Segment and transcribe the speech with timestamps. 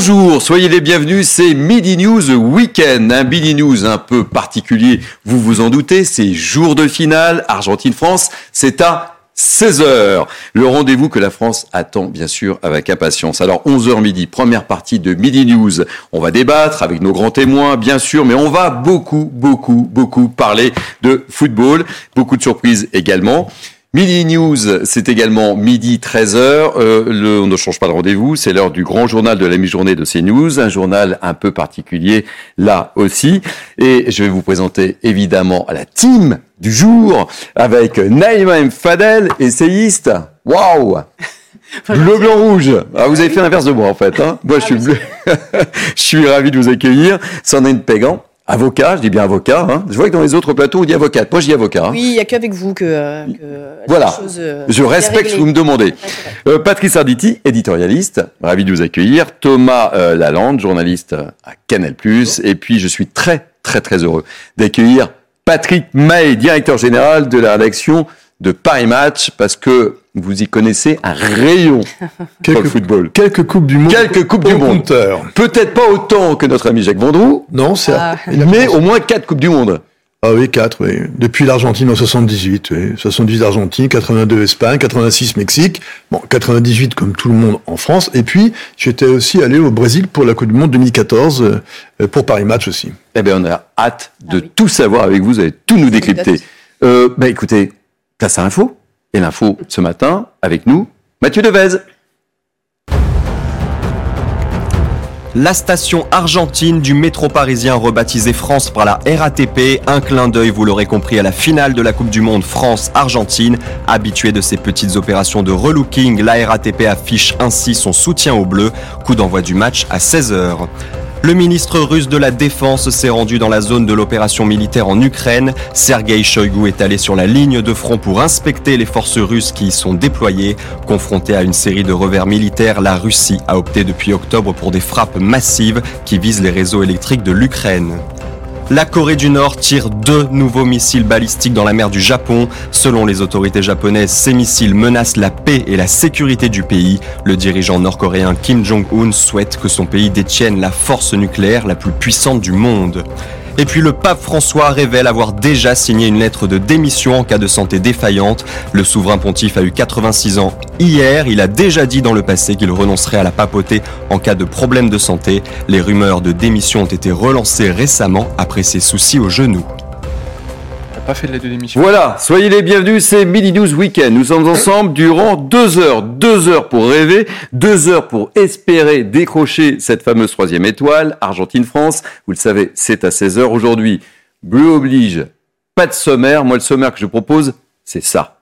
[0.00, 5.40] Bonjour, soyez les bienvenus, c'est Midi News Weekend, un Midi News un peu particulier, vous
[5.40, 10.26] vous en doutez, c'est jour de finale, Argentine-France, c'est à 16h.
[10.52, 13.40] Le rendez-vous que la France attend bien sûr avec impatience.
[13.40, 15.82] Alors 11h midi, première partie de Midi News.
[16.12, 20.28] On va débattre avec nos grands témoins bien sûr, mais on va beaucoup, beaucoup, beaucoup
[20.28, 21.84] parler de football.
[22.14, 23.48] Beaucoup de surprises également.
[23.98, 26.36] Midi News, c'est également midi 13h.
[26.36, 28.36] Euh, le, on ne change pas de rendez-vous.
[28.36, 30.60] C'est l'heure du grand journal de la mi-journée de CNews.
[30.60, 32.24] Un journal un peu particulier
[32.58, 33.40] là aussi.
[33.76, 37.26] Et je vais vous présenter évidemment la team du jour
[37.56, 38.70] avec Naïma M.
[38.70, 40.12] Fadel, essayiste.
[40.44, 40.98] Waouh
[41.88, 42.70] Bleu, blanc, rouge.
[42.94, 44.20] Ah, vous avez fait l'inverse de moi en fait.
[44.20, 44.96] Hein moi, je suis bleu.
[45.96, 47.18] je suis ravi de vous accueillir.
[47.42, 49.66] Sandrine Pégan, Avocat, je dis bien avocat.
[49.68, 49.84] Hein.
[49.90, 51.30] Je vois que dans les autres plateaux, on dit avocate.
[51.30, 51.84] Moi, je dis avocat.
[51.84, 51.90] Hein.
[51.92, 54.06] Oui, il n'y a qu'avec vous que, euh, que voilà.
[54.06, 55.92] Chose, euh, je respecte ce que vous me demandez.
[56.48, 59.38] Euh, Patrice Arditi, éditorialiste, ravi de vous accueillir.
[59.38, 61.94] Thomas euh, Lalande, journaliste à Canal+.
[62.42, 64.24] Et puis, je suis très, très, très heureux
[64.56, 65.10] d'accueillir
[65.44, 68.06] Patrick May, directeur général de la rédaction
[68.40, 71.80] de Paris Match, parce que vous y connaissez un rayon
[72.42, 73.10] quelques, le football.
[73.10, 73.92] Quelques coupes du monde.
[73.92, 74.84] Quelques coupes du monde.
[75.34, 77.46] Peut-être pas autant que notre ami Jacques Vendroux.
[77.52, 77.92] Non, c'est.
[77.92, 78.16] Ah.
[78.26, 79.80] Mais au moins quatre coupes du monde.
[80.20, 80.98] Ah oui, quatre, oui.
[81.16, 82.92] Depuis l'Argentine en 78, oui.
[82.96, 88.10] 78 Argentine, 82 Espagne, 86 Mexique, bon, 98 comme tout le monde en France.
[88.14, 91.62] Et puis, j'étais aussi allé au Brésil pour la Coupe du Monde 2014,
[92.00, 92.90] euh, pour Paris Match aussi.
[93.14, 95.34] Eh bien, on a hâte de ah tout savoir avec vous.
[95.34, 96.40] Vous allez tout nous décrypter.
[96.82, 97.70] Euh, bah, écoutez,
[98.18, 98.76] place à l'info.
[99.14, 100.86] Et l'info ce matin, avec nous,
[101.22, 101.78] Mathieu Devez.
[105.34, 110.64] La station argentine du métro parisien rebaptisée France par la RATP, un clin d'œil, vous
[110.64, 113.56] l'aurez compris, à la finale de la Coupe du Monde France-Argentine.
[113.86, 118.72] Habituée de ces petites opérations de relooking, la RATP affiche ainsi son soutien au bleu.
[119.04, 120.66] Coup d'envoi du match à 16h.
[121.22, 125.00] Le ministre russe de la Défense s'est rendu dans la zone de l'opération militaire en
[125.02, 125.52] Ukraine.
[125.74, 129.66] Sergei Shoigu est allé sur la ligne de front pour inspecter les forces russes qui
[129.66, 130.56] y sont déployées.
[130.86, 134.80] Confrontée à une série de revers militaires, la Russie a opté depuis octobre pour des
[134.80, 137.98] frappes massives qui visent les réseaux électriques de l'Ukraine.
[138.70, 142.50] La Corée du Nord tire deux nouveaux missiles balistiques dans la mer du Japon.
[142.70, 147.00] Selon les autorités japonaises, ces missiles menacent la paix et la sécurité du pays.
[147.24, 151.92] Le dirigeant nord-coréen Kim Jong-un souhaite que son pays détienne la force nucléaire la plus
[151.92, 153.04] puissante du monde.
[153.60, 157.38] Et puis le pape François révèle avoir déjà signé une lettre de démission en cas
[157.38, 158.44] de santé défaillante.
[158.72, 161.26] Le souverain pontife a eu 86 ans hier.
[161.26, 164.44] Il a déjà dit dans le passé qu'il renoncerait à la papauté en cas de
[164.44, 165.42] problème de santé.
[165.66, 169.66] Les rumeurs de démission ont été relancées récemment après ses soucis au genou
[171.14, 171.80] fait de démission.
[171.80, 174.14] Voilà, soyez les bienvenus, c'est Midi News Weekend.
[174.14, 176.02] Nous sommes ensemble durant deux heures.
[176.02, 182.02] Deux heures pour rêver, deux heures pour espérer décrocher cette fameuse troisième étoile, Argentine-France.
[182.26, 184.00] Vous le savez, c'est à 16 heures aujourd'hui.
[184.42, 185.26] Bleu oblige,
[185.74, 186.44] pas de sommaire.
[186.44, 187.54] Moi, le sommaire que je propose,
[187.84, 188.38] c'est ça.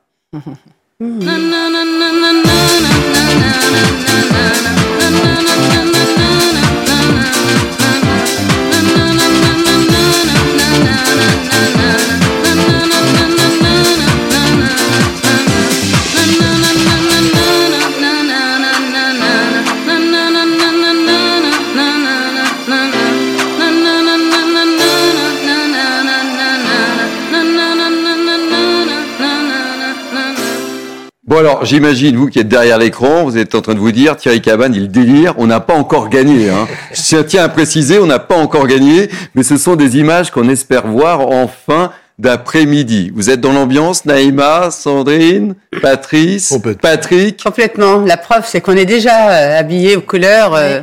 [31.26, 34.16] Bon alors, j'imagine, vous qui êtes derrière l'écran, vous êtes en train de vous dire,
[34.16, 36.50] Thierry Cabane, il délire, on n'a pas encore gagné.
[36.50, 36.68] Hein.
[36.94, 40.48] Je tiens à préciser, on n'a pas encore gagné, mais ce sont des images qu'on
[40.48, 41.90] espère voir en fin
[42.20, 43.10] d'après-midi.
[43.12, 48.02] Vous êtes dans l'ambiance, Naïma, Sandrine, Patrice, Patrick Complètement.
[48.02, 50.80] La preuve, c'est qu'on est déjà euh, habillé aux couleurs euh,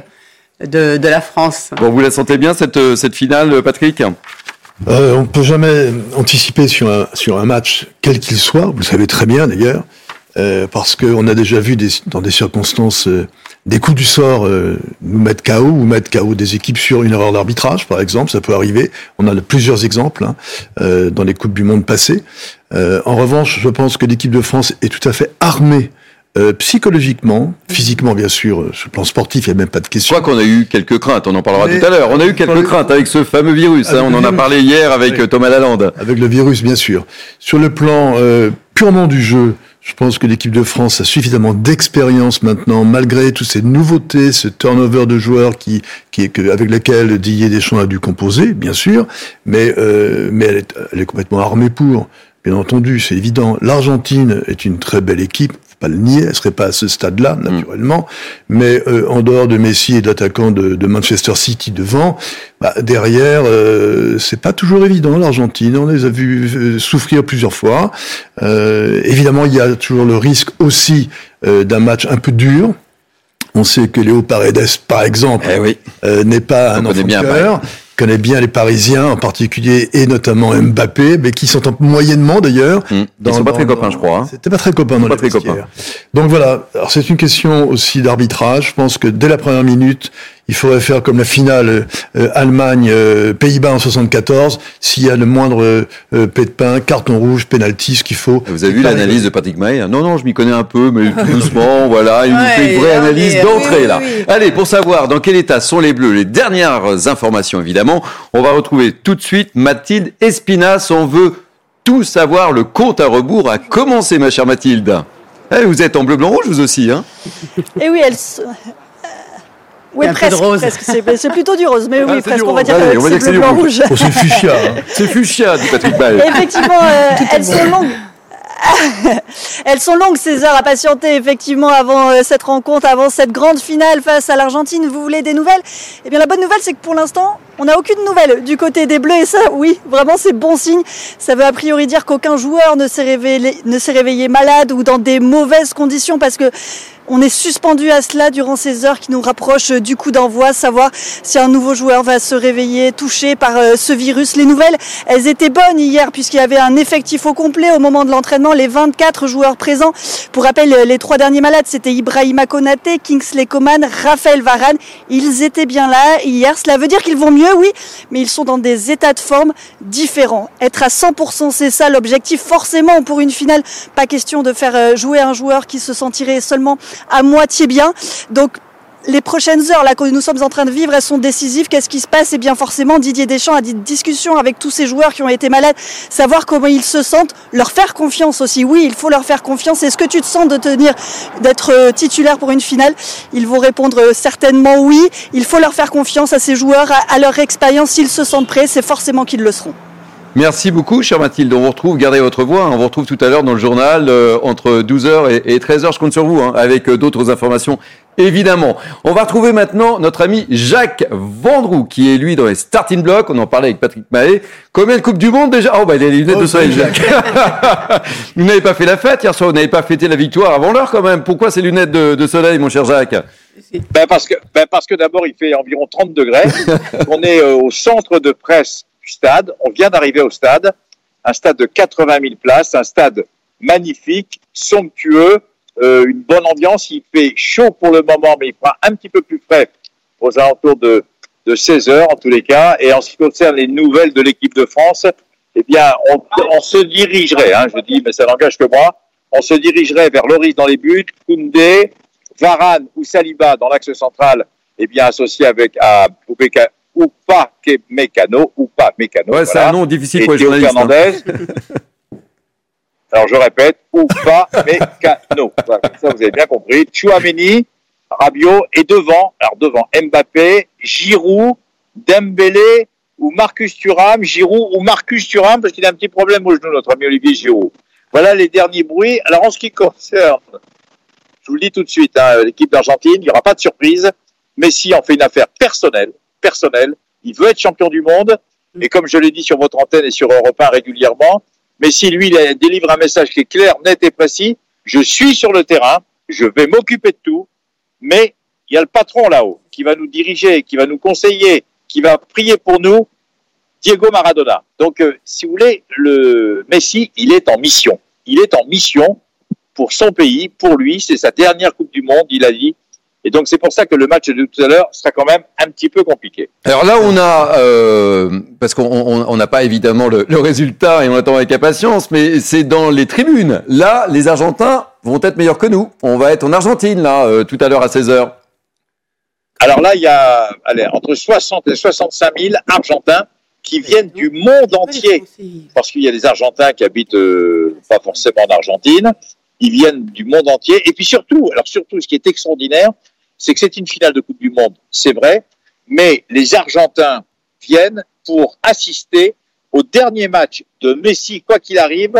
[0.59, 1.69] de, de, la France.
[1.77, 4.03] Bon, vous la sentez bien, cette, euh, cette finale, Patrick?
[4.87, 8.79] Euh, On ne peut jamais anticiper sur un, sur un match, quel qu'il soit, vous
[8.79, 9.83] le savez très bien d'ailleurs.
[10.35, 13.27] Euh, parce qu'on a déjà vu des, dans des circonstances euh,
[13.67, 17.13] des coups du sort euh, nous mettent KO ou mettent KO des équipes sur une
[17.13, 18.89] erreur d'arbitrage, par exemple, ça peut arriver.
[19.19, 20.35] On a plusieurs exemples hein,
[20.81, 22.23] euh, dans les coupes du monde passées.
[22.73, 25.91] Euh, en revanche, je pense que l'équipe de France est tout à fait armée
[26.35, 29.79] euh, psychologiquement, physiquement bien sûr, euh, sur le plan sportif, il n'y a même pas
[29.81, 30.15] de Je question.
[30.19, 32.09] crois qu'on a eu quelques craintes, on en parlera Mais- tout à l'heure.
[32.11, 34.91] On a eu quelques craintes avec ce fameux virus, hein, on en a parlé hier
[34.91, 35.29] avec Oui.
[35.29, 35.93] Thomas Lalande.
[35.95, 37.05] Avec le virus, bien sûr.
[37.37, 39.53] Sur le plan euh, purement du jeu,
[39.83, 44.47] je pense que l'équipe de France a suffisamment d'expérience maintenant, malgré toutes ces nouveautés, ce
[44.47, 45.81] turnover de joueurs qui,
[46.17, 49.07] avec lequel Didier Deschamps a dû composer, bien sûr,
[49.45, 52.07] mais, euh, mais elle, est, elle est complètement armée pour.
[52.45, 53.57] Bien entendu, c'est évident.
[53.61, 55.53] L'Argentine est une très belle équipe,
[55.83, 56.23] pas le nier.
[56.27, 58.07] Elle serait pas à ce stade-là, naturellement,
[58.47, 62.17] mais euh, en dehors de Messi et de l'attaquant de, de Manchester City devant,
[62.61, 65.75] bah, derrière, euh, c'est pas toujours évident l'Argentine.
[65.77, 67.91] On les a vus euh, souffrir plusieurs fois.
[68.41, 71.09] Euh, évidemment, il y a toujours le risque aussi
[71.45, 72.73] euh, d'un match un peu dur.
[73.55, 75.77] On sait que Léo Paredes, par exemple, Eh oui.
[76.05, 77.61] euh, n'est pas On un enfant bien de cœur,
[77.95, 82.83] connaît bien les Parisiens en particulier et notamment Mbappé, mais qui s'entendent moyennement d'ailleurs.
[82.91, 83.05] Hum.
[83.25, 84.19] Ils sont pas très copains, je crois.
[84.19, 84.27] hein.
[84.29, 85.39] C'était pas très copains dans pas les très.
[86.13, 86.67] Donc voilà.
[86.73, 88.69] Alors c'est une question aussi d'arbitrage.
[88.69, 90.11] Je pense que dès la première minute,
[90.49, 91.87] il faudrait faire comme la finale
[92.17, 94.59] euh, Allemagne euh, Pays-Bas en 74.
[94.81, 98.17] S'il y a le moindre euh, euh, pet de pain, carton rouge, penalty, ce qu'il
[98.17, 98.43] faut.
[98.47, 101.09] Vous avez vu l'analyse de Patrick Mahé Non, non, je m'y connais un peu, mais
[101.31, 103.99] doucement, voilà, il nous fait une vraie analyse d'entrée, là.
[104.03, 104.25] oui.
[104.27, 108.03] Allez, pour savoir dans quel état sont les Bleus, les dernières informations, évidemment,
[108.33, 110.87] on va retrouver tout de suite Mathilde Espinas.
[110.91, 111.33] On veut
[111.85, 115.03] tout savoir, le compte à rebours a commencé, ma chère Mathilde.
[115.55, 117.03] Eh, vous êtes en bleu, blanc, rouge, vous aussi, hein?
[117.79, 118.15] Et oui, elle.
[119.93, 120.31] Euh, Oui, peu presque.
[120.31, 120.61] de rose.
[120.61, 120.81] presque.
[121.17, 122.43] C'est plutôt du rose, mais Ah, oui, presque.
[122.45, 122.63] On va rose.
[122.63, 123.81] dire Allez, que c'est que c'est bleu, du blanc, rouge.
[123.81, 123.83] rouge.
[123.91, 124.51] Oh, c'est fuchsia.
[124.53, 124.81] hein.
[124.87, 126.17] C'est fuchsia, dit Patrick Mahé.
[126.27, 127.89] Effectivement, euh, elles sont longues.
[129.65, 133.59] Elles sont longues ces heures à patienter effectivement avant euh, cette rencontre, avant cette grande
[133.59, 134.87] finale face à l'Argentine.
[134.87, 135.61] Vous voulez des nouvelles?
[136.05, 138.85] Eh bien la bonne nouvelle c'est que pour l'instant on n'a aucune nouvelle du côté
[138.87, 140.81] des Bleus et ça oui vraiment c'est bon signe.
[141.19, 144.83] Ça veut a priori dire qu'aucun joueur ne s'est réveillé, ne s'est réveillé malade ou
[144.83, 146.49] dans des mauvaises conditions parce que
[147.07, 150.53] on est suspendu à cela durant ces heures qui nous rapprochent euh, du coup d'envoi,
[150.53, 154.35] savoir si un nouveau joueur va se réveiller touché par euh, ce virus.
[154.35, 158.05] Les nouvelles, elles étaient bonnes hier puisqu'il y avait un effectif au complet au moment
[158.05, 159.91] de l'entraînement, les 24 joueurs présents.
[160.31, 164.77] Pour rappel, euh, les trois derniers malades, c'était Ibrahima Konaté, Kingsley Coman, Raphaël Varane.
[165.09, 166.57] Ils étaient bien là hier.
[166.57, 167.71] Cela veut dire qu'ils vont mieux, oui,
[168.11, 170.49] mais ils sont dans des états de forme différents.
[170.61, 172.41] Être à 100%, c'est ça l'objectif.
[172.41, 173.63] Forcément, pour une finale,
[173.95, 176.77] pas question de faire jouer un joueur qui se sentirait seulement
[177.09, 177.93] à moitié bien.
[178.29, 178.57] Donc,
[179.07, 181.67] les prochaines heures là que nous sommes en train de vivre, elles sont décisives.
[181.67, 182.33] Qu'est-ce qui se passe?
[182.33, 185.49] Eh bien forcément, Didier Deschamps a des discussions avec tous ces joueurs qui ont été
[185.49, 185.75] malades,
[186.09, 188.63] savoir comment ils se sentent, leur faire confiance aussi.
[188.63, 189.83] Oui, il faut leur faire confiance.
[189.83, 190.93] Est-ce que tu te sens de tenir,
[191.41, 192.93] d'être euh, titulaire pour une finale?
[193.33, 195.01] Ils vont répondre euh, certainement oui.
[195.33, 197.91] Il faut leur faire confiance à ces joueurs, à leur expérience.
[197.91, 199.73] S'ils se sentent prêts, c'est forcément qu'ils le seront.
[200.35, 201.53] Merci beaucoup, chère Mathilde.
[201.53, 202.71] On vous retrouve, gardez votre voix, hein.
[202.73, 205.93] on vous retrouve tout à l'heure dans le journal euh, entre 12h et, et 13h.
[205.93, 207.77] Je compte sur vous, hein, avec euh, d'autres informations,
[208.17, 208.75] évidemment.
[209.03, 213.29] On va retrouver maintenant notre ami Jacques Vendroux, qui est lui dans les starting blocks.
[213.29, 214.41] On en parlait avec Patrick Mahé.
[214.71, 216.71] Combien de Coupes du Monde déjà Oh, bah, il a les lunettes Oh, de soleil,
[216.73, 217.01] c'est Jacques.
[218.35, 220.71] vous n'avez pas fait la fête hier soir, vous n'avez pas fêté la victoire avant
[220.71, 221.23] l'heure quand même.
[221.23, 223.15] Pourquoi ces lunettes de, de soleil, mon cher Jacques?
[223.91, 226.45] Ben parce que, ben parce que d'abord, il fait environ 30 degrés.
[227.07, 229.53] on est euh, au centre de presse stade.
[229.59, 230.73] On vient d'arriver au stade.
[231.23, 233.25] Un stade de 80 000 places, un stade
[233.59, 235.39] magnifique, somptueux,
[235.81, 236.89] euh, une bonne ambiance.
[236.89, 239.69] Il fait chaud pour le moment, mais il fera un petit peu plus frais
[240.19, 241.03] aux alentours de,
[241.45, 242.77] de 16 heures en tous les cas.
[242.79, 245.05] Et en ce qui concerne les nouvelles de l'équipe de France,
[245.55, 248.99] eh bien, on, se dirigerait, hein, je dis, mais ça n'engage que moi,
[249.31, 251.91] on se dirigerait vers Loris dans les buts, Koundé,
[252.39, 254.45] Varane ou Saliba dans l'axe central,
[254.77, 256.07] eh bien associé avec à
[256.95, 257.51] ou pas
[257.89, 259.33] Mécano ou pas Mécano.
[259.33, 261.29] Ouais, c'est un nom difficile Et pour les Théo journalistes.
[261.29, 262.17] hein.
[263.11, 265.51] Alors je répète, ou pas Mécano.
[265.65, 266.85] Voilà, comme ça vous avez bien compris.
[266.91, 267.65] Chouameni,
[268.09, 271.55] Rabiot et devant, alors devant Mbappé, Giroud,
[271.95, 272.87] Dembélé
[273.19, 276.71] ou Marcus Thuram, Giroud ou Marcus Thuram parce qu'il a un petit problème au genou,
[276.73, 277.71] notre ami Olivier Giroud.
[278.11, 279.19] Voilà les derniers bruits.
[279.25, 280.39] Alors en ce qui concerne
[281.45, 283.59] je vous le dis tout de suite, hein, l'équipe d'Argentine, il n'y aura pas de
[283.59, 284.09] surprise.
[284.55, 286.93] Messi en fait une affaire personnelle, personnelle.
[287.23, 288.37] Il veut être champion du monde.
[288.79, 291.43] Et comme je l'ai dit sur votre antenne et sur Europe 1 régulièrement,
[291.79, 294.57] Messi, lui, il délivre un message qui est clair, net et précis.
[294.83, 297.47] Je suis sur le terrain, je vais m'occuper de tout,
[298.01, 298.35] mais
[298.69, 302.01] il y a le patron là-haut qui va nous diriger, qui va nous conseiller, qui
[302.01, 303.07] va prier pour nous,
[303.81, 304.63] Diego Maradona.
[304.79, 307.99] Donc, euh, si vous voulez, le Messi, il est en mission.
[308.25, 309.19] Il est en mission
[309.73, 311.01] pour son pays, pour lui.
[311.01, 312.25] C'est sa dernière Coupe du Monde.
[312.29, 312.75] Il a dit
[313.25, 315.43] Et donc c'est pour ça que le match de tout à l'heure sera quand même
[315.57, 316.49] un petit peu compliqué.
[316.65, 321.15] Alors là, on a, euh, parce qu'on n'a pas évidemment le, le, résultat et on
[321.15, 323.63] attend avec impatience, mais c'est dans les tribunes.
[323.67, 325.91] Là, les Argentins vont être meilleurs que nous.
[326.01, 328.31] On va être en Argentine, là, euh, tout à l'heure à 16h.
[329.59, 333.25] Alors là, il y a allez, entre 60 et 65 000 Argentins
[333.61, 335.23] qui viennent du monde entier.
[335.73, 339.13] Parce qu'il y a des Argentins qui habitent euh, pas forcément en Argentine.
[339.61, 340.81] Ils viennent du monde entier.
[340.85, 342.89] Et puis surtout, alors surtout, ce qui est extraordinaire,
[343.37, 345.43] c'est que c'est une finale de Coupe du Monde, c'est vrai,
[345.87, 347.23] mais les Argentins
[347.61, 349.35] viennent pour assister
[349.71, 352.15] au dernier match de Messi, quoi qu'il arrive,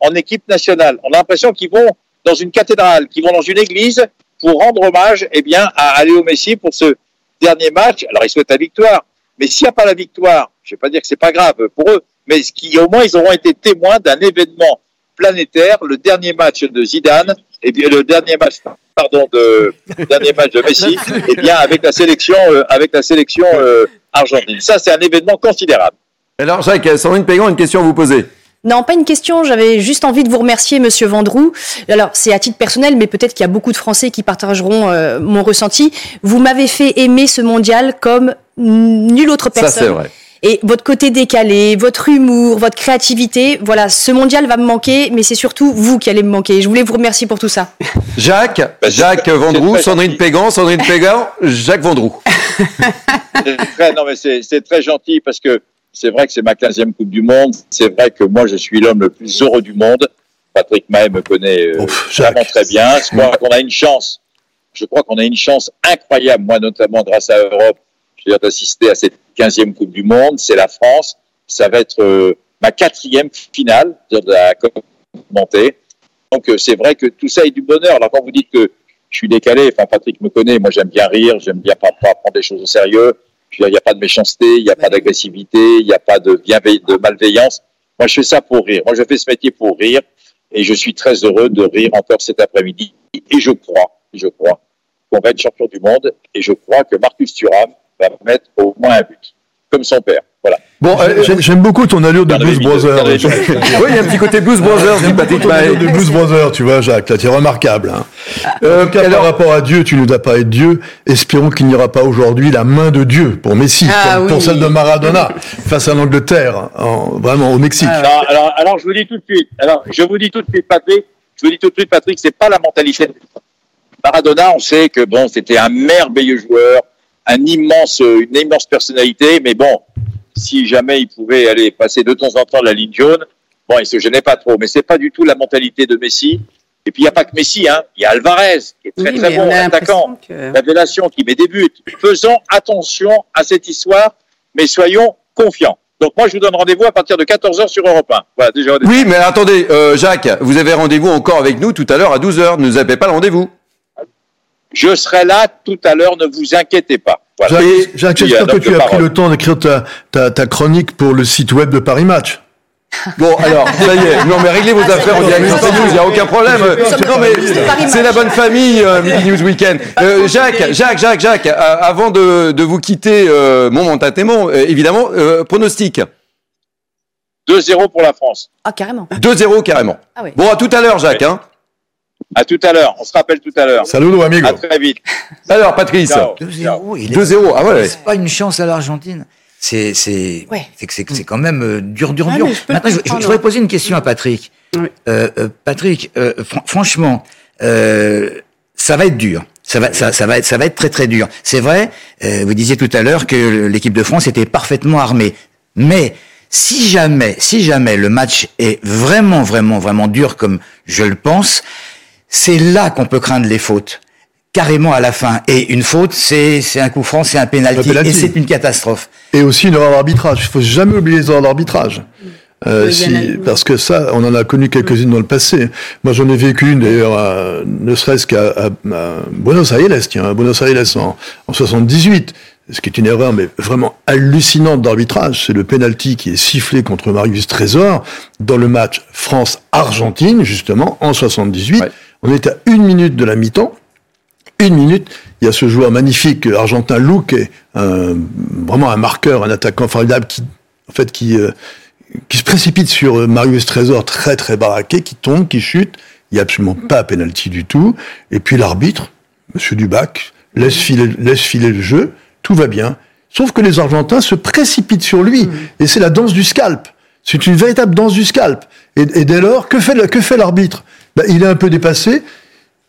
[0.00, 0.98] en équipe nationale.
[1.02, 1.90] On a l'impression qu'ils vont
[2.24, 4.06] dans une cathédrale, qu'ils vont dans une église
[4.40, 6.94] pour rendre hommage eh bien, à Léo Messi pour ce
[7.40, 8.04] dernier match.
[8.10, 9.04] Alors, ils souhaitent la victoire.
[9.38, 11.32] Mais s'il n'y a pas la victoire, je ne vais pas dire que c'est pas
[11.32, 14.80] grave pour eux, mais ce au moins, ils auront été témoins d'un événement
[15.14, 18.56] planétaire, le dernier match de Zidane, et bien le dernier match,
[18.94, 19.74] pardon, de
[20.08, 20.96] dernier match de Messi,
[21.28, 24.60] et bien avec la sélection, euh, avec la sélection euh, argentine.
[24.60, 25.96] Ça, c'est un événement considérable.
[26.38, 28.26] Alors, Jacques, Sandrine Pégan, une question à vous poser.
[28.64, 29.44] Non, pas une question.
[29.44, 31.52] J'avais juste envie de vous remercier, Monsieur Vendroux.
[31.88, 34.90] Alors, c'est à titre personnel, mais peut-être qu'il y a beaucoup de Français qui partageront
[34.90, 35.92] euh, mon ressenti.
[36.22, 39.70] Vous m'avez fait aimer ce mondial comme nulle autre personne.
[39.70, 40.10] Ça, c'est vrai.
[40.48, 45.24] Et votre côté décalé, votre humour, votre créativité, voilà, ce mondial va me manquer, mais
[45.24, 46.62] c'est surtout vous qui allez me manquer.
[46.62, 47.72] Je voulais vous remercier pour tout ça.
[48.16, 52.22] Jacques, Jacques Vendroux, Sandrine Pégan, Sandrine Pégan, Jacques Vendroux.
[53.74, 55.60] très, non, mais c'est très gentil parce que
[55.92, 57.56] c'est vrai que c'est ma 15e Coupe du Monde.
[57.68, 60.06] C'est vrai que moi, je suis l'homme le plus heureux du monde.
[60.54, 61.86] Patrick Mahé me connaît euh,
[62.16, 62.96] vraiment très bien.
[62.98, 64.20] Je crois qu'on a une chance.
[64.74, 67.78] Je crois qu'on a une chance incroyable, moi notamment grâce à Europe,
[68.40, 70.38] d'assister à cette 15e Coupe du Monde.
[70.38, 71.16] C'est la France.
[71.46, 75.76] Ça va être euh, ma quatrième finale de la commentée.
[76.32, 77.96] Donc euh, c'est vrai que tout ça est du bonheur.
[77.96, 78.70] Alors quand vous dites que
[79.10, 82.14] je suis décalé, enfin Patrick me connaît, moi j'aime bien rire, j'aime bien pas, pas
[82.14, 83.14] prendre des choses au sérieux.
[83.58, 86.18] Il n'y a pas de méchanceté, il n'y a pas d'agressivité, il n'y a pas
[86.18, 87.62] de, de malveillance.
[87.98, 88.82] Moi, je fais ça pour rire.
[88.84, 90.02] Moi, je fais ce métier pour rire.
[90.52, 92.94] Et je suis très heureux de rire encore cet après-midi.
[93.14, 94.60] Et je crois, je crois
[95.10, 96.14] qu'on va être champion du monde.
[96.34, 99.34] Et je crois que Marcus Thuram va mettre au moins un but,
[99.70, 100.20] comme son père.
[100.42, 100.58] Voilà.
[100.80, 103.04] Bon, euh, j'aime beaucoup ton allure de Blues Brothers.
[103.08, 106.52] oui, il y a un petit côté Blues Brothers, Patrick ton allure de Blues Brothers,
[106.52, 107.90] tu vois, Jacques, là, tu es remarquable.
[107.90, 108.04] Hein.
[108.62, 109.10] Euh, alors...
[109.10, 110.80] par rapport à Dieu, tu nous as parlé de Dieu.
[111.06, 114.32] Espérons qu'il n'y aura pas aujourd'hui la main de Dieu pour Messi, ah, comme oui.
[114.32, 115.30] pour celle de Maradona,
[115.66, 117.88] face à l'Angleterre, en, vraiment au Mexique.
[117.90, 120.48] Alors, alors, alors, je vous dis tout de suite, alors, je vous dis tout de
[120.48, 123.08] suite, Patrick, je vous dis tout de suite, Patrick, c'est pas la mentalité.
[124.04, 126.82] Maradona, on sait que bon, c'était un merveilleux joueur,
[127.26, 129.80] un immense, une immense personnalité, mais bon,
[130.36, 133.24] si jamais il pouvait aller passer de temps en temps la ligne jaune,
[133.68, 134.56] bon, il se gênait pas trop.
[134.60, 136.40] Mais c'est pas du tout la mentalité de Messi.
[136.88, 137.82] Et puis il n'y a pas que Messi, hein.
[137.96, 140.16] Il y a Alvarez qui est très Oui, très bon attaquant.
[140.28, 141.66] que- Révélation qui met des buts.
[142.00, 144.14] Faisons attention à cette histoire,
[144.54, 145.78] mais soyons confiants.
[146.00, 148.20] Donc moi je vous donne rendez-vous à partir de 14h sur Europe 1.
[148.36, 148.76] Voilà déjà.
[148.84, 152.18] Oui, mais attendez, euh, Jacques, vous avez rendez-vous encore avec nous tout à l'heure à
[152.18, 152.58] 12h.
[152.60, 153.48] Ne nous appelez pas le rendez-vous.
[154.72, 157.20] Je serai là tout à l'heure, ne vous inquiétez pas.
[157.38, 157.60] Voilà.
[157.94, 158.10] J'espère
[158.42, 161.52] euh, que tu as pris le temps d'écrire ta, ta, ta chronique pour le site
[161.52, 162.40] web de Paris Match.
[163.18, 164.24] Bon, alors, ça y est.
[164.24, 166.60] Non, mais réglez vos affaires en direct CNews, il n'y a aucun problème.
[166.60, 169.80] Non, mais c'est la bonne famille, euh, Midi News Weekend.
[170.00, 174.64] Euh, Jacques, Jacques, Jacques, Jacques, euh, avant de, de vous quitter, euh, mon momentanément, euh,
[174.66, 176.00] évidemment, euh, pronostic.
[177.48, 178.50] 2-0 pour la France.
[178.64, 179.06] Ah, carrément.
[179.20, 179.98] 2-0 carrément.
[180.14, 180.30] Ah oui.
[180.34, 181.22] Bon, à tout à l'heure, Jacques.
[181.22, 181.40] Hein.
[182.38, 182.94] À tout à l'heure.
[183.00, 183.86] On se rappelle tout à l'heure.
[183.86, 184.46] Saludo, amigo.
[184.46, 184.98] À très vite.
[185.48, 186.10] Alors, Patrice.
[186.10, 186.34] Ciao.
[186.38, 186.96] 2-0.
[186.98, 187.54] il est- 2-0.
[187.56, 187.88] Ah ouais.
[187.88, 189.24] C'est pas une chance à l'Argentine.
[189.58, 190.66] C'est c'est Ouais.
[190.76, 192.46] c'est que c'est c'est quand même euh, dur dur Ah, dur.
[192.46, 193.22] mais je peux le Maintenant, je, je- comprendre.
[193.22, 194.52] voudrais poser une question à Patrick.
[194.76, 194.88] Oui.
[195.08, 197.24] Euh, euh, Patrick, euh, fran- franchement,
[197.62, 198.30] euh,
[198.74, 199.44] ça va être dur.
[199.62, 201.26] Ça va, ça, ça va être, ça va être très très dur.
[201.42, 201.90] C'est vrai.
[202.22, 205.34] euh, vous disiez tout à l'heure que l'équipe de France était parfaitement armée,
[205.74, 206.14] mais
[206.50, 211.62] si jamais, si jamais le match est vraiment, vraiment, vraiment dur comme je le pense,
[212.28, 214.00] c'est là qu'on peut craindre les fautes.
[214.52, 215.40] Carrément à la fin.
[215.48, 219.10] Et une faute, c'est c'est un coup franc, c'est un pénalty, et c'est une catastrophe.
[219.34, 220.38] Et aussi une erreur d'arbitrage.
[220.42, 222.02] Il faut jamais oublier les erreurs d'arbitrage.
[222.66, 223.10] Euh, si,
[223.44, 225.68] parce que ça, on en a connu quelques-unes dans le passé.
[226.04, 230.24] Moi, j'en ai vécu une d'ailleurs, à- ne serait-ce qu'à à- à Buenos Aires, tiens,
[230.24, 231.16] à Buenos Aires en,
[231.48, 232.32] en 78.
[232.72, 235.44] Ce qui est une erreur, mais vraiment hallucinante d'arbitrage.
[235.46, 238.02] C'est le penalty qui est sifflé contre Marius Trésor
[238.40, 241.80] dans le match France-Argentine, justement, en 78.
[241.82, 241.90] Ouais.
[242.26, 243.74] On était à une minute de la mi-temps.
[244.58, 245.08] Une minute,
[245.40, 248.16] il y a ce joueur magnifique argentin Lou, qui est un-
[248.66, 250.42] vraiment un marqueur, un attaquant formidable, qui,
[250.88, 251.50] en fait, qui, euh,
[252.28, 255.94] qui se précipite sur euh, Marius Trésor, très très baraqué, qui tombe, qui chute.
[256.32, 257.94] Il n'y a absolument pas penalty du tout.
[258.30, 259.12] Et puis l'arbitre,
[259.54, 262.96] Monsieur Dubac, laisse filer, laisse filer le jeu, tout va bien.
[263.30, 266.88] Sauf que les Argentins se précipitent sur lui, et c'est la danse du scalp.
[267.22, 268.64] C'est une véritable danse du scalp.
[268.96, 270.84] Et, et dès lors, que fait, que fait l'arbitre?
[271.16, 272.22] Ben, Il est un peu dépassé,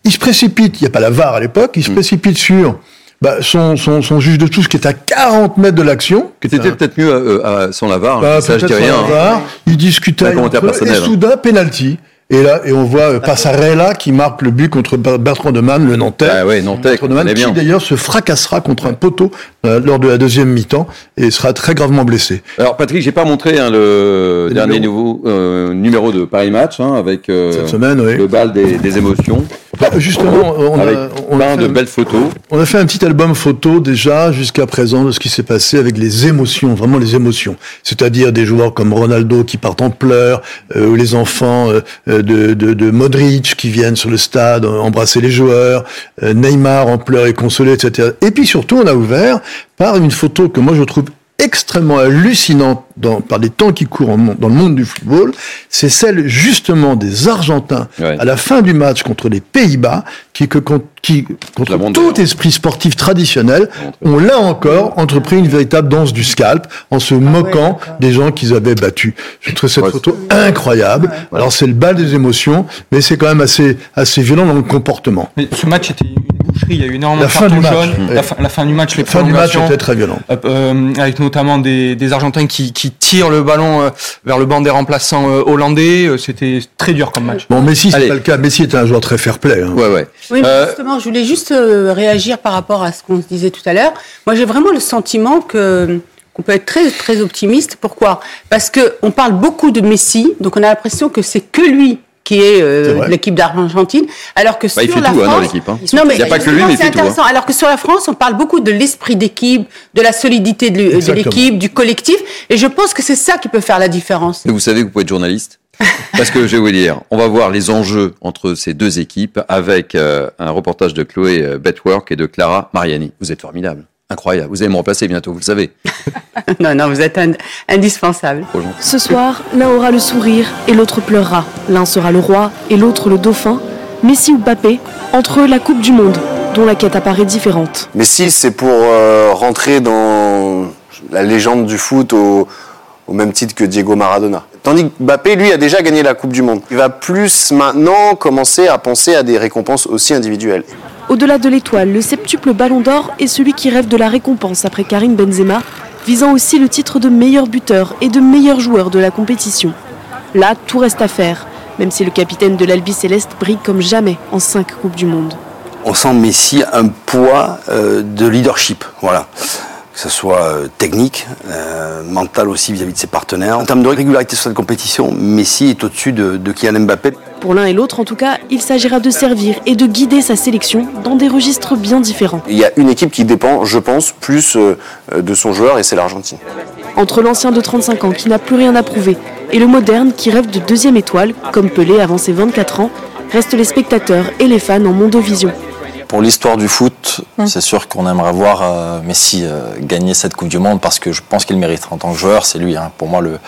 [0.03, 2.79] il se précipite, il n'y a pas la VAR à l'époque, il se précipite sur
[3.21, 6.31] bah, son, son, son juge de touche qui est à 40 mètres de l'action.
[6.39, 8.21] qui était un- peut-être mieux euh, euh, sans la VAR.
[8.21, 8.93] bah, ça, je dis peut-être rien.
[8.95, 9.41] sans la hein.
[9.65, 10.93] Il discutait Un et hein.
[11.03, 11.97] soudain, penalty.
[12.29, 15.61] Et là, et on voit euh, Passarella qui marque le but contre Ber- Bertrand de
[15.61, 16.27] Man, le Nantais.
[16.29, 19.31] Ah ouais, Nantais, Bertrand de Man, qui d'ailleurs se fracassera contre un poteau
[19.65, 22.43] euh, lors de la deuxième mi-temps et sera très gravement blessé.
[22.57, 24.93] Alors Patrick, j'ai pas montré hein, le Le dernier numéro.
[25.03, 28.17] nouveau euh, numéro de Paris Match hein, avec euh, Cette semaine, oui.
[28.17, 29.45] le bal des, des émotions,
[29.79, 32.29] Bah, justement, on avec a, on, a plein fait, de belles photos.
[32.49, 35.77] on a fait un petit album photo déjà jusqu'à présent de ce qui s'est passé
[35.77, 37.55] avec les émotions, vraiment les émotions.
[37.83, 40.41] C'est-à-dire des joueurs comme Ronaldo qui partent en pleurs,
[40.75, 44.65] euh, ou les enfants euh, euh, de, de, de Modric qui viennent sur le stade
[44.65, 45.83] euh, embrasser les joueurs,
[46.23, 48.09] euh, Neymar en pleurs et consolé, etc.
[48.21, 49.39] Et puis surtout, on a ouvert
[49.77, 51.05] par une photo que moi je trouve
[51.39, 55.31] extrêmement hallucinante dans, par les temps qui courent en dans le monde du football,
[55.69, 58.17] c'est celle justement des Argentins Ouais.
[58.19, 60.03] à la fin du match contre les Pays-Bas,
[60.33, 60.57] qui, que,
[61.03, 61.25] qui
[61.55, 63.69] contre tout esprit sportif traditionnel,
[64.03, 68.53] ont là encore entrepris une véritable danse du scalp en se moquant des gens qu'ils
[68.55, 69.13] avaient battus.
[69.41, 71.11] Je trouve cette Ouais, photo incroyable.
[71.33, 74.63] Alors c'est le bal des émotions, mais c'est quand même assez, assez violent dans le
[74.63, 75.29] comportement.
[75.37, 76.15] Mais ce match était une
[76.45, 78.65] boucherie, il y a eu énormément La de fin du match, la, fin, la fin
[78.65, 80.19] du match, les La fin du match était très violente.
[80.31, 83.89] euh, euh, avec notamment des, des Argentins qui, qui tirent le ballon euh,
[84.25, 86.07] vers le banc des remplaçants euh, hollandais.
[86.07, 87.45] Euh, C'était très dur comme match.
[87.49, 88.37] Bon, Messi, c'est pas le cas.
[88.37, 89.61] Messi était un joueur très fair-play.
[89.61, 89.73] Hein.
[89.75, 90.07] Ouais, ouais.
[90.31, 93.51] Oui, mais Euh, justement, je voulais juste réagir par rapport à ce qu'on se disait
[93.51, 93.93] tout à l'heure.
[94.25, 95.99] Moi, j'ai vraiment le sentiment que
[96.33, 97.77] qu'on peut être très très optimiste.
[97.81, 98.19] Pourquoi?
[98.49, 101.99] Parce que on parle beaucoup de Messi, donc on a l'impression que c'est que lui
[102.27, 104.05] qui est, euh, l'équipe d'Argentine,
[104.35, 105.69] alors que Bah, il sur fait la tout, hein, France, dans l'équipe.
[105.69, 105.79] Hein.
[105.93, 106.87] non mais Il y a pas que lui, mais il tout, hein.
[106.87, 107.23] intéressant.
[107.23, 111.13] Alors que sur la France, on parle beaucoup de l'esprit d'équipe, de la solidité de
[111.13, 112.17] l'équipe, du collectif,
[112.49, 114.45] et je pense que c'est ça qui peut faire la différence.
[114.45, 115.59] Et vous savez que vous pouvez être journaliste
[116.17, 119.39] Parce que je vais vous dire, on va voir les enjeux entre ces deux équipes
[119.47, 123.13] avec euh, un reportage de Chloé euh, Betwork et de Clara Mariani.
[123.21, 124.49] Vous êtes formidable, incroyable.
[124.49, 125.71] Vous allez me remplacer bientôt, vous le savez.
[126.59, 128.45] non, non, vous êtes ind- indispensable.
[128.79, 131.43] Ce soir, l'un aura le sourire et l'autre pleurera.
[131.69, 133.59] L'un sera le roi et l'autre le dauphin.
[134.03, 134.79] Messi ou Mbappé,
[135.13, 136.17] entre eux la Coupe du Monde,
[136.53, 137.89] dont la quête apparaît différente.
[137.95, 140.67] Messi, c'est pour euh, rentrer dans
[141.11, 142.47] la légende du foot au,
[143.07, 144.43] au même titre que Diego Maradona.
[144.63, 146.61] Tandis que Mbappé, lui, a déjà gagné la Coupe du Monde.
[146.69, 150.63] Il va plus maintenant commencer à penser à des récompenses aussi individuelles.
[151.09, 154.83] Au-delà de l'étoile, le septuple Ballon d'Or est celui qui rêve de la récompense après
[154.83, 155.61] Karim Benzema,
[156.05, 159.73] visant aussi le titre de meilleur buteur et de meilleur joueur de la compétition.
[160.35, 161.47] Là, tout reste à faire,
[161.79, 165.33] même si le capitaine de l'Albi Céleste brille comme jamais en cinq Coupes du Monde.
[165.85, 169.27] on sent Messi un poids euh, de leadership, voilà.
[169.97, 173.57] Que ce soit euh, technique, euh, mental aussi vis-à-vis de ses partenaires.
[173.57, 177.13] En termes de régularité sur cette compétition, Messi est au-dessus de, de Kylian Mbappé.
[177.39, 180.35] Pour l'un et l'autre, en tout cas, il s'agira de servir et de guider sa
[180.35, 182.43] sélection dans des registres bien différents.
[182.47, 184.77] Il y a une équipe qui dépend, je pense, plus euh,
[185.19, 186.37] de son joueur et c'est l'Argentine.
[186.95, 189.17] Entre l'ancien de 35 ans qui n'a plus rien à prouver
[189.51, 192.91] et le moderne qui rêve de deuxième étoile, comme Pelé avant ses 24 ans,
[193.31, 195.51] restent les spectateurs et les fans en mondovision.
[196.07, 200.47] Pour l'histoire du foot, c'est sûr qu'on aimerait voir euh, Messi euh, gagner cette Coupe
[200.47, 202.45] du Monde parce que je pense qu'il mérite en tant que joueur.
[202.45, 203.39] C'est lui, hein, pour moi, le,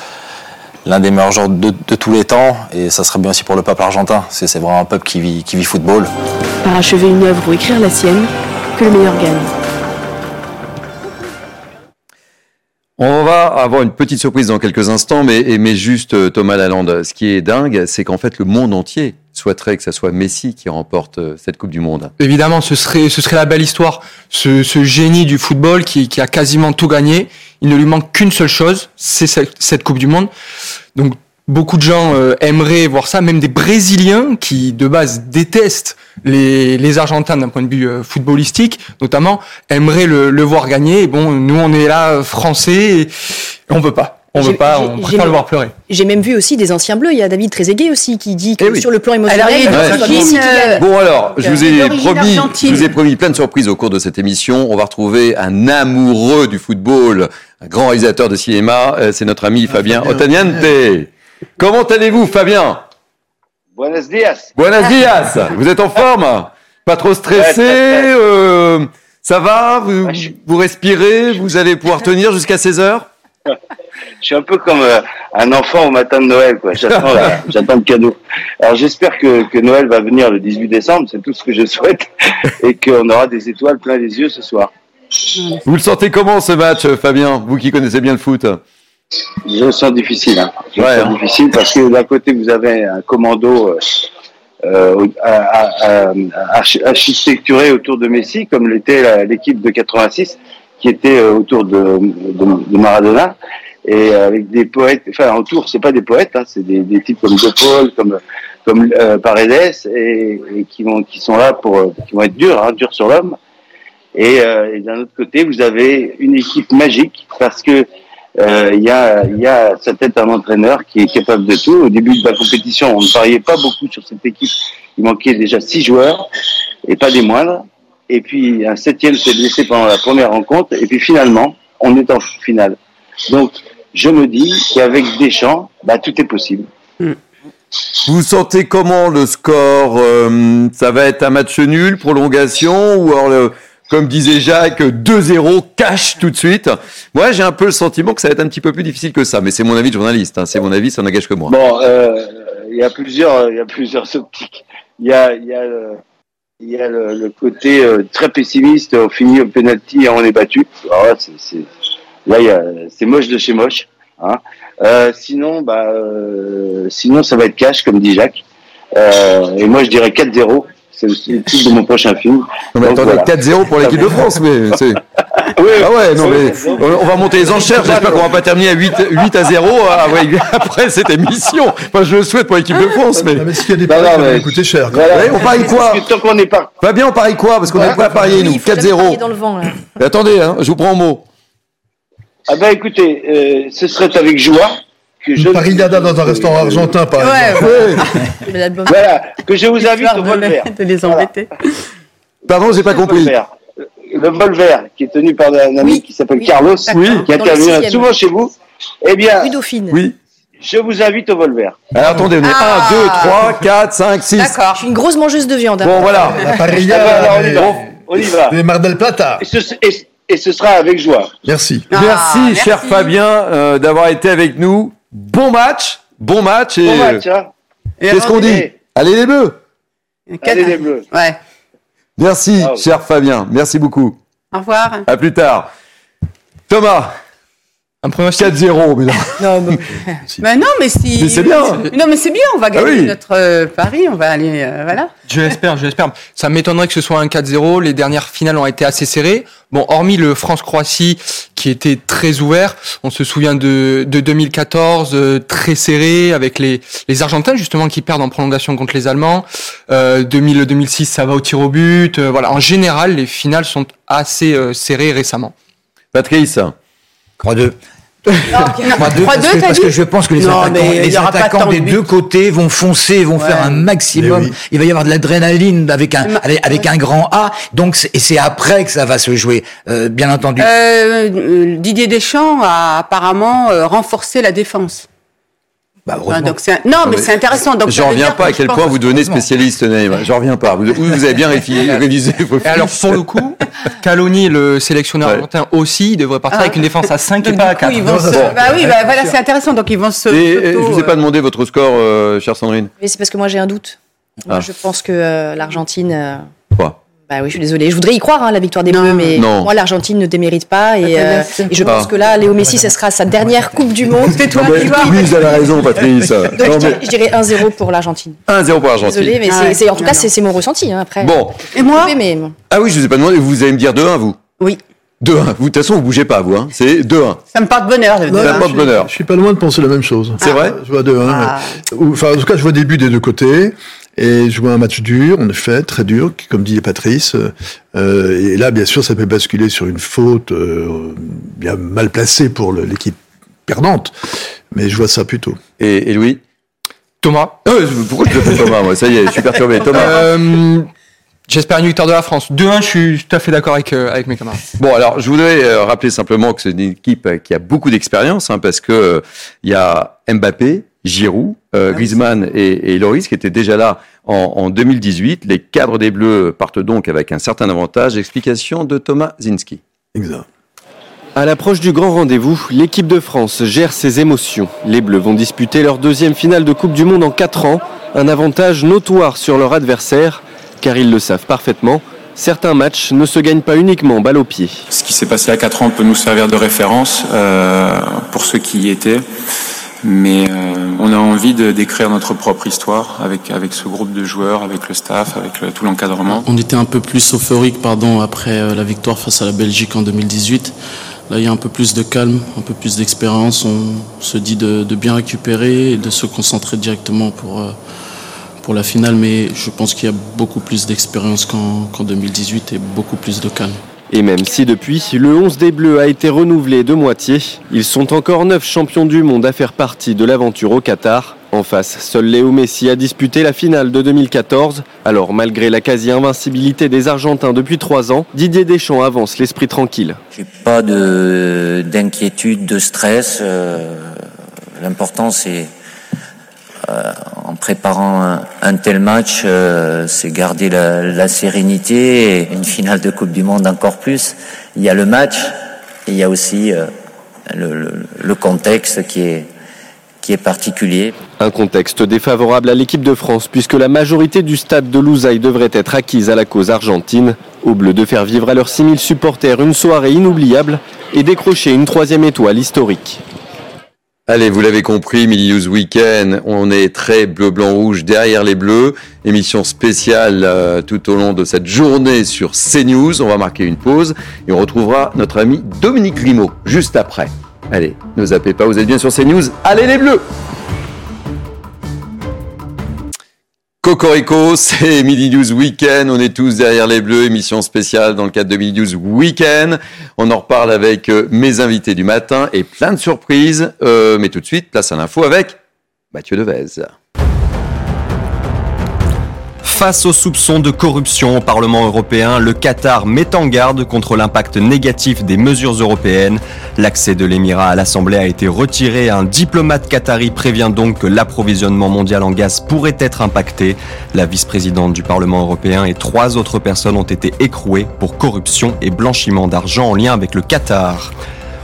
[0.86, 2.58] l'un des meilleurs joueurs de, de tous les temps.
[2.74, 4.26] Et ça serait bien aussi pour le peuple argentin.
[4.30, 6.06] C'est, c'est vraiment un peuple qui vit, qui vit football.
[6.66, 8.26] Parachever une œuvre ou écrire la sienne,
[8.78, 9.40] que le meilleur gagne.
[12.98, 17.04] On va avoir une petite surprise dans quelques instants, mais, mais juste euh, Thomas Lalande,
[17.04, 20.54] ce qui est dingue, c'est qu'en fait le monde entier souhaiterait que ça soit Messi
[20.54, 22.12] qui remporte euh, cette Coupe du Monde.
[22.20, 24.02] Évidemment, ce serait, ce serait la belle histoire.
[24.30, 27.30] Ce, ce génie du football qui, a quasiment tout gagné.
[27.62, 30.28] Il ne lui manque qu'une seule chose, c'est cette, Coupe du Monde.
[30.96, 31.14] Donc,
[31.48, 36.98] beaucoup de gens euh, aimeraient voir ça, même des Brésiliens qui, de base, détestent les,
[36.98, 41.08] Argentins d'un point de vue euh, footballistique, notamment, aimeraient le, le voir gagner.
[41.08, 43.10] Bon, nous, on est là, français, et
[43.70, 44.19] on veut pas.
[44.36, 45.70] On veut pas, on préfère le voir pleurer.
[45.90, 47.12] J'ai même vu aussi des anciens bleus.
[47.14, 48.80] Il y a David Trezeguet aussi qui dit que Eh oui.
[48.80, 50.40] sur le plan émotionnel, Alors, qui gagne.
[50.44, 53.76] euh, Bon alors, je vous ai promis, je vous ai promis plein de surprises au
[53.76, 54.72] cours de cette émission.
[54.72, 57.28] On va retrouver un amoureux du football,
[57.60, 60.12] un grand réalisateur de cinéma, euh, c'est notre ami Fabien Fabien.
[60.12, 60.56] Ottaniente.
[61.58, 62.82] Comment allez-vous Fabien?
[63.76, 64.52] Buenos dias.
[64.56, 66.46] Buenos dias Vous êtes en forme?
[66.86, 67.62] Pas trop stressé?
[67.62, 68.86] Ouais, euh,
[69.22, 69.80] Ça va?
[69.84, 71.34] Vous, Ouais, suis- vous respirez?
[71.34, 73.09] Vous allez pouvoir tenir jusqu'à 16 heures?
[73.46, 73.54] Je
[74.26, 75.02] suis un peu comme euh,
[75.34, 76.74] un enfant au matin de Noël, quoi.
[76.74, 77.14] J'attends,
[77.76, 78.16] le cadeau.
[78.62, 81.66] Alors j'espère que, que Noël va venir le 18 décembre, c'est tout ce que je
[81.66, 82.02] souhaite,
[82.64, 84.72] et qu'on aura des étoiles plein les yeux ce soir.
[85.66, 88.46] Vous le sentez comment ce match, euh, Fabien Vous qui connaissez bien le foot?
[89.48, 90.52] Je le sens difficile, hein.
[90.76, 91.14] Je le Ouais, sens hein.
[91.14, 93.80] difficile parce que d'un côté vous avez un commando euh,
[94.66, 96.14] euh, à- à- à-
[96.60, 100.38] archi- architecturé autour de Messi, comme l'était l'équipe de 86,
[100.80, 103.36] qui était euh, autour de, de, de Maradona,
[103.86, 107.20] et avec des poètes, enfin autour, c'est pas des poètes, hein, c'est des, des types
[107.22, 108.20] comme De Paul, comme
[108.66, 112.36] comme euh, Paredes, et, et qui vont qui sont là pour euh, qui vont être
[112.36, 113.36] durs, hein, durs sur l'homme.
[114.16, 117.86] Et, euh, et d'un autre côté, vous avez une équipe magique parce que
[118.40, 121.56] euh, il y, a, il y a sa tête un entraîneur qui est capable de
[121.56, 121.84] tout.
[121.86, 124.50] Au début de la compétition, on ne pariait pas beaucoup sur cette équipe.
[124.98, 126.28] Il manquait déjà six joueurs
[126.88, 127.66] et pas des moindres.
[128.10, 130.74] Et puis un septième s'est blessé pendant la première rencontre.
[130.74, 132.76] Et puis finalement, on est en finale.
[133.30, 133.52] Donc
[133.94, 136.66] je me dis qu'avec Deschamps, bah, tout est possible.
[138.08, 143.30] Vous sentez comment le score euh, Ça va être un match nul, prolongation, ou alors,
[143.30, 143.52] le-
[143.90, 146.70] comme disait Jacques, 2-0, cash tout de suite?
[147.14, 149.14] Moi, j'ai un peu le sentiment que ça va être un petit peu plus difficile
[149.14, 151.34] que ça, mais c'est mon avis de journaliste, hein, c'est mon avis, ça n'engage que
[151.36, 151.50] moi.
[151.52, 152.26] Bon, euh,
[152.72, 154.66] il y a plusieurs, il y a plusieurs optiques.
[155.00, 155.92] Il y a, il y a, le,
[156.62, 158.94] il y a le, le côté euh, très pessimiste.
[158.94, 160.68] On finit au penalty et on est battu.
[160.92, 161.16] Alors là,
[162.90, 163.88] c'est moche de chez moche.
[164.22, 164.40] Hein.
[164.82, 168.44] Euh, sinon, bah, euh, sinon, ça va être cash, comme dit Jacques.
[168.98, 170.66] Euh, et moi, je dirais 4-0.
[171.00, 172.44] C'est aussi le titre de mon prochain film.
[172.76, 173.24] Non, mais attendez, voilà.
[173.24, 174.94] 4-0 pour l'équipe de France, mais c'est...
[175.58, 177.84] Ah ouais, non mais on on va monter les enchères.
[177.84, 181.68] J'espère qu'on va pas terminer à 8, 8 à 0 ah ouais, après cette émission.
[181.68, 183.36] Enfin, je le souhaite pour l'équipe de France, mais.
[183.36, 184.90] mais s'il y a des Bah paris, non, ça va mais- coûter cher.
[184.94, 185.18] Voilà.
[185.18, 186.72] Ouais, on parie quoi qu'on n'est pas.
[186.82, 188.52] Fabien, on parie quoi Parce qu'on n'est pas à parier, nous.
[188.54, 189.20] Il faut jamais parier 4-0.
[189.20, 189.64] dans le vent, là.
[190.00, 191.24] Mais attendez, hein, je vous prends en mot.
[192.48, 194.70] Ah ben écoutez, euh, ce serait avec joie
[195.26, 195.50] que je.
[195.50, 198.52] Parillada dans un restaurant argentin, par Ouais, exemple.
[198.54, 200.62] L'album- Voilà, que je vous invite au Volver.
[200.66, 201.48] les- de les embêter.
[202.48, 203.26] Pardon, j'ai pas Le compris.
[204.12, 206.76] Le Volver, qui est tenu par un ami Oui, qui s'appelle oui, Carlos.
[206.96, 207.10] Oui.
[207.26, 208.52] qui intervient souvent chez vous.
[209.08, 209.90] Eh bien, Rue Dauphine.
[209.92, 210.16] Oui.
[210.60, 211.70] je vous invite au Volver.
[211.94, 212.88] Alors attendez, on est Ah.
[212.90, 214.38] 1, 2, 3, 4, 5, 6.
[214.38, 214.78] Je D'accord.
[214.78, 215.82] suis une grosse mangeuse de viande.
[215.82, 215.86] hein.
[215.86, 216.32] Bon, voilà.
[216.44, 217.62] La Ah parilla, alors, on y va.
[218.08, 218.50] On y va.
[218.50, 219.38] des Mar del Plata.
[219.42, 221.28] Et ce, et- et ce sera avec joie.
[221.48, 221.84] Merci.
[221.92, 222.88] Ah, merci, cher merci.
[222.88, 224.92] Fabien, euh, d'avoir été avec nous.
[225.12, 226.00] Bon match.
[226.20, 226.78] Bon match.
[226.78, 227.52] Et Bon match, hein.
[228.00, 228.64] Et qu'est-ce qu'on dit
[228.96, 229.54] Allez les bleus.
[230.44, 231.04] Allez les bleus.
[231.12, 231.38] Ouais.
[232.18, 232.78] Merci, Bravo.
[232.78, 233.48] cher Fabien.
[233.50, 234.20] Merci beaucoup.
[234.54, 235.00] Au revoir.
[235.08, 235.72] À plus tard.
[236.68, 237.12] Thomas,
[238.02, 239.14] Un pronostic 4-0, mais là.
[239.42, 239.78] Non, mais-
[240.40, 241.20] Mais non, mais si.
[241.22, 241.60] Mais c'est bien.
[241.98, 242.42] Non, mais c'est bien.
[242.56, 243.02] On va gagner oui.
[243.06, 244.08] notre euh, pari.
[244.10, 244.62] On va aller.
[244.64, 245.10] euh, voilà.
[245.30, 246.12] Je l'espère, je l'espère.
[246.34, 247.82] Ça m'étonnerait que ce soit un 4-0.
[247.84, 249.44] Les dernières finales ont été assez serrées.
[249.74, 251.18] Bon, hormis le France-Croatie
[251.56, 256.80] qui était très ouvert, on se souvient de, de 2014, euh, très serré, avec les,
[257.10, 259.46] les Argentins justement qui perdent en prolongation contre les Allemands.
[259.92, 262.18] Euh, 2000, 2006, ça va au tir au but.
[262.18, 265.54] Euh, voilà, en général, les finales sont assez euh, serrées récemment.
[266.14, 266.58] Patrice.
[267.44, 267.72] 3-2.
[268.26, 268.32] 3-2,
[268.92, 272.68] 3-2 parce, que, je pense que les Non, attaquants, les de des deux côtés vont
[272.70, 273.48] foncer, vont Ouais.
[273.48, 274.44] faire un maximum.
[274.44, 274.52] Oui.
[274.72, 276.28] Il va y avoir de l'adrénaline avec un
[276.64, 277.52] avec, un grand A.
[277.74, 280.62] Donc c'est- et c'est après que ça va se jouer, euh, bien entendu.
[280.62, 285.08] Euh, euh, Didier Deschamps a apparemment euh, renforcé la défense.
[286.08, 287.76] Bah, donc un- Non, mais mais c'est intéressant.
[287.76, 290.18] Donc, Je ça veut reviens pas que à quel point vous devenez spécialiste, Naïm.
[290.24, 290.76] Je reviens pas.
[290.76, 293.56] Vous, vous avez bien réfi- révisé vos alors, pour le coup,
[294.02, 295.36] Caloni, le sélectionneur Ouais.
[295.36, 296.64] argentin aussi, il devrait partir Ah.
[296.64, 297.94] avec une défense à 5 et pas à coup, 4.
[297.94, 298.32] ils vont se...
[298.32, 298.40] Bon.
[298.56, 299.74] Bah oui, bah, voilà, c'est intéressant.
[299.74, 300.30] Donc ils vont se.
[300.30, 302.88] Et, et je vous ai pas euh, demandé votre score, euh, chère Sandrine.
[303.02, 304.00] mais c'est parce que moi j'ai un doute.
[304.48, 304.62] Moi, Ah.
[304.62, 306.12] Je pense que euh, l'Argentine.
[306.12, 306.38] euh,
[306.78, 307.04] Quoi?
[307.30, 307.92] Bah oui, je suis désolée.
[307.92, 309.62] Je voudrais y croire, hein, la victoire des Bleus, mais Non.
[309.62, 310.98] moi, l'Argentine ne démérite pas.
[310.98, 311.86] Et, Attends, euh, et je Ah.
[311.86, 314.32] pense que là, Léo Messi, ce sera sa dernière Coupe du Monde.
[314.36, 314.98] C'est toi qui vois.
[315.12, 316.30] oui, vous avez raison, Patrice.
[316.30, 318.34] Donc, Non, je, mais dirais, je dirais 1-0 pour l'Argentine.
[318.48, 319.20] 1-0 pour l'Argentine.
[319.22, 319.74] Désolée, mais Ah c'est- ouais.
[319.76, 320.92] c'est, en tout cas, Non, c'est, c'est mon ressenti.
[320.92, 321.24] Hein, après.
[321.24, 321.50] Bon.
[321.76, 322.36] Et moi Oui, mais
[322.72, 323.38] Ah oui, je vous ai pas demandé.
[323.38, 324.80] Vous allez me dire 2-1, vous Oui.
[325.22, 325.54] 2-1.
[325.60, 326.56] Vous, de toute façon, vous bougez pas, vous.
[326.56, 326.68] Hein.
[326.72, 327.38] C'est 2-1.
[327.54, 328.20] Ça me porte bonheur.
[328.20, 328.56] Le Non, Ça deux, hein.
[328.60, 329.06] porte bonheur.
[329.08, 330.34] Je suis pas loin de penser la même chose.
[330.40, 331.28] C'est vrai Je vois 2-1.
[331.30, 331.60] Ah.
[332.12, 333.74] Enfin, en tout cas, je vois des buts des deux côtés.
[334.22, 337.38] Et je vois un match dur, en effet, très dur, comme dit Patrice.
[337.96, 341.16] Euh, et là, bien sûr, ça peut basculer sur une faute euh,
[341.56, 343.16] bien mal placée pour l'équipe
[343.66, 344.12] perdante.
[344.76, 345.56] Mais je vois ça plutôt.
[345.80, 346.40] Et, et Louis?
[347.22, 347.50] Thomas.
[347.70, 348.94] Euh, Pourquoi je te fais Thomas moi?
[348.98, 349.80] Ça y est, je suis perturbé.
[349.86, 350.06] Thomas.
[350.06, 350.82] Euh,
[351.48, 352.52] J'espère une victoire de la France.
[352.52, 354.60] 2-1, je suis tout à fait d'accord avec, euh, avec mes camarades.
[354.80, 357.90] Bon, alors, je voudrais euh, rappeler simplement que c'est une équipe euh, qui a beaucoup
[357.90, 359.22] d'expérience, hein, parce que euh,
[359.64, 364.54] il y a Mbappé, Giroud, euh, Griezmann et, et Loris qui étaient déjà là en,
[364.56, 365.46] en 2018.
[365.46, 368.18] Les cadres des Bleus partent donc avec un certain avantage.
[368.18, 369.82] Explication de Thomas Zinski.
[370.16, 370.46] Exact.
[371.36, 374.68] À l'approche du grand rendez-vous, l'équipe de France gère ses émotions.
[374.86, 377.80] Les Bleus vont disputer leur deuxième finale de Coupe du Monde en 4 ans,
[378.16, 380.42] un avantage notoire sur leur adversaire,
[380.82, 382.02] car ils le savent parfaitement,
[382.34, 384.70] certains matchs ne se gagnent pas uniquement balle au pied.
[384.90, 388.00] Ce qui s'est passé à 4 ans peut nous servir de référence euh,
[388.32, 389.20] pour ceux qui y étaient.
[390.04, 394.24] Mais euh, on a envie de d'écrire notre propre histoire avec avec ce groupe de
[394.24, 396.44] joueurs, avec le staff, avec tout l'encadrement.
[396.48, 399.96] On était un peu plus euphorique pardon, après euh, la victoire face à la Belgique
[399.96, 400.74] en 2018.
[401.30, 403.64] Là, il y a un peu plus de calme, un peu plus d'expérience.
[403.64, 407.72] On se dit de, de bien récupérer et de se concentrer directement pour, euh,
[408.64, 409.16] pour la finale.
[409.16, 413.42] Mais je pense qu'il y a beaucoup plus d'expérience qu'en qu'en 2018 et beaucoup plus
[413.42, 413.74] de calme.
[414.12, 417.38] Et même si depuis, le 11 des Bleus a été renouvelé de moitié,
[417.72, 421.38] ils sont encore 9 champions du monde à faire partie de l'aventure au Qatar.
[421.52, 424.84] En face, seul Léo Messi a disputé la finale de 2014.
[425.06, 430.16] Alors malgré la quasi-invincibilité des Argentins depuis 3 ans, Didier Deschamps avance l'esprit tranquille.
[430.64, 433.40] Pas de d'inquiétude, de stress.
[433.42, 433.96] euh,
[434.82, 435.68] L'important, c'est
[436.90, 437.14] euh,
[437.46, 443.44] en préparant un, tel match, euh, c'est garder la, sérénité une finale de Coupe du
[443.44, 444.36] Monde encore plus.
[444.76, 445.36] Il y a le match
[446.08, 446.86] et il y a aussi euh,
[447.54, 451.14] le, contexte qui est particulier.
[451.40, 455.72] Un contexte défavorable à l'équipe de France puisque la majorité du stade de Lousail devrait
[455.74, 457.36] être acquise à la cause argentine.
[457.64, 460.80] Aux Bleus de faire vivre à leurs 6000 supporters une soirée inoubliable
[461.14, 463.20] et décrocher une troisième étoile historique.
[464.32, 468.54] Allez, vous l'avez compris, Mini News Weekend, on est très bleu, blanc, rouge derrière les
[468.54, 468.94] bleus.
[469.26, 473.24] Émission spéciale euh, tout au long de cette journée sur CNews.
[473.24, 474.14] On va marquer une pause
[474.48, 477.28] et on retrouvera notre ami Dominique Grimaud juste après.
[477.72, 479.46] Allez, ne zappez pas, vous êtes bien sur CNews.
[479.64, 480.22] Allez les bleus
[483.82, 486.10] Cocorico, c'est Midi News Weekend.
[486.10, 487.24] On est tous derrière les bleus.
[487.24, 489.80] Émission spéciale dans le cadre de Midi News Weekend.
[490.18, 493.74] On en reparle avec euh, mes invités du matin et plein de surprises.
[493.82, 495.58] Euh, mais tout de suite, place à l'info avec
[496.14, 496.66] Mathieu Devez.
[499.80, 504.58] Face aux soupçons de corruption au Parlement européen, le Qatar met en garde contre l'impact
[504.58, 506.42] négatif des mesures européennes.
[506.78, 509.10] L'accès de l'Émirat à l'Assemblée a été retiré.
[509.10, 513.78] Un diplomate qatari prévient donc que l'approvisionnement mondial en gaz pourrait être impacté.
[514.14, 518.90] La vice-présidente du Parlement européen et trois autres personnes ont été écrouées pour corruption et
[518.90, 521.14] blanchiment d'argent en lien avec le Qatar.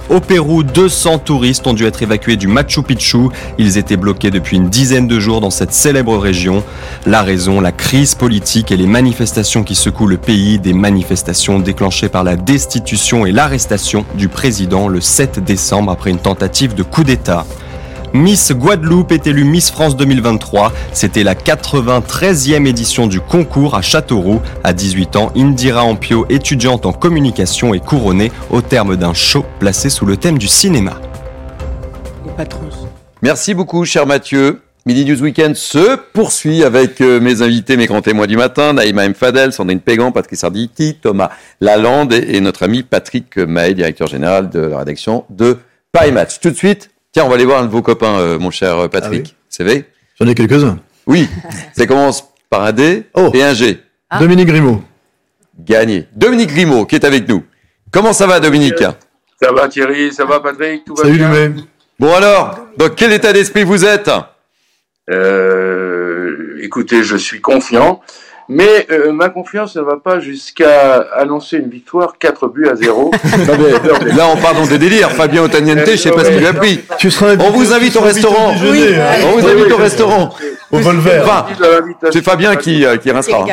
[0.07, 3.29] Au Pérou, 200 touristes ont dû être évacués du Machu Picchu.
[3.57, 6.63] Ils étaient bloqués depuis une dizaine de jours dans cette célèbre région.
[7.07, 12.09] La raison, la crise politique et les manifestations qui secouent le pays, des manifestations déclenchées
[12.09, 17.03] par la destitution et l'arrestation du président le 7 décembre après une tentative de coup
[17.03, 17.45] d'État.
[18.15, 20.71] Miss Guadeloupe est élue Miss France 2023.
[20.93, 24.41] C'était la 93e édition du concours à Châteauroux.
[24.63, 29.89] À 18 ans, Indira Ampio, étudiante en communication, est couronnée au terme d'un show placé
[29.89, 31.01] sous le thème du cinéma.
[33.21, 34.61] Merci beaucoup, cher Mathieu.
[34.85, 39.03] Midi News Weekend se poursuit avec euh, mes invités, mes grands témoins du matin, Naïma
[39.03, 39.13] M.
[39.13, 44.49] Fadel, Sandrine Pégan, Patrick Sarditi, Thomas Lalande et, et notre ami Patrick Maé, directeur général
[44.49, 45.57] de la rédaction de
[45.91, 46.39] Paris Match.
[46.39, 48.77] Tout de suite, tiens, on va aller voir un de vos copains, euh, mon cher
[48.77, 49.37] euh, Patrick.
[49.47, 49.85] C'est vrai?
[50.19, 50.79] J'en ai quelques-uns.
[51.07, 51.29] Oui,
[51.71, 53.79] ça commence par un D et un G.
[54.19, 54.83] Dominique Grimaud.
[55.57, 56.09] Gagné.
[56.13, 57.43] Dominique Grimaud, qui est avec nous.
[57.89, 58.83] Comment ça va, Dominique?
[59.41, 61.31] Ça va Thierry, ça va Patrick, tout va Salut, bien?
[61.31, 61.61] Lumé.
[61.97, 64.11] Bon alors, dans quel état d'esprit vous êtes?
[65.09, 68.01] Euh, écoutez, je suis confiant,
[68.47, 73.11] mais euh, ma confiance ne va pas jusqu'à annoncer une victoire 4 buts à 0.
[74.15, 75.11] Là, on parle donc de délire.
[75.11, 76.81] Fabien Otaniente, je sais pas ce qu'il a pris.
[77.39, 78.53] on vous invite au restaurant.
[78.53, 79.13] déjeuner, hein.
[79.25, 80.35] On vous invite oui, au restaurant.
[80.71, 81.21] Au Volver.
[81.23, 81.45] Enfin,
[82.11, 83.45] c'est Fabien qui, euh, qui rincera.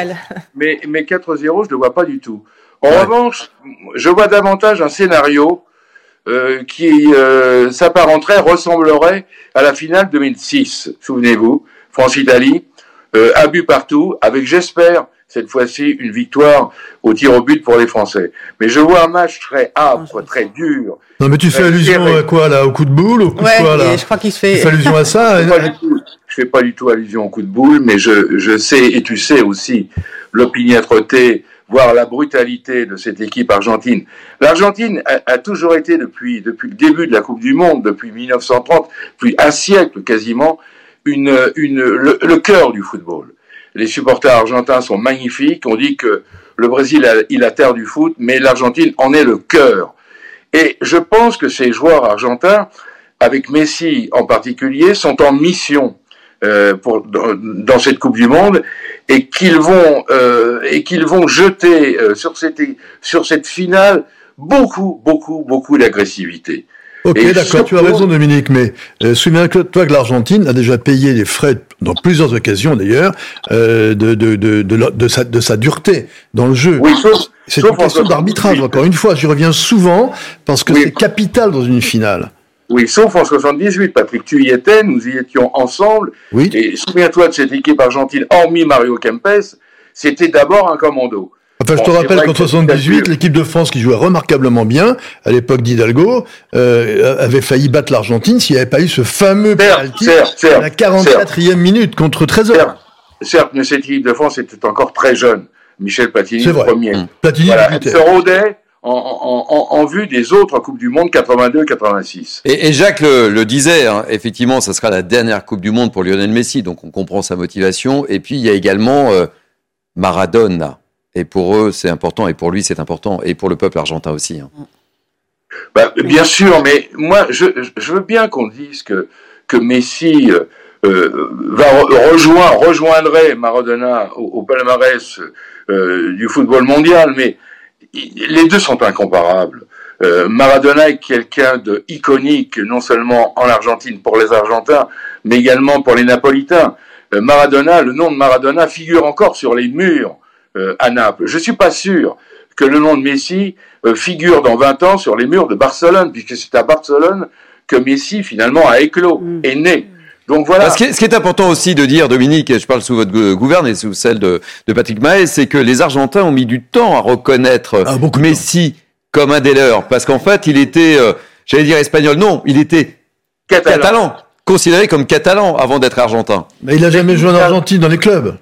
[0.55, 2.44] Mais, mais 4-0, je ne le vois pas du tout.
[2.83, 3.50] En revanche,
[3.94, 5.64] je vois davantage un scénario
[6.28, 10.94] euh, qui euh, s'apparenterait, ressemblerait à la finale 2006.
[11.00, 12.64] Souvenez-vous, France-Italie,
[13.16, 16.72] euh, un but partout, avec j'espère cette fois-ci une victoire
[17.03, 18.33] au tir au but pour les Français.
[18.61, 20.98] Mais je vois un match très âpre, très dur.
[21.20, 22.18] Non, mais tu fais allusion serré.
[22.18, 24.05] à quoi, là Au coup de boule Au coup Ouais, de quoi, là et je
[24.05, 26.35] crois qu'il se fait- Tu fais allusion à ça Je fais pas du tout- je
[26.35, 29.16] fais pas du tout allusion au coup de boule, mais je, je sais, et tu
[29.16, 29.88] sais aussi,
[30.53, 34.05] l'opiniâtreté, voire la brutalité de cette équipe argentine.
[34.40, 38.11] L'Argentine a, a toujours été, depuis, depuis le début de la Coupe du Monde, depuis
[38.12, 40.59] 1930, depuis un siècle quasiment,
[41.05, 43.35] une, une, le, le cœur du football.
[43.75, 45.65] Les supporters argentins sont magnifiques.
[45.67, 46.25] On dit que
[46.57, 49.95] le Brésil a, il a terre du foot, mais l'Argentine en est le cœur.
[50.53, 52.69] Et je pense que ces joueurs argentins,
[53.21, 55.97] avec Messi en particulier, sont en mission
[56.45, 58.62] euh, pour, dans, dans cette Coupe du Monde
[59.09, 62.61] et qu'ils vont euh, et qu'ils vont jeter euh, sur cette
[63.01, 64.05] sur cette finale
[64.37, 66.67] beaucoup, beaucoup, beaucoup d'agressivité.
[67.05, 71.25] Ok, d'accord, tu as raison Dominique, mais euh, souviens-toi que l'Argentine a déjà payé les
[71.25, 73.12] frais, dans plusieurs occasions d'ailleurs,
[73.51, 76.79] euh, de, de, de, de, la- de sa, de sa dureté dans le jeu.
[76.81, 76.93] Oui,
[77.49, 78.09] c'est une en question 78.
[78.09, 80.12] d'arbitrage, encore une fois, j'y reviens souvent,
[80.45, 82.31] parce que c'est capital dans une finale.
[82.69, 86.12] Oui, sauf en 78, Patrick, tu y étais, nous y étions ensemble.
[86.33, 86.49] Oui.
[86.55, 89.29] Et souviens-toi de cette équipe argentine, hormis Mario Kempes,
[89.93, 91.33] c'était d'abord un commando.
[91.62, 94.96] Enfin, je Bon, te rappelle qu'en que 78, l'équipe de France, qui jouait remarquablement bien,
[95.25, 99.55] à l'époque d'Hidalgo, euh, avait failli battre l'Argentine s'il n'y avait pas eu ce fameux
[99.57, 102.57] penalty certes, certes, à la 44e minute contre Trésor.
[103.20, 105.46] Certes, mais cette équipe de France était encore très jeune.
[105.79, 106.92] Michel Platini, C'est le premier.
[107.20, 111.11] Platini Voilà, elle se rôdait en, en- en- en vue des autres Coupes du Monde
[111.11, 112.40] 82-86.
[112.44, 115.92] Et, et Jacques le, le disait, hein, effectivement, ça sera la dernière Coupe du Monde
[115.92, 118.07] pour Lionel Messi, donc on comprend sa motivation.
[118.09, 119.27] Et puis il y a également euh,
[119.96, 120.79] Maradona.
[121.14, 124.12] Et pour eux, c'est important, et pour lui, c'est important, et pour le peuple argentin
[124.12, 124.40] aussi.
[124.40, 124.51] hein.
[125.75, 127.46] Bah, bien sûr, mais moi, je,
[127.92, 129.09] veux bien qu'on dise que,
[129.46, 130.44] que Messi euh,
[130.87, 135.20] euh, va re- rejoindre, rejoindrait Maradona au, palmarès
[135.68, 137.37] euh, du football mondial, mais
[137.92, 139.64] les deux sont incomparables.
[140.29, 144.88] Maradona est quelqu'un de iconique, non seulement en Argentine pour les Argentins,
[145.25, 146.75] mais également pour les Napolitains.
[147.12, 150.16] Maradona, le nom de Maradona figure encore sur les murs
[150.79, 151.25] à Naples.
[151.27, 152.17] Je suis pas sûr
[152.57, 153.55] que le nom de Messi
[153.87, 157.29] euh, figure dans 20 ans sur les murs de Barcelone, puisque c'est à Barcelone
[157.67, 159.88] que Messi finalement a éclos, est né.
[160.29, 160.71] Donc voilà.
[160.71, 163.67] Ce qui est important aussi de dire, Dominique, et je parle sous votre gou- gouverne
[163.67, 166.95] et sous celle de, de Patrick Mahé, c'est que les Argentins ont mis du temps
[166.97, 167.83] à reconnaître
[168.21, 168.75] Messi
[169.11, 169.88] comme un des leurs.
[169.88, 171.12] Parce qu'en fait, il était, euh,
[171.47, 172.99] j'allais dire espagnol, non, il était
[173.49, 174.15] catalan.
[174.45, 176.47] considéré comme catalan avant d'être argentin.
[176.62, 178.37] Mais il a jamais joué en Argentine dans les clubs.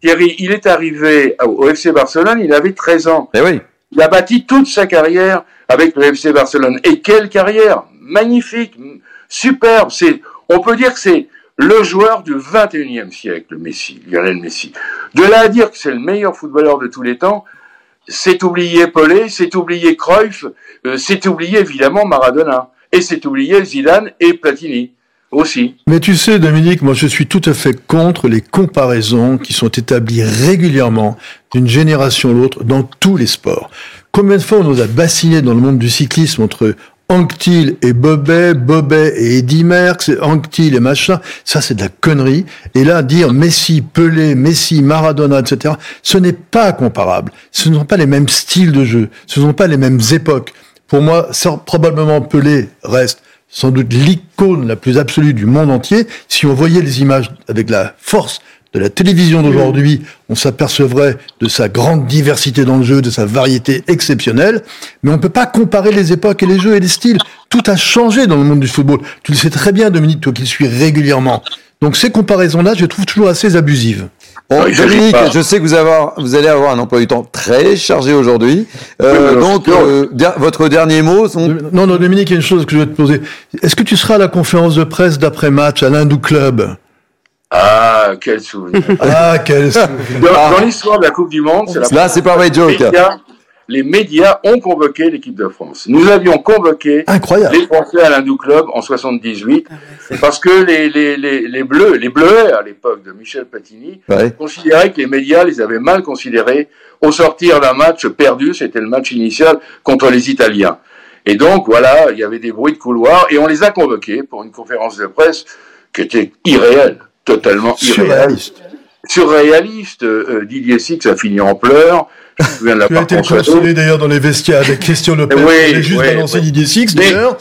[0.00, 3.30] Thierry, il est arrivé au FC Barcelone, il avait 13 ans.
[3.34, 3.60] Eh oui.
[3.90, 6.78] Il a bâti toute sa carrière avec le FC Barcelone.
[6.84, 8.78] Et quelle carrière Magnifique,
[9.28, 9.90] superbe.
[9.90, 14.72] C'est, on peut dire que c'est le joueur du 21e siècle, Messi, Lionel Messi.
[15.14, 17.44] De là à dire que c'est le meilleur footballeur de tous les temps,
[18.06, 20.46] c'est oublier Pelé, c'est oublier Cruyff,
[20.86, 22.70] euh, c'est oublier évidemment Maradona.
[22.92, 24.92] Et c'est oublier Zidane et Platini
[25.86, 29.68] Mais tu sais, Dominique, moi je suis tout à fait contre les comparaisons qui sont
[29.68, 31.18] établies régulièrement
[31.52, 33.70] d'une génération à l'autre dans tous les sports.
[34.10, 36.74] Combien de fois on nous a bassiné dans le monde du cyclisme entre
[37.10, 42.44] Anquetil et Bobet, Bobet et Eddy Merckx, Anquetil et machin, ça c'est de la connerie.
[42.74, 47.32] Et là, dire Messi, Pelé, Messi, Maradona, etc., ce n'est pas comparable.
[47.50, 50.00] Ce ne sont pas les mêmes styles de jeu, ce ne sont pas les mêmes
[50.12, 50.52] époques.
[50.86, 56.06] Pour moi, ça, probablement Pelé reste sans doute l'icône la plus absolue du monde entier.
[56.28, 58.40] Si on voyait les images avec la force
[58.74, 63.24] de la télévision d'aujourd'hui, on s'apercevrait de sa grande diversité dans le jeu, de sa
[63.24, 64.62] variété exceptionnelle.
[65.02, 67.18] Mais on ne peut pas comparer les époques et les jeux et les styles.
[67.48, 69.00] Tout a changé dans le monde du football.
[69.22, 71.42] Tu le sais très bien, Dominique, toi qui le suis régulièrement.
[71.80, 74.08] Donc ces comparaisons-là, je les trouve toujours assez abusives.
[74.50, 77.76] Bon, Dominique, je sais que vous, avoir- vous allez avoir un emploi du temps très
[77.76, 78.66] chargé aujourd'hui.
[79.02, 81.26] Euh, Oui, donc, euh, der- votre dernier mot.
[81.72, 83.20] Non, non, Dominique, il y a une chose que je vais te poser.
[83.62, 86.76] Est-ce que tu seras à la conférence de presse d'après-match à l'Hindou Club?
[87.50, 88.82] Ah, quel souvenir.
[89.00, 89.70] Ah, quel
[90.22, 92.82] Dans, dans l'histoire de la Coupe du Monde, c'est la Là, c'est pas vrai, joke.
[93.70, 95.86] Les médias ont convoqué l'équipe de France.
[95.88, 97.54] Nous avions convoqué Incroyable.
[97.54, 99.66] les Français à l'Hindou Club en 78
[100.20, 104.30] parce que les, les, les, les Bleus, les Bleuets à l'époque de Michel Platini, Ouais.
[104.36, 106.68] considéraient que les médias les avaient mal considérés
[107.02, 110.78] au sortir d'un match perdu, c'était le match initial contre les Italiens.
[111.26, 114.22] Et donc, voilà, il y avait des bruits de couloir et on les a convoqués
[114.22, 115.44] pour une conférence de presse
[115.92, 118.06] qui était irréelle, totalement irréelle.
[118.38, 118.62] Surréaliste.
[119.06, 122.08] Surréaliste, euh, Didier Six a fini en pleurs.
[122.40, 125.16] Je me souviens de la Tu as été consolé d'ailleurs dans les vestiaires avec Christian
[125.16, 125.34] Lopez.
[125.36, 126.44] Oui, Il a juste oui, balancé oui.
[126.44, 127.36] Didier Six Mais- d'ailleurs.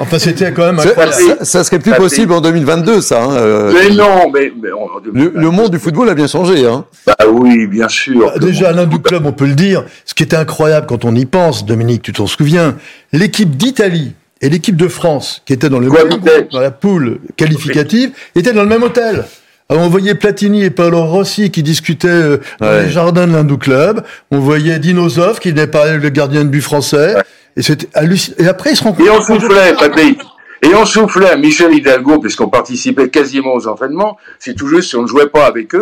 [0.00, 1.14] Enfin, c'était quand même Ça, incroyable.
[1.38, 3.22] ça- ça serait plus Ça, possible en 2022, ça.
[3.22, 6.66] hein, euh, Mais non, mais, mais on- le, le monde du football a bien changé.
[6.66, 6.84] Hein.
[7.06, 8.32] bah oui, bien sûr.
[8.34, 9.84] Ah, Déjà, à l'Hindou Club, on peut le dire.
[10.04, 12.76] Ce qui était incroyable quand on y pense, Dominique, tu t'en souviens,
[13.12, 17.20] l'équipe d'Italie et l'équipe de France, qui étaient dans le même groupe, dans la poule
[17.36, 19.24] qualificative, étaient dans le même hôtel.
[19.72, 22.82] Alors, on voyait Platini et Paolo Rossi qui discutaient euh, dans Ouais.
[22.84, 24.02] les jardins de l'Hindou Club.
[24.30, 27.14] On voyait Dinosov qui venait parler le gardien de but français.
[27.56, 28.36] Et c'était hallucinant.
[28.38, 29.10] Et après, ils se Et rencontrent.
[29.18, 30.20] on soufflait, Patrick.
[30.62, 34.18] Et on soufflait à Michel Hidalgo, puisqu'on participait quasiment aux entraînements.
[34.38, 35.80] C'est tout juste si on ne jouait pas avec eux.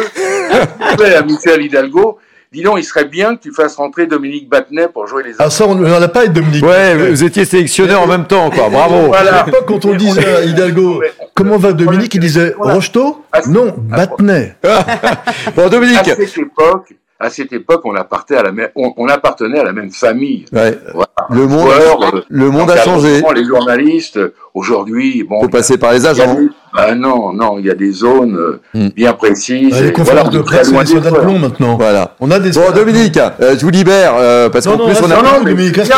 [0.81, 2.19] On soufflait à Michel Hidalgo.
[2.53, 5.51] Dis donc, il serait bien que tu fasses rentrer Dominique Battenet pour jouer les Ah,
[5.51, 6.65] ça, on n'en a pas avec Dominique.
[6.65, 8.69] Ouais, vous étiez sélectionné en même temps, quoi.
[8.69, 9.07] Bravo.
[9.07, 9.43] Voilà.
[9.43, 11.01] À l'époque, quand on disait à Hidalgo,
[11.33, 13.25] comment va Dominique, il disait Rocheteau?
[13.47, 14.57] Non, Battenet.
[15.55, 15.99] Bon, Dominique.
[15.99, 19.65] À cette époque, à cette époque, on appartenait à la même, on, on appartenait à
[19.65, 20.47] la même famille.
[20.53, 20.79] Ouais.
[20.95, 21.09] Voilà.
[21.29, 23.23] Le monde, euh, le monde a changé.
[23.37, 24.19] Les journalistes,
[24.55, 25.43] aujourd'hui, bon.
[25.43, 26.35] Faut passer par les agents.
[26.35, 28.89] des- bah non, non, il y a des zones euh, Hmm.
[28.95, 29.75] bien précises.
[29.77, 31.21] Ah, les conférences voilà, de on presse, de frères.
[31.21, 31.77] plomb maintenant.
[31.77, 32.15] Voilà.
[32.21, 34.97] On a des Bon, Dominique, euh, je vous libère euh, parce Non, qu'en non, plus
[35.05, 35.17] on a.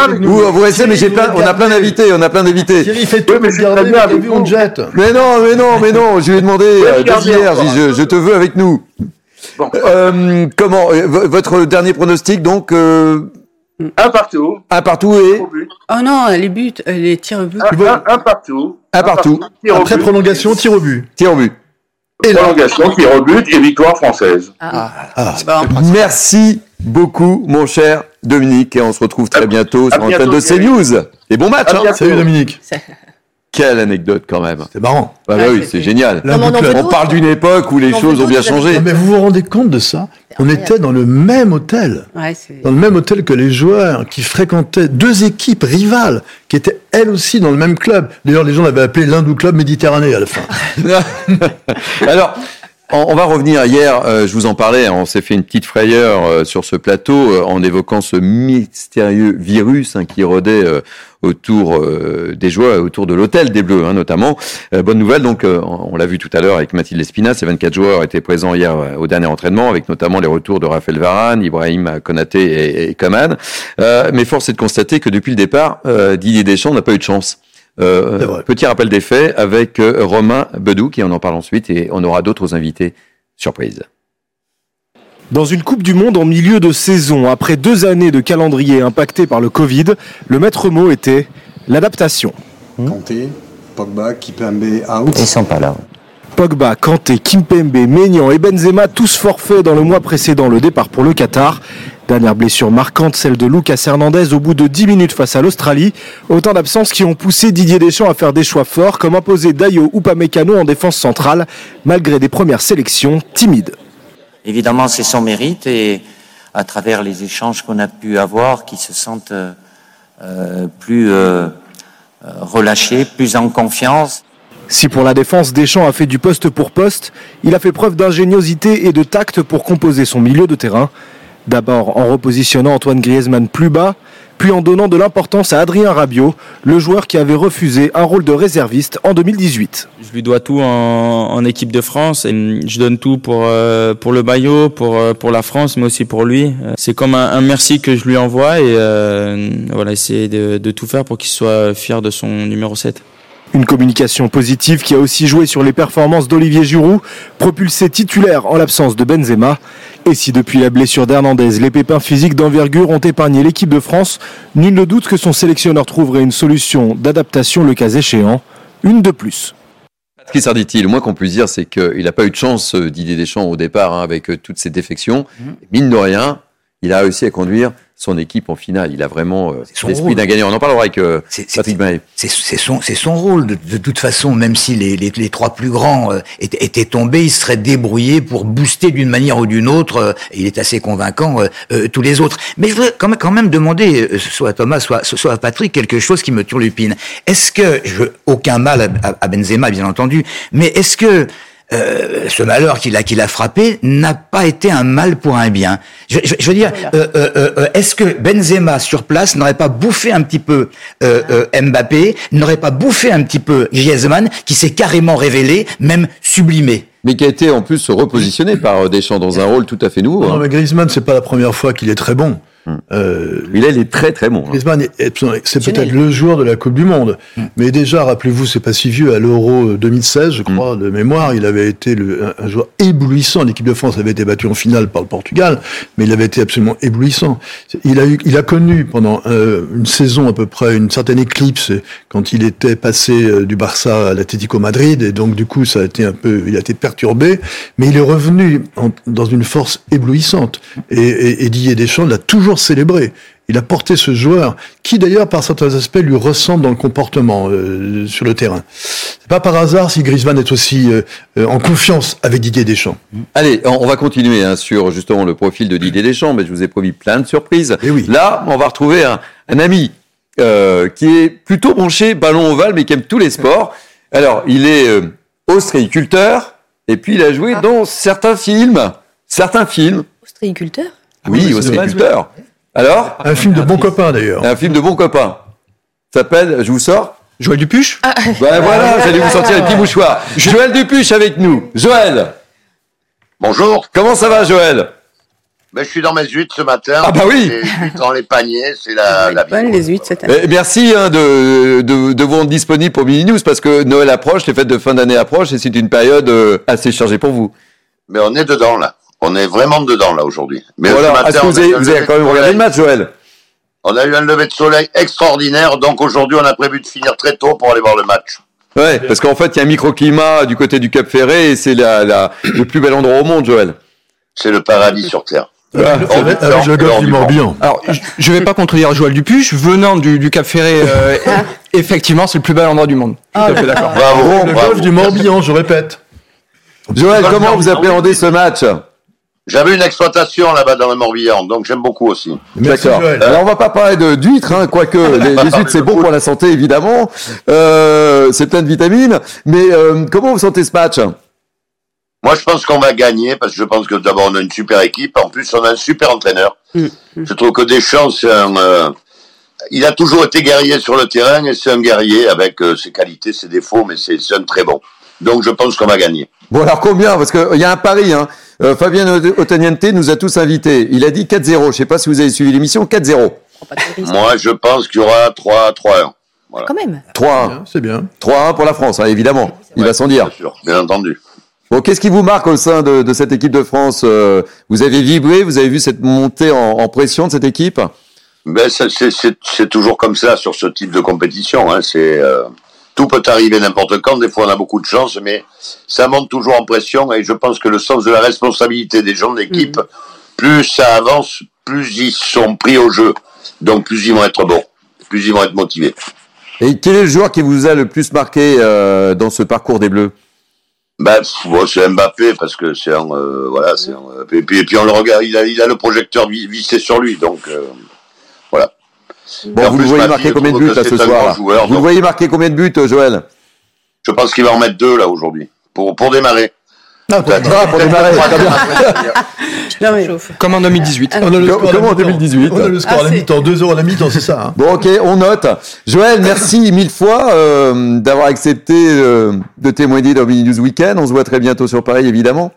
[0.04, 0.28] avec nous.
[0.28, 2.82] Vous, vous restez, mais j'ai plein, on a plein d'invités, on a plein d'invités.
[2.84, 3.50] Thierry fait tout mais
[4.30, 4.80] on te jette.
[4.94, 8.14] Mais non, mais non, mais non, je lui ai demandé euh, hier, je, je te
[8.14, 8.82] veux avec nous.
[9.58, 9.70] Bon.
[9.74, 13.20] Euh, comment euh, Votre dernier pronostic, donc, euh,
[13.96, 14.58] Un partout.
[14.70, 15.40] un partout et.
[15.90, 17.60] Oh non, les buts, les tirs au but.
[17.60, 18.78] Un, un- un partout.
[18.92, 19.40] un partout.
[19.68, 21.04] au Après prolongation, tir au but.
[21.16, 21.52] Tir au but.
[22.22, 24.52] Prolongation, tir au but et victoire française.
[24.60, 25.34] Ah.
[25.44, 25.62] Bah,
[25.92, 30.38] Merci beaucoup, mon cher Dominique, et on se retrouve très bientôt sur l'antenne de.
[30.40, 30.94] CNews.
[31.30, 31.96] Et bon match, À hein bientôt.
[31.98, 32.60] Salut Dominique.
[33.52, 34.64] Quelle anecdote quand même.
[34.72, 35.12] C'est marrant.
[35.28, 36.22] Ah bah oui, c'est génial.
[36.24, 36.40] Non,
[36.74, 38.80] on parle d'une époque où les choses ont bien changé.
[38.80, 42.06] Mais vous vous rendez compte de ça On était dans le même hôtel.
[42.16, 42.62] Ouais, c'est.
[42.62, 47.10] Dans le même hôtel que les joueurs qui fréquentaient deux équipes rivales qui étaient elles
[47.10, 48.08] aussi dans le même club.
[48.24, 50.40] D'ailleurs, les gens l'avaient appelé l'Hindou Club Méditerranée à la fin.
[52.06, 52.34] Alors,
[52.92, 53.64] on, va revenir.
[53.64, 56.76] Hier, euh, je vous en parlais, on s'est fait une petite frayeur euh, sur ce
[56.76, 60.64] plateau euh, en évoquant ce mystérieux virus hein, qui rôdait
[61.22, 61.80] autour
[62.34, 64.36] des joueurs, autour de l'hôtel des Bleus hein, notamment.
[64.72, 68.02] Bonne nouvelle, donc on l'a vu tout à l'heure avec Mathilde Espina, ces 24 joueurs
[68.02, 72.42] étaient présents hier au dernier entraînement avec notamment les retours de Raphaël Varane, Ibrahim Konaté
[72.42, 73.36] et, et Coman.
[73.78, 75.80] Mais force est de constater que depuis le départ,
[76.18, 77.38] Didier Deschamps n'a pas eu de chance.
[77.80, 81.88] Euh, petit rappel des faits avec euh, Romain Bedou, qui on en parle ensuite, et
[81.90, 82.94] on aura d'autres invités.
[83.36, 83.82] Surprise.
[85.30, 89.26] Dans une Coupe du Monde en milieu de saison, après deux années de calendrier impacté
[89.26, 89.84] par le Covid,
[90.28, 91.26] le maître mot était
[91.66, 92.34] l'adaptation.
[92.76, 93.28] Kanté,
[93.74, 95.18] Pogba, Kipembe, out.
[95.18, 95.74] Ils sont pas là.
[96.36, 101.04] Pogba, Kanté, Kimpembe, Maignan et Benzema, tous forfaits dans le mois précédent le départ pour
[101.04, 101.60] le Qatar.
[102.08, 105.92] Dernière blessure marquante, celle de Lucas Hernandez au bout de 10 minutes face à l'Australie.
[106.28, 109.88] Autant d'absences qui ont poussé Didier Deschamps à faire des choix forts, comme imposer Dayo
[109.92, 111.46] ou Pamecano en défense centrale,
[111.84, 113.74] malgré des premières sélections timides.
[114.44, 116.02] Évidemment, c'est son mérite et
[116.52, 119.52] à travers les échanges qu'on a pu avoir, qui se sentent euh,
[120.22, 121.48] euh, plus euh,
[122.24, 124.22] euh, relâchés, plus en confiance.
[124.68, 127.96] Si pour la défense, Deschamps a fait du poste pour poste, il a fait preuve
[127.96, 130.90] d'ingéniosité et de tact pour composer son milieu de terrain.
[131.48, 133.96] D'abord en repositionnant Antoine Griezmann plus bas,
[134.38, 136.34] puis en donnant de l'importance à Adrien Rabiot,
[136.64, 139.88] le joueur qui avait refusé un rôle de réserviste en 2018.
[140.02, 144.12] Je lui dois tout en, équipe de France et je donne tout pour euh, pour
[144.12, 146.54] le maillot, pour euh, pour la France, mais aussi pour lui.
[146.62, 148.74] Euh, C'est comme un, merci que je lui envoie et
[149.72, 153.02] voilà, essayer de, de tout faire pour qu'il soit fier de son numéro 7.
[153.54, 157.00] Une communication positive qui a aussi joué sur les performances d'Olivier Giroud,
[157.38, 159.58] propulsé titulaire en l'absence de Benzema.
[160.10, 164.20] Et si depuis la blessure d'Hernandez, les pépins physiques d'envergure ont épargné l'équipe de France,
[164.54, 168.40] nul ne doute que son sélectionneur trouverait une solution d'adaptation le cas échéant,
[168.84, 169.54] une de plus.
[170.16, 172.90] Patrice Arditi, le moins qu'on puisse dire, c'est qu'il n'a pas eu de chance, euh,
[172.90, 175.26] Didier Deschamps, au départ, hein, avec euh, toutes ses défections.
[175.72, 176.40] Mine de rien,
[176.80, 177.72] il a réussi à conduire
[178.02, 178.90] son équipe en finale.
[178.92, 180.50] Il a vraiment euh, son l'esprit d'un gagnant.
[180.50, 181.20] On en parlera avec euh,
[181.54, 182.00] Patrick Mahé.
[182.16, 183.46] C'est son, c'est son rôle.
[183.46, 186.84] De, de toute façon, même si les, les, les trois plus grands euh, étaient, étaient
[186.84, 189.96] tombés, il serait débrouillé pour booster d'une manière ou d'une autre.
[189.98, 191.36] euh, et il est assez convaincant
[191.92, 192.38] tous les autres.
[192.58, 195.36] Mais je voudrais quand même, quand même demander, euh, soit à Thomas, soit, soit à
[195.38, 196.96] Patrick, quelque chose qui me turlupine.
[197.26, 201.28] Est-ce que, je veux aucun mal à- à Benzema, bien entendu, mais est-ce que
[201.72, 205.50] euh, ce malheur qu'il a, qu'il a frappé n'a pas été un mal pour un
[205.50, 205.78] bien.
[206.08, 209.68] Je, je- je veux dire, euh, euh, euh, est-ce que Benzema sur place n'aurait pas
[209.68, 210.70] bouffé un petit peu
[211.02, 216.08] euh, euh, Mbappé, n'aurait pas bouffé un petit peu Griezmann, qui s'est carrément révélé, même
[216.20, 216.86] sublimé?
[217.04, 219.90] Mais qui a été en plus repositionné par euh, Deschamps dans un rôle tout à
[219.90, 220.24] fait nouveau.
[220.24, 220.38] Non, hein.
[220.42, 222.38] mais Griezmann, c'est pas la première fois qu'il est très bon.
[222.92, 224.44] Euh, Il est très très bon.
[224.46, 224.50] hein.
[224.50, 227.18] Griezmann, est- est- c'est peut-être le joueur de la Coupe du Monde.
[227.56, 231.44] Mais déjà, rappelez-vous, c'est pas si vieux, à l'Euro 2016, je crois, de mémoire, il
[231.44, 233.44] avait été le- un, un joueur éblouissant.
[233.44, 235.60] L'équipe de France avait été battue en finale par le Portugal,
[235.98, 237.40] mais il avait été absolument éblouissant.
[237.84, 241.18] Il a, eu, il a connu pendant euh, une saison à peu près une certaine
[241.18, 241.72] éclipse
[242.08, 245.80] quand il était passé euh, du Barça à l'Atlético Madrid, et donc du coup, ça
[245.80, 247.40] a été un peu, il a été perturbé,
[247.78, 250.60] mais il est revenu en- dans une force éblouissante.
[250.90, 253.12] Et, et, et Didier Deschamps l'a toujours célébré.
[253.48, 257.48] Il a porté ce joueur, qui d'ailleurs, par certains aspects, lui ressemble dans le comportement
[257.48, 258.62] euh, sur le terrain.
[258.72, 261.02] C'est pas par hasard si Griezmann est aussi euh,
[261.38, 262.96] euh, en confiance avec Didier Deschamps.
[263.34, 266.62] Allez, on va continuer hein, sur justement le profil de Didier Deschamps, mais je vous
[266.62, 267.76] ai promis plein de surprises.
[268.08, 269.90] Là, on va retrouver un, un ami
[270.40, 273.74] euh, qui est plutôt branché ballon ovale, mais qui aime tous les sports.
[274.12, 275.12] Alors, il est euh,
[275.46, 276.54] ostréiculteur,
[276.88, 278.92] et puis il a joué dans certains films.
[279.26, 280.04] Certains films.
[280.22, 280.86] Ostréiculteur?
[281.28, 282.30] Oui, au sépulteur.
[282.74, 284.44] Alors Un film de bons copains d'ailleurs.
[284.44, 285.38] Un film de bons copains.
[286.14, 288.00] S'appelle, je vous sors Joël Dupuche?
[288.40, 290.22] Ben voilà, j'allais vous sortir les petits mouchoirs.
[290.36, 291.70] Joël Dupuche avec nous.
[291.74, 292.32] Joël
[293.40, 293.86] Bonjour.
[293.92, 294.88] Comment ça va, Joël?
[295.72, 297.02] Ben, Je suis dans mes huîtres ce matin.
[297.04, 297.50] Ah bah oui
[297.96, 299.50] dans les paniers, c'est la, la vie.
[299.50, 300.34] Bonne les huîtres cette année.
[300.44, 304.10] Eh, Merci hein, de, de, de vous rendre disponible pour Mini News parce que Noël
[304.10, 307.30] approche, les fêtes de fin d'année approchent et c'est une période euh, assez chargée pour
[307.32, 307.52] vous.
[308.08, 308.96] Mais on est dedans là.
[309.24, 310.62] On est vraiment dedans là aujourd'hui.
[310.78, 312.18] Mais ce matin, que on vous a avez, eu un vous avez lever quand de
[312.18, 312.52] même regardé soleil.
[312.52, 313.08] le match, Joël?
[313.84, 317.16] On a eu un lever de soleil extraordinaire, donc aujourd'hui on a prévu de finir
[317.16, 318.38] très tôt pour aller voir le match.
[318.76, 321.56] Ouais, parce qu'en fait, il y a un microclimat du côté du Cap Ferré et
[321.56, 323.74] c'est la, la, le plus bel endroit au monde, Joël.
[324.34, 325.48] C'est le paradis sur Terre.
[325.74, 326.10] Avec,
[326.42, 327.56] avec le golfe du Morbihan.
[327.60, 329.54] Alors, je- je vais pas contredire Joël Dupuche.
[329.54, 331.16] Venant du, du Cap Ferré, euh,
[331.72, 333.16] effectivement, c'est le plus bel endroit du monde.
[333.34, 333.92] Tout à fait d'accord.
[333.94, 336.00] Bravo, Le golfe du Morbihan, je répète.
[336.94, 338.64] Joël, comment vous appréhendez ce match?
[339.48, 342.38] J'avais une exploitation là-bas dans le Morbihan, donc j'aime beaucoup aussi.
[342.54, 343.02] D'accord.
[343.02, 346.12] Alors on va pas parler de d'huîtres, hein, quoique les, les huîtres c'est bon pour
[346.12, 347.10] la santé évidemment,
[347.48, 349.18] euh, c'est plein de vitamines.
[349.44, 351.00] Mais euh, comment vous sentez ce match?
[352.24, 354.50] Moi, je pense qu'on va gagner parce que je pense que d'abord on a une
[354.52, 355.16] super équipe.
[355.18, 356.56] En plus, on a un super entraîneur.
[356.74, 358.56] Je trouve que Deschamps, c'est un.
[358.56, 358.90] euh,
[359.72, 362.92] il a toujours été guerrier sur le terrain et c'est un guerrier avec euh, ses
[362.92, 364.80] qualités, ses défauts, mais c'est c'est un très bon.
[365.22, 366.28] Donc, je pense qu'on va gagner.
[366.50, 367.16] Bon alors combien?
[367.16, 368.12] Parce qu'il y a un pari.
[368.12, 368.28] Hein.
[368.62, 369.06] Euh, Fabien
[369.38, 370.88] Otaniente nous a tous invités.
[370.90, 371.66] Il a dit 4-0.
[371.72, 372.84] Je sais pas si vous avez suivi l'émission.
[372.84, 373.32] 4-0.
[374.08, 376.14] Moi, je pense qu'il y aura 3 3
[376.50, 376.66] Voilà.
[376.66, 377.02] Quand même.
[377.14, 377.62] 3-1.
[377.64, 378.04] C'est bien.
[378.20, 379.50] 3-1 pour la France, hein, évidemment.
[379.76, 380.26] Il va sans dire.
[380.26, 381.20] Bien sûr, bien entendu.
[381.70, 384.82] Bon, qu'est-ce qui vous marque au sein de, de cette équipe de France Euh, Vous
[384.82, 387.80] avez vibré, vous avez vu cette montée en, en pression de cette équipe?
[388.44, 391.72] Ben, ça, c'est- c'est c'est toujours comme ça sur ce type de compétition.
[391.72, 391.80] Hein.
[391.80, 392.42] C'est euh,
[392.94, 394.18] tout peut arriver n'importe quand.
[394.18, 395.44] Des fois, on a beaucoup de chance, mais
[395.86, 397.12] ça monte toujours en pression.
[397.12, 399.80] Et je pense que le sens de la responsabilité des gens de l'équipe,
[400.36, 403.14] plus ça avance, plus ils sont pris au jeu.
[403.60, 404.64] Donc, plus ils vont être bons,
[405.08, 405.94] plus ils vont être motivés.
[406.60, 409.78] Et quel est le joueur qui vous a le plus marqué euh, dans ce parcours
[409.78, 410.12] des Bleus?
[410.98, 414.64] Ben, bon, c'est Mbappé parce que c'est un, euh, voilà, c'est un, et puis, et
[414.64, 417.48] puis on le regarde, il a, il a le projecteur vi- vissé sur lui, donc
[417.48, 417.62] euh.
[419.46, 422.00] Bon, vous le voyez ma marquer combien de buts là ce soir Vous le voyez
[422.00, 423.22] marquer combien de buts, Joël
[424.06, 426.52] Je pense qu'il va en mettre deux là aujourd'hui pour pour démarrer.
[427.10, 427.50] Ah, pour Peut-être.
[427.54, 428.12] Ah, pour démarrer.
[429.80, 430.08] Non, mais-
[430.38, 431.16] Comme en 2018.
[431.20, 432.02] On a le Comme- score à la comme en mi-temps.
[432.02, 432.50] 2018.
[432.52, 434.40] On a le score à la Ah, mi-temps, 2-0 à la mi-temps, c'est ça.
[434.46, 434.54] hein.
[434.56, 435.46] Bon, ok, on note.
[435.88, 440.98] Joël, merci mille fois euh, d'avoir accepté euh, de témoigner dans Mini News Weekend.
[441.00, 442.52] On se voit très bientôt sur Paris, évidemment.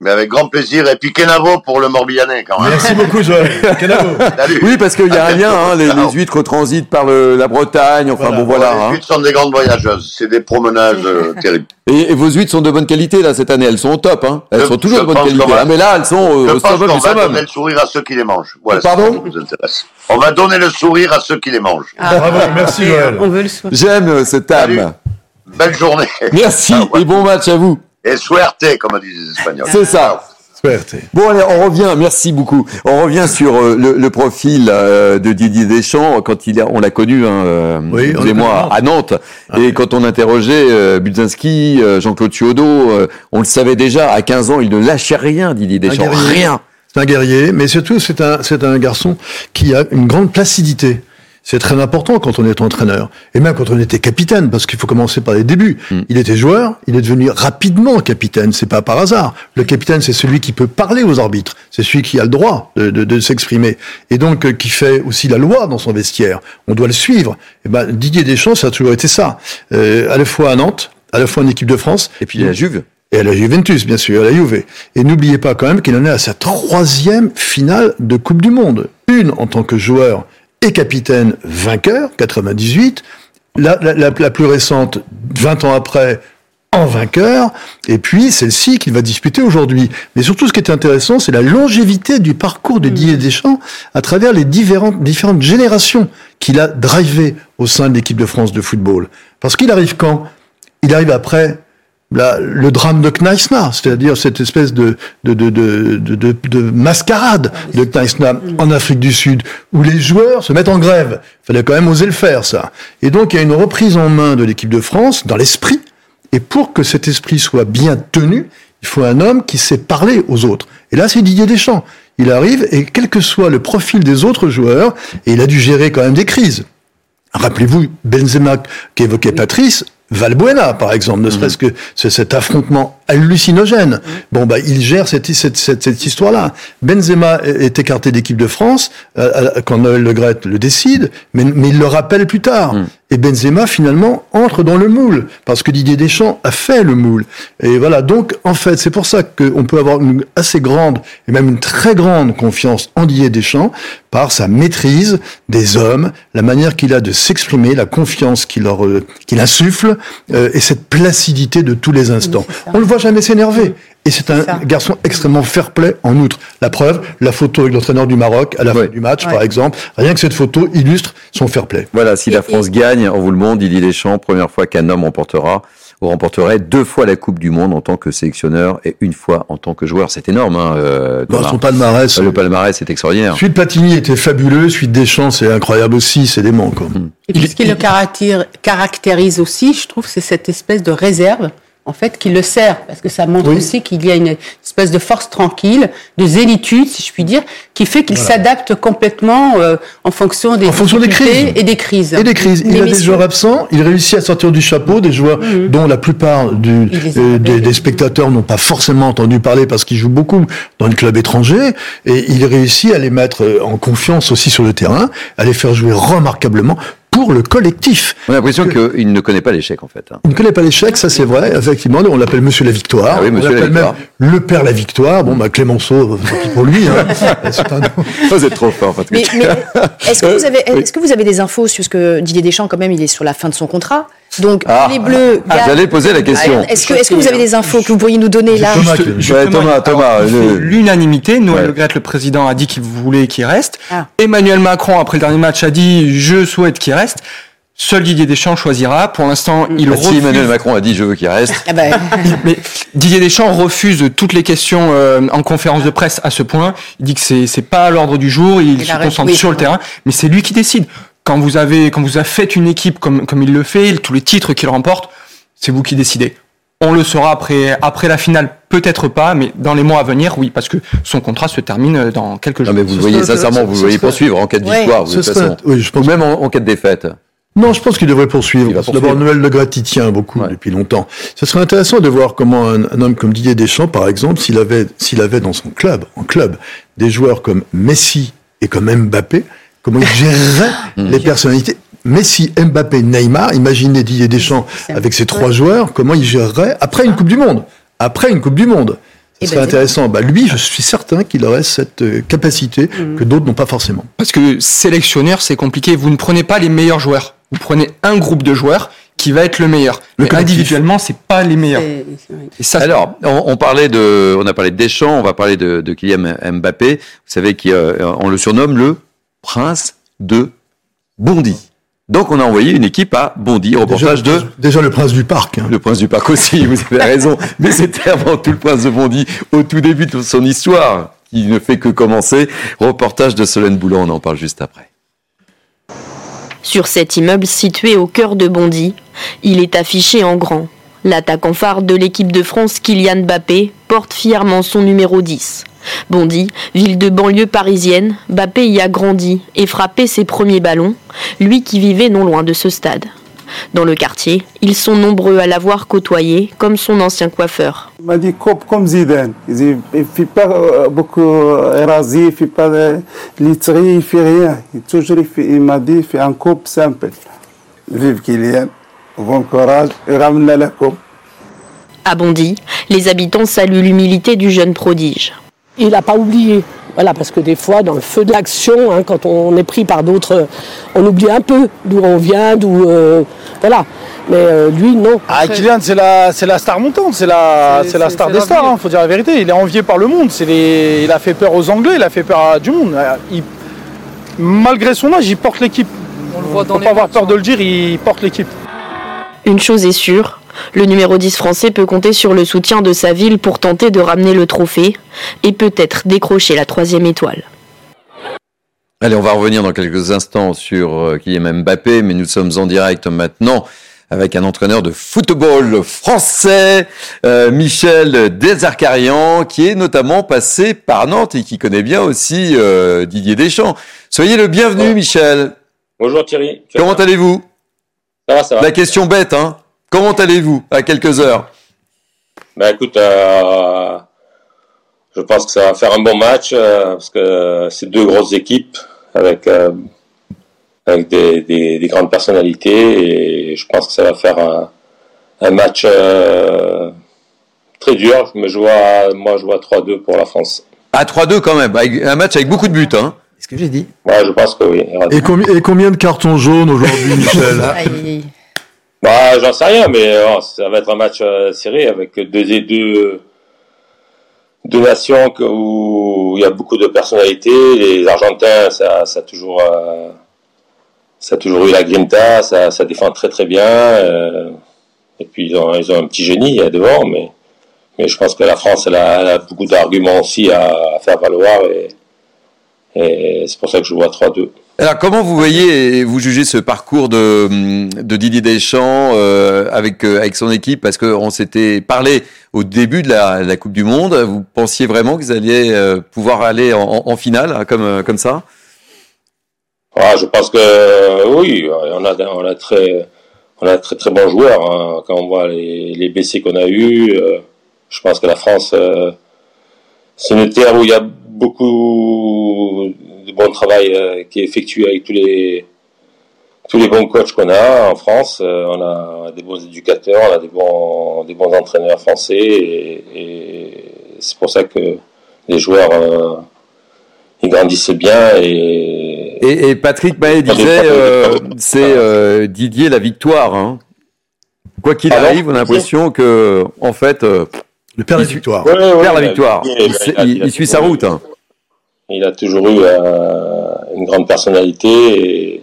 [0.00, 0.88] Mais avec grand plaisir.
[0.88, 2.70] Et puis Kenavo pour le Morbihanais quand même.
[2.70, 3.50] Merci beaucoup Joël.
[3.80, 4.10] Kenavo.
[4.36, 4.60] Salut.
[4.62, 5.50] Oui, parce qu'il y a un lien.
[5.52, 8.08] Hein, les, les huîtres transitent par le- la Bretagne.
[8.12, 8.36] Enfin, Voilà.
[8.38, 8.74] bon, voilà.
[8.74, 8.90] Les hein.
[8.92, 10.14] huîtres sont des grandes voyageuses.
[10.16, 11.64] C'est des promenages euh, terribles.
[11.90, 13.66] Et, et vos huîtres sont de bonne qualité là cette année.
[13.66, 14.22] Elles sont au top.
[14.24, 14.44] Hein.
[14.52, 15.44] Elles Je- sont toujours de bonne qualité.
[15.46, 17.78] va- Ah, mais là, elles sont Je au pense summum du va donner le sourire
[17.82, 18.56] à ceux qui les mangent.
[18.62, 19.84] Voilà, Pardon ça intéresse.
[20.10, 21.96] On va donner le sourire à ceux qui les mangent.
[21.98, 23.16] Bravo, merci Joël.
[23.20, 23.76] On veut le sourire.
[23.76, 24.78] J'aime euh, cette Salut.
[24.78, 24.92] âme.
[25.56, 26.06] Belle journée.
[26.32, 27.00] Merci Ah ouais.
[27.00, 27.80] et bon match à vous.
[28.04, 29.68] Et suerte, comme disent les Espagnols.
[29.70, 30.24] C'est ça.
[31.14, 32.66] Bon, allez, on revient, merci beaucoup.
[32.84, 36.80] On revient sur euh, le, le profil euh, de Didier Deschamps quand il a, on
[36.80, 39.14] l'a connu, hein, euh, Oui, vous on moi, à Nantes.
[39.56, 44.20] Et quand on interrogeait euh, Budzinski, euh, Jean-Claude Chiodo, euh, on le savait déjà, à
[44.22, 46.10] 15 ans, il ne lâchait rien, Didier Deschamps.
[46.10, 46.60] Rien.
[46.92, 49.16] C'est un guerrier, mais surtout c'est un, c'est un garçon
[49.52, 51.02] qui a une grande placidité.
[51.50, 54.78] C'est très important quand on est entraîneur, et même quand on était capitaine, parce qu'il
[54.78, 55.78] faut commencer par les débuts.
[56.10, 59.34] Il était joueur, il est devenu rapidement capitaine, c'est pas par hasard.
[59.54, 62.70] Le capitaine, c'est celui qui peut parler aux arbitres, c'est celui qui a le droit
[62.76, 63.78] de, de, de s'exprimer,
[64.10, 66.40] et donc euh, qui fait aussi la loi dans son vestiaire.
[66.66, 67.38] On doit le suivre.
[67.64, 69.38] Et ben Didier Deschamps, ça a toujours été ça,
[69.72, 72.40] euh, à la fois à Nantes, à la fois en équipe de France, Et puis
[72.40, 72.82] la Juve.
[73.10, 74.64] et à la Juventus, bien sûr, à la Juve.
[74.94, 78.50] Et n'oubliez pas quand même qu'il en est à sa troisième finale de Coupe du
[78.50, 78.90] Monde.
[79.10, 80.26] Une en tant que joueur
[80.62, 83.02] et capitaine vainqueur, 98.
[83.56, 84.98] La, la, la, la plus récente,
[85.34, 86.20] 20 ans après,
[86.72, 87.50] en vainqueur.
[87.86, 89.90] Et puis celle-ci qu'il va disputer aujourd'hui.
[90.16, 93.58] Mais surtout, ce qui est intéressant, c'est la longévité du parcours de Didier Deschamps
[93.94, 98.52] à travers les différentes, différentes générations qu'il a drivées au sein de l'équipe de France
[98.52, 99.08] de football.
[99.40, 100.24] Parce qu'il arrive quand?
[100.82, 101.58] Il arrive après
[102.10, 109.12] le drame de Kneissna, c'est-à-dire cette espèce de- de mascarade de Kneissna en Afrique du
[109.12, 109.42] Sud,
[109.72, 111.20] où les joueurs se mettent en grève.
[111.44, 112.72] Il fallait quand même oser le faire, ça.
[113.02, 115.80] Et donc, il y a une reprise en main de l'équipe de France, dans l'esprit,
[116.32, 118.48] et pour que cet esprit soit bien tenu,
[118.82, 120.66] il faut un homme qui sait parler aux autres.
[120.92, 121.84] Et là, c'est Didier Deschamps.
[122.16, 124.94] Il arrive, et quel que soit le profil des autres joueurs,
[125.26, 126.64] et il a dû gérer quand même des crises.
[127.34, 128.62] Rappelez-vous, Benzema,
[128.94, 134.00] qu'évoquait Patrice, Valbuena, par exemple, ne serait-ce que c'est cet affrontement hallucinogène.
[134.32, 136.54] Bon, bah, il gère cette, cette, cette, cette histoire-là.
[136.82, 141.70] Benzema est écarté d'équipe de France euh, quand Noël Le Gret le décide, mais, mais
[141.70, 142.74] il le rappelle plus tard.
[143.10, 147.24] Et Benzema, finalement, entre dans le moule, parce que Didier Deschamps a fait le moule.
[147.62, 151.32] Et voilà, donc, en fait, c'est pour ça qu'on peut avoir une assez grande, et
[151.32, 153.72] même une très grande confiance en Didier Deschamps,
[154.10, 158.84] par sa maîtrise des hommes, la manière qu'il a de s'exprimer, la confiance qu'il leur,
[158.84, 159.96] euh, qu'il insuffle,
[160.34, 162.46] euh, et cette placidité de tous les instants.
[162.74, 163.74] On le voit jamais s'énerver.
[164.04, 166.38] Et c'est un garçon extrêmement fair-play en outre.
[166.62, 169.78] La preuve, la photo avec l'entraîneur du Maroc à la fin du match, par exemple.
[169.96, 171.88] Rien que cette photo illustre son fair-play.
[171.92, 175.04] Voilà, si la France gagne, on vous le montre, Didier Deschamps, première fois qu'un homme
[175.04, 175.62] remportera
[176.00, 179.46] ou remporterait deux fois la Coupe du Monde en tant que sélectionneur et une fois
[179.48, 180.10] en tant que joueur.
[180.10, 180.56] C'est énorme.
[180.56, 181.50] Hein, euh, Dans Thomas.
[181.50, 182.18] son palmarès.
[182.20, 183.34] Le palmarès, c'est extraordinaire.
[183.34, 186.86] Celui de Platini était fabuleux, celui de Deschamps, c'est incroyable aussi, c'est dément, quoi.
[187.28, 187.74] Et puis ce qui le
[188.62, 191.50] caractérise aussi, je trouve, c'est cette espèce de réserve,
[191.88, 194.90] en fait, qui le sert, parce que ça montre aussi qu'il y a une espèce
[194.90, 197.42] de force tranquille, de zélitude, si je puis dire,
[197.78, 198.32] qui fait qu'il Voilà.
[198.34, 201.52] s'adapte complètement euh, en fonction des En fonction des crises.
[201.54, 202.12] et des crises.
[202.12, 202.62] Et des crises.
[202.66, 205.86] Il Les a des joueurs absents, il réussit à sortir du chapeau des joueurs dont
[205.86, 210.08] la plupart du, euh, des, des spectateurs n'ont pas forcément entendu parler parce qu'ils jouent
[210.08, 210.44] beaucoup
[210.80, 211.70] dans le club étranger.
[212.04, 215.52] Et il réussit à les mettre euh, en confiance aussi sur le terrain, à les
[215.54, 216.76] faire jouer remarquablement
[217.10, 218.14] pour le collectif.
[218.28, 220.04] On a l'impression qu'il ne connaît pas l'échec, en fait.
[220.12, 220.18] hein.
[220.24, 222.00] On ne connaît pas l'échec, ça c'est vrai, effectivement.
[222.08, 223.16] On l'appelle Monsieur la Victoire.
[223.18, 225.24] Ah oui, Monsieur on la l'appelle même le Père la Victoire.
[225.24, 226.18] Bon, bah Clémenceau,
[226.54, 226.86] pour lui.
[226.86, 227.06] Hein.
[228.30, 229.30] Vous êtes trop fort, Patrick.
[229.32, 232.20] Mais, mais est-ce que, vous avez, est-ce que vous avez des infos sur ce que
[232.20, 234.06] Didier Deschamps, quand même, il est sur la fin de son contrat?
[234.38, 234.88] Donc, Ah.
[234.90, 235.42] les Bleus.
[235.48, 236.62] Ah, j'allais poser la question.
[236.68, 238.74] Est-ce que, vous avez des infos que vous pourriez nous donner là?
[238.76, 241.66] Ouais, Thomas, Thomas, fait L'unanimité, Noël Ouais.
[241.66, 243.78] Le Graët, le président, a dit qu'il voulait qu'il reste.
[243.90, 244.06] Ah.
[244.18, 247.18] Emmanuel Macron, après le dernier match, a dit je souhaite qu'il reste.
[247.80, 249.12] Seul Didier Deschamps choisira.
[249.12, 250.18] Pour l'instant, il Ah, si refuse.
[250.18, 251.54] Emmanuel Macron a dit je veux qu'il reste.
[251.68, 251.82] Ah bah,
[252.44, 252.58] Mais
[252.94, 256.74] Didier Deschamps refuse toutes les questions euh, en conférence de presse à ce point.
[256.98, 258.60] Il dit que c'est c'est pas à l'ordre du jour.
[258.60, 260.86] Il, Il se concentre sur le terrain, mais c'est lui qui décide.
[261.22, 264.12] Quand vous avez quand vous avez fait une équipe comme comme il le fait, tous
[264.12, 265.08] les titres qu'il remporte,
[265.54, 266.34] c'est vous qui décidez.
[266.80, 270.36] On le saura après après la finale, peut-être pas, mais dans les mois à venir,
[270.38, 272.74] oui, parce que son contrat se termine dans quelques jours.
[272.74, 274.78] Non, mais vous le voyez sincèrement, vous le voyez poursuivre en cas de Ouais.
[274.80, 275.56] victoire, de toute façon.
[275.64, 277.06] oui, je pense- Ou même en, en cas de défaite.
[277.58, 278.72] Non, je pense qu'il devrait poursuivre.
[278.92, 279.16] D'abord.
[279.16, 281.08] Noël Le Graët y tient beaucoup depuis longtemps.
[281.34, 284.58] Ce serait intéressant de voir comment un, un homme comme Didier Deschamps, par exemple, s'il
[284.58, 286.56] avait, s'il avait dans son club, en club,
[286.96, 289.44] des joueurs comme Messi et comme Mbappé,
[289.82, 291.06] comment il gérerait Hmm.
[291.10, 291.76] les personnalités.
[292.04, 297.14] Messi, Mbappé, Neymar, imaginez Didier Deschamps avec ces trois joueurs, comment il gérerait après une
[297.16, 297.64] Coupe du Monde.
[297.98, 298.98] Après une Coupe du Monde.
[299.40, 300.08] Eh Ce ben, serait intéressant.
[300.08, 304.04] Bah, lui, je suis certain qu'il aurait cette euh, capacité que d'autres n'ont pas forcément.
[304.16, 305.94] Parce que sélectionneur, c'est compliqué.
[305.94, 307.34] Vous ne prenez pas les meilleurs joueurs.
[307.52, 310.00] Vous prenez un groupe de joueurs qui va être le meilleur.
[310.16, 310.54] Le Mais collectif.
[310.54, 311.82] individuellement, c'est pas les meilleurs.
[311.82, 312.04] Et
[312.62, 315.80] ça, Alors, on, on parlait de, on a parlé de Deschamps, on va parler de,
[315.80, 316.96] de Kylian Mbappé.
[316.96, 318.96] Vous savez qu'on le surnomme le
[319.42, 320.50] prince de
[321.18, 321.56] Bondy.
[322.08, 325.58] Donc, on a envoyé une équipe à Bondy, reportage de Déjà le prince du parc.
[325.58, 325.66] hein.
[325.70, 326.64] le prince du parc aussi.
[326.66, 330.22] Vous avez raison, mais c'était avant tout le prince de Bondy au tout début de
[330.22, 332.48] son histoire, qui ne fait que commencer.
[332.80, 334.87] Reportage de Solène Boulan, on en parle juste après.
[336.62, 338.94] Sur cet immeuble situé au cœur de Bondy,
[339.42, 340.68] il est affiché en grand.
[341.04, 345.64] L'attaquant phare de l'équipe de France, Kylian Mbappé, porte fièrement son numéro 10.
[346.10, 350.94] Bondy, ville de banlieue parisienne, Mbappé y a grandi et frappé ses premiers ballons,
[351.40, 353.04] lui qui vivait non loin de ce stade.
[353.74, 357.92] Dans le quartier, ils sont nombreux à l'avoir côtoyé, comme son ancien coiffeur.
[358.00, 359.32] Il m'a dit coupe comme Zidane.
[359.48, 363.00] Il ne fait pas euh, beaucoup euh, rasé, il ne fait pas de
[363.40, 364.58] literie, il ne fait rien.
[364.74, 367.10] Il, toujours, il, fait- il m'a dit fais un coupe simple.
[367.90, 368.66] Vive Kylian,
[369.16, 370.96] bon courage et ramène la coupe.
[372.04, 372.54] À Bondy,
[372.88, 375.32] les habitants saluent l'humilité du jeune prodige.
[375.76, 376.64] Il n'a pas oublié.
[376.98, 379.84] Voilà, parce que des fois, dans le feu de l'action, hein, quand on est pris
[379.84, 380.48] par d'autres,
[380.96, 382.90] on oublie un peu d'où on vient, d'où.
[382.90, 383.22] euh,
[383.60, 383.84] voilà.
[384.28, 385.20] Mais euh, lui, non.
[385.28, 388.64] Ah, Kylian, c'est la, c'est la star montante, c'est la, c'est la star des stars,
[388.66, 389.40] hein, faut dire la vérité.
[389.40, 390.32] Il est envié par le monde.
[390.32, 392.92] C'est les, il a fait peur aux Anglais, il a fait peur à du monde.
[392.94, 393.44] Euh, Il-
[394.40, 395.86] malgré son âge, il porte l'équipe.
[396.36, 398.48] On le voit dans Faut pas avoir peur de le dire, il porte l'équipe.
[399.44, 400.37] Une chose est sûre,
[400.74, 404.00] le numéro 10 français peut compter sur le soutien de sa ville pour tenter de
[404.00, 404.96] ramener le trophée
[405.42, 407.44] et peut-être décrocher la troisième étoile.
[409.00, 412.66] Allez, on va revenir dans quelques instants sur euh, Kylian Mbappé, mais nous sommes en
[412.66, 413.64] direct maintenant
[414.10, 416.88] avec un entraîneur de football français,
[417.24, 423.04] euh, Michel Desarcarian, qui est notamment passé par Nantes et qui connaît bien aussi euh,
[423.04, 423.76] Didier Deschamps.
[424.10, 425.52] Soyez le bienvenu, Michel.
[426.00, 426.62] Bonjour Thierry.
[426.74, 427.44] Comment allez-vous?
[428.28, 428.62] Ça va, ça va.
[428.62, 429.58] La question bête, hein
[429.90, 431.50] Comment allez-vous à quelques heures?
[432.56, 433.98] Ben écoute, euh,
[435.16, 438.32] je pense que ça va faire un bon match euh, parce que c'est deux grosses
[438.32, 438.76] équipes
[439.14, 439.70] avec, euh,
[440.86, 444.70] avec des, des, des, grandes personnalités et je pense que ça va faire un,
[445.40, 446.90] un match euh,
[447.80, 448.30] très dur.
[448.34, 450.64] Je me vois, moi, je vois 3-2 pour la France.
[450.92, 452.88] À 3-2 quand même, avec un match avec beaucoup de buts.
[452.92, 453.14] Hein.
[453.38, 453.86] C'est ce que j'ai dit.
[454.04, 454.84] Ouais, je pense que oui.
[455.10, 457.62] Et, combi et combien de cartons jaunes aujourd'hui, Michel?
[459.02, 462.50] Bah, j'en sais rien, mais oh, ça va être un match euh, serré avec deux
[462.52, 463.20] et deux,
[464.64, 467.76] deux nations que, où il y a beaucoup de personnalités.
[467.76, 470.10] Les Argentins, ça, ça a toujours, euh,
[471.20, 473.62] ça a toujours eu la grinta, ça, ça défend très très bien.
[473.62, 474.50] Euh,
[475.20, 477.30] et puis ils ont, ils ont un petit génie devant, mais,
[477.98, 480.98] mais je pense que la France, elle a, elle a beaucoup d'arguments aussi à, à,
[481.00, 481.88] faire valoir et,
[482.96, 484.50] et c'est pour ça que je vois 3-2.
[484.80, 490.04] Alors, comment vous voyez et vous jugez ce parcours de, de Didier Deschamps euh, avec,
[490.04, 490.80] euh, avec son équipe?
[490.80, 492.22] Parce qu'on s'était parlé
[492.52, 494.14] au début de la, la, Coupe du Monde.
[494.14, 498.18] Vous pensiez vraiment que vous alliez euh, pouvoir aller en, en finale, hein, comme, comme
[498.18, 498.44] ça?
[499.96, 503.08] Ah, Je pense que oui, on a, on a très
[503.60, 504.70] on a très très bons joueurs.
[504.70, 505.02] Hein.
[505.06, 507.38] Quand on voit les, les BC qu'on a eu, euh,
[507.88, 509.10] je pense que la France, euh,
[510.16, 512.92] c'est une terre où il y a beaucoup
[513.38, 515.64] bon travail euh, qui est effectué avec tous les
[516.68, 518.42] tous les bons coachs qu'on a en France.
[518.44, 523.04] Euh, on a des bons éducateurs, on a des bons des bons entraîneurs français, et,
[523.14, 523.84] et
[524.18, 524.98] c'est pour ça que
[525.48, 526.36] les joueurs euh,
[527.42, 533.54] ils grandissent bien et et, et, Patrick Mahé disait, euh, c'est euh, Didier la victoire.
[533.54, 533.78] Hein.
[534.82, 537.46] Quoi qu'il arrive, on a l'impression que, en fait, euh,
[537.96, 538.66] le père la victoire.
[538.66, 539.62] Ouais, ouais, perd la victoire.
[539.64, 541.04] Il, il, il, il suit sa route.
[541.04, 541.20] Hein.
[542.10, 545.62] Il a toujours eu euh, une grande personnalité et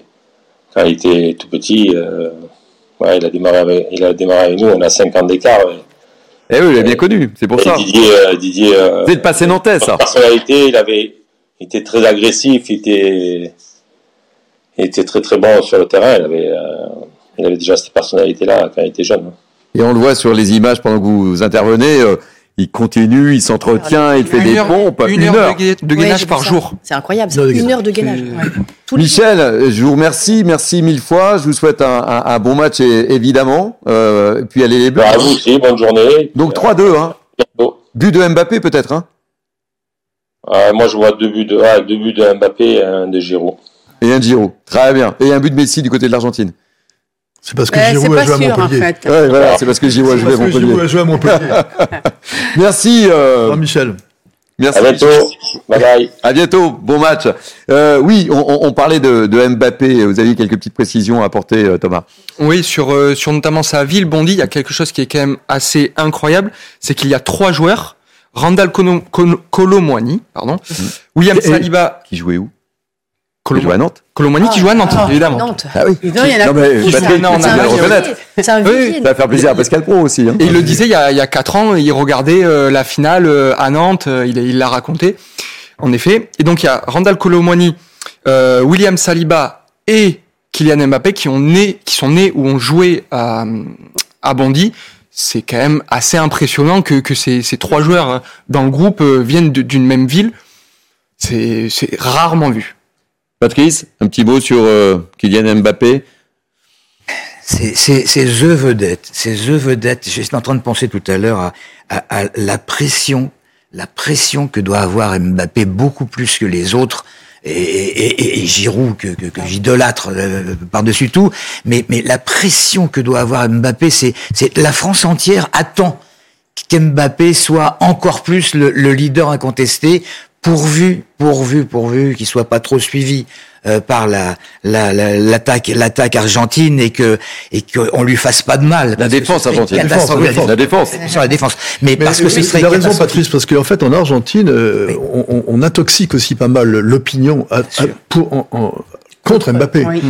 [0.73, 1.95] quand il était tout petit,
[2.99, 4.67] ouais, il a démarré avec, il a démarré avec nous.
[4.67, 5.61] On a 5 ans d'écart.
[6.49, 7.31] Eh oui, il a bien connu.
[7.35, 7.75] C'est pour ça.
[7.75, 8.75] Didier, Didier.
[9.05, 9.97] Vous êtes passé nantais, ça.
[9.97, 11.15] Personnalité, il avait
[11.59, 13.53] il était très agressif, il était,
[14.77, 16.15] il était très très bon sur le terrain.
[16.17, 16.87] Il avait, euh,
[17.37, 19.31] il avait déjà cette personnalité-là quand il était jeune.
[19.73, 22.01] Et on le voit sur les images pendant que vous intervenez.
[22.01, 22.17] Euh,
[22.57, 25.03] il continue, il s'entretient, il fait une des heure, pompes.
[25.09, 26.49] Une, heure, heure de, gainage ouais, par ça.
[26.49, 26.73] jour.
[26.83, 28.21] C'est incroyable, c'est une heure de gainage.
[28.21, 28.97] Ouais.
[28.97, 31.37] Michel, je vous remercie, merci mille fois.
[31.37, 33.77] Je vous souhaite un, un, un bon match évidemment.
[33.89, 35.03] Euh, puis allez les Bleus.
[35.03, 36.31] Bah, vous aussi, bonne journée.
[36.35, 37.15] Donc 3-2, hein.
[37.93, 39.05] But de Mbappé peut-être, hein.
[40.53, 43.19] Euh, moi, je vois deux buts de, ah, deux buts de Mbappé et un de
[43.19, 43.55] Giroud.
[44.01, 44.51] Et un Giroud.
[44.65, 45.15] Très bien.
[45.19, 46.51] Et un but de Messi du côté de l'Argentine.
[47.45, 48.81] C'est parce que euh, Giroud a joué sûr, à Montpellier.
[48.81, 49.07] En fait.
[49.07, 50.59] ouais, voilà, c'est parce que Giroud a joué à Montpellier.
[50.67, 51.61] Giroud a joué à Montpellier.
[52.57, 53.07] Merci.
[53.07, 53.49] Euh...
[53.49, 53.95] Jean-Michel.
[54.57, 54.79] Merci.
[54.79, 55.31] À bientôt.
[55.69, 56.09] Bye bye.
[56.23, 56.71] À bientôt.
[56.71, 57.27] Bon match.
[57.69, 60.05] Euh, oui, on, on, parlait de, de, Mbappé.
[60.05, 62.05] Vous aviez quelques petites précisions à apporter, euh, Thomas.
[62.39, 65.05] Oui, sur, euh, sur notamment sa ville, Bondy, il y a quelque chose qui est
[65.05, 66.51] quand même assez incroyable.
[66.79, 67.95] C'est qu'il y a trois joueurs
[68.33, 70.83] Randall Colomwani, pardon, mmh.
[71.15, 72.01] William Saliba.
[72.07, 72.49] Qui jouait où?
[73.45, 73.59] Colom...
[73.59, 75.37] Qui jouait à Nantes Colomwani ah, qui joue à Nantes, ah, évidemment.
[75.37, 75.67] Nantes.
[75.75, 75.95] Ah oui.
[76.01, 78.09] Il y en a non, mais Patrick, non, on a le reconnaître.
[78.35, 80.27] C'est un oui, Ça va faire plaisir à Pascal Pro aussi.
[80.27, 80.35] Hein.
[80.39, 82.71] Et il le disait il y a, il y a 4 ans, il regardait euh,
[82.71, 85.15] la finale euh, à Nantes, euh, il l'a raconté,
[85.77, 86.31] en effet.
[86.39, 87.75] Et donc il y a Randall Colomwani,
[88.27, 90.21] euh, William Saliba et
[90.51, 93.45] Kylian Mbappé qui, ont né, qui sont nés ou ont joué à,
[94.23, 94.73] à Bondy
[95.11, 99.51] c'est quand même assez impressionnant que, que ces, ces trois joueurs dans le groupe viennent
[99.51, 100.33] d'une même ville.
[101.17, 102.74] C'est rarement vu.
[103.45, 106.03] Patrice, un petit mot sur euh, Kylian Mbappé
[107.43, 110.09] c'est The Vedette, c'est The.
[110.09, 111.53] J'étais en train de penser tout à l'heure
[111.89, 113.29] à, la pression,
[113.71, 117.05] la pression que doit avoir Mbappé beaucoup plus que les autres
[117.43, 119.09] et, et, Giroud que,
[119.45, 121.29] j'idolâtre euh, par-dessus tout,
[121.65, 124.15] mais, la pression que doit avoir Mbappé, c'est,
[124.57, 125.99] la France entière attend
[126.67, 130.03] qu'Mbappé soit encore plus le, leader incontesté,
[130.45, 133.25] pourvu, pourvu, pourvu qu'il soit pas trop suivi
[133.65, 137.17] euh, par la, la, la, l'attaque, l'attaque argentine et que
[137.51, 138.95] et qu'on lui fasse pas de mal.
[138.99, 139.77] La défense argentine.
[139.77, 140.47] La défense, la défense.
[140.47, 141.15] La défense.
[141.15, 141.57] La défense.
[141.81, 142.59] Mais, Mais parce que ce serait.
[142.59, 144.95] Il a raison, Patrice, parce qu'en fait, en Argentine, euh, oui.
[145.27, 147.47] on, on, intoxique aussi pas mal l'opinion
[148.09, 148.75] pour en, en,
[149.23, 149.83] contre Mbappé.
[149.87, 150.03] Oui.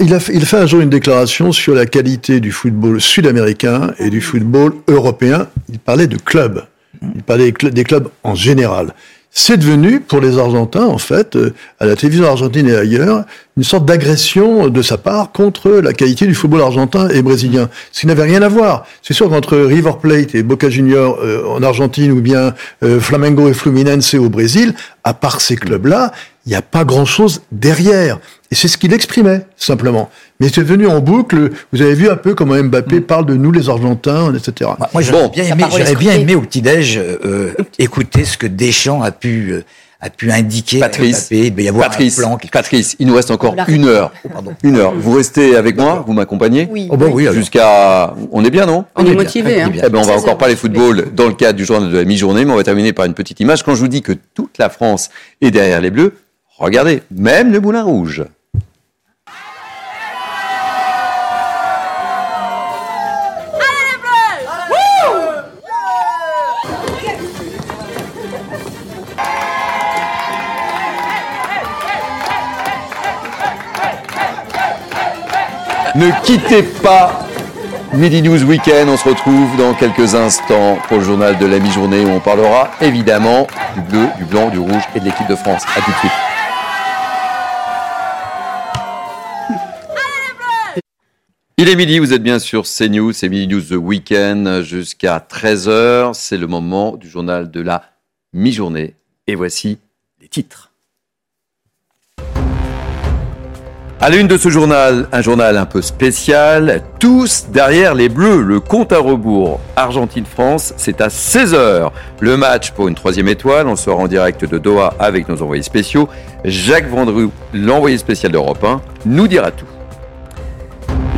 [0.00, 3.92] Il, a fait, il fait un jour une déclaration sur la qualité du football sud-américain
[4.00, 5.46] et du football européen.
[5.68, 6.64] Il parlait de clubs.
[7.14, 8.92] Il parlait des clubs en général
[9.30, 13.24] c'est devenu, pour les Argentins, en fait, euh, à la télévision argentine et ailleurs,
[13.58, 17.68] une sorte d'agression de sa part contre la qualité du football argentin et brésilien.
[17.90, 18.86] Ce qui n'avait rien à voir.
[19.02, 22.54] C'est sûr qu'entre River Plate et Boca Juniors euh, en Argentine ou bien
[22.84, 26.12] euh, Flamengo et Fluminense au Brésil, à part ces clubs-là,
[26.46, 28.20] il n'y a pas grand-chose derrière.
[28.52, 30.08] Et c'est ce qu'il exprimait, simplement.
[30.38, 31.50] Mais c'est venu en boucle.
[31.72, 34.70] Vous avez vu un peu comment Mbappé parle de nous, les Argentins, etc.
[34.94, 39.10] Moi, j'aurais bien, aimé, j'aurais bien aimé au petit-déj euh, écouter ce que Deschamps a
[39.10, 39.64] pu euh,
[40.00, 41.46] a pu indiquer Patrice, à Mbappé.
[41.46, 42.38] Il va y avoir Patrice, un plan.
[42.52, 44.12] Patrice, il nous reste encore une heure.
[44.24, 44.54] Oh, pardon.
[44.62, 44.94] Une heure.
[44.94, 46.88] Vous restez avec moi, vous m'accompagnez Oui.
[46.90, 47.26] Oh, bah oui.
[47.32, 48.14] Jusqu'à.
[48.30, 49.72] On est bien, non On est motivé, hein.
[49.74, 52.44] Eh ben, on va encore parler football dans le cadre du journal de la mi-journée,
[52.44, 53.62] mais on va terminer par une petite image.
[53.62, 56.14] Quand je vous dis que toute la France est derrière les Bleus,
[56.58, 58.24] regardez, même le Moulin Rouge.
[75.98, 77.26] Ne quittez pas
[77.92, 78.88] Midi News Weekend.
[78.88, 82.70] On se retrouve dans quelques instants pour le journal de la mi-journée où on parlera
[82.80, 85.64] évidemment du bleu, du blanc, du rouge et de l'équipe de France.
[85.76, 86.12] À tout de suite.
[91.56, 96.14] Il est midi, vous êtes bien sur CNews, c'est Midi News The Weekend jusqu'à 13h.
[96.14, 97.82] C'est le moment du journal de la
[98.32, 98.94] mi-journée.
[99.26, 99.80] Et voici
[100.20, 100.67] les titres.
[104.00, 108.42] À la une de ce journal, un journal un peu spécial, tous derrière les Bleus,
[108.42, 111.90] le compte à rebours Argentine-France, c'est à 16h.
[112.20, 115.64] Le match pour une troisième étoile, on sera en direct de Doha avec nos envoyés
[115.64, 116.08] spéciaux.
[116.44, 119.66] Jacques Vendroux, l'envoyé spécial d'Europe 1, nous dira tout.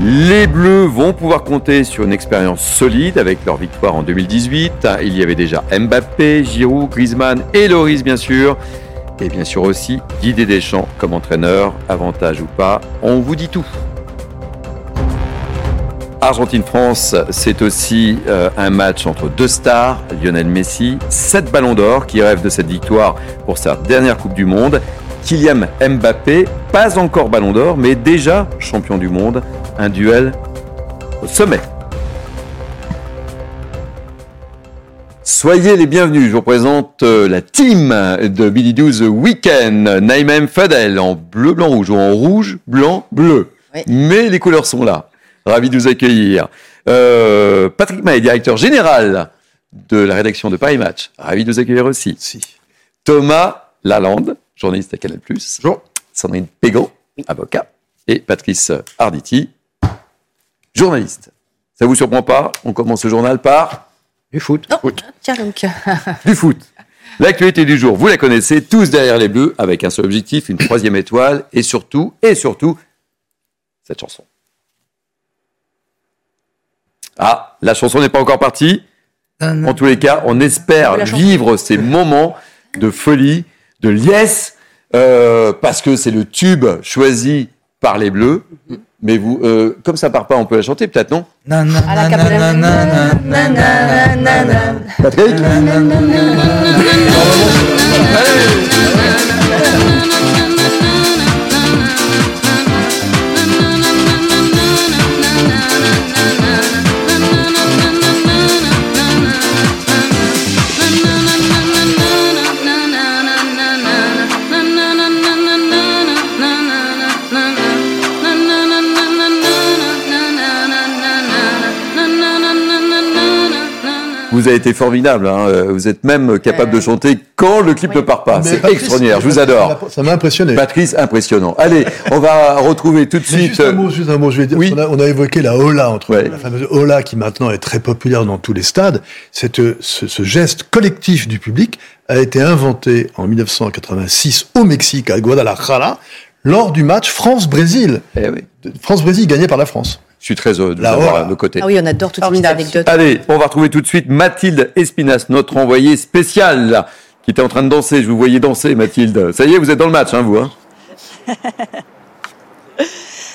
[0.03, 4.89] Les Bleus vont pouvoir compter sur une expérience solide avec leur victoire en 2018.
[5.03, 8.57] Il y avait déjà Mbappé, Giroud, Griezmann et Loris bien sûr.
[9.21, 13.67] Et bien sûr aussi Didier Deschamps comme entraîneur, avantage ou pas, on vous dit tout.
[16.23, 22.23] Argentine-France, c'est aussi euh, un match entre deux stars, Lionel Messi, sept ballons d'or qui
[22.23, 23.17] rêvent de cette victoire
[23.47, 24.81] pour sa dernière Coupe du Monde.
[25.25, 29.43] Kylian Mbappé, pas encore ballon d'or, mais déjà champion du monde.
[29.79, 30.33] Un duel
[31.23, 31.61] au sommet.
[35.23, 36.29] Soyez les bienvenus.
[36.29, 39.87] Je vous présente euh, la team de Billy 12 Weekend.
[39.87, 43.51] Naïm Fadel en bleu, blanc, rouge ou en rouge, blanc, bleu.
[43.87, 45.11] Mais les couleurs sont là.
[45.45, 46.49] Ravi de vous accueillir.
[46.89, 49.31] Euh, Patrick May, directeur général
[49.73, 51.11] de la rédaction de Paris Match.
[51.19, 52.17] Ravi de vous accueillir aussi.
[53.05, 55.21] Thomas Lalande, journaliste à Canal+.
[55.29, 55.83] Bonjour.
[56.15, 56.91] Sandrine Pégon,
[57.29, 57.67] avocat.
[58.07, 59.51] Et Patrice Arditi,
[60.75, 61.31] journaliste.
[61.79, 62.53] Ça vous surprend pas?
[62.65, 63.90] On commence ce journal par
[64.33, 64.67] du foot.
[65.21, 65.65] Tiens donc.
[66.25, 66.59] Du foot.
[67.19, 70.57] L'actualité du jour, vous la connaissez, tous derrière les bleus, avec un seul objectif, une
[70.57, 72.79] troisième étoile, et surtout, et surtout,
[73.83, 74.25] cette chanson.
[77.19, 78.83] Ah, la chanson n'est pas encore partie.
[79.43, 82.37] En tous les cas, on espère vivre ces moments
[82.79, 83.45] de folie,
[83.81, 84.57] de liesse,
[84.95, 87.49] euh, parce que c'est le tube choisi
[87.81, 88.45] par les bleus.
[89.03, 91.25] Mais vous, euh, comme ça part pas, on peut la chanter peut-être, non.
[95.03, 95.37] Patrick
[124.41, 125.27] Vous avez été formidable.
[125.29, 125.47] hein.
[125.49, 128.41] Euh, Vous êtes même capable de chanter quand le clip ne part pas.
[128.43, 129.21] C'est extraordinaire.
[129.21, 129.79] Je vous adore.
[129.91, 130.55] Ça m'a impressionné.
[130.55, 131.55] Patrice, impressionnant.
[131.59, 133.49] Allez, on va retrouver tout de suite.
[133.49, 134.59] Juste un mot, juste un mot, je vais dire.
[134.59, 137.81] On, a, on a évoqué la Ola, entre la fameuse Ola qui maintenant est très
[137.81, 139.03] populaire dans tous les stades.
[139.33, 141.79] Cette, ce, ce geste collectif du public
[142.09, 145.99] a été inventé en 1986 au Mexique, à Guadalajara,
[146.45, 148.01] lors du match France-Brésil.
[148.81, 150.01] France-Brésil gagné par la France.
[150.21, 151.61] Je suis très heureux de vous avoir à nos côtés.
[151.63, 152.89] Ah oui, on adore toutes ces anecdotes.
[152.89, 156.85] Allez, on va retrouver tout de suite Mathilde Espinas, notre envoyée spéciale,
[157.23, 158.03] qui était en train de danser.
[158.03, 159.33] Je vous voyais danser, Mathilde.
[159.33, 160.37] Ça y est, vous êtes dans le match, hein, vous.
[160.37, 160.51] Hein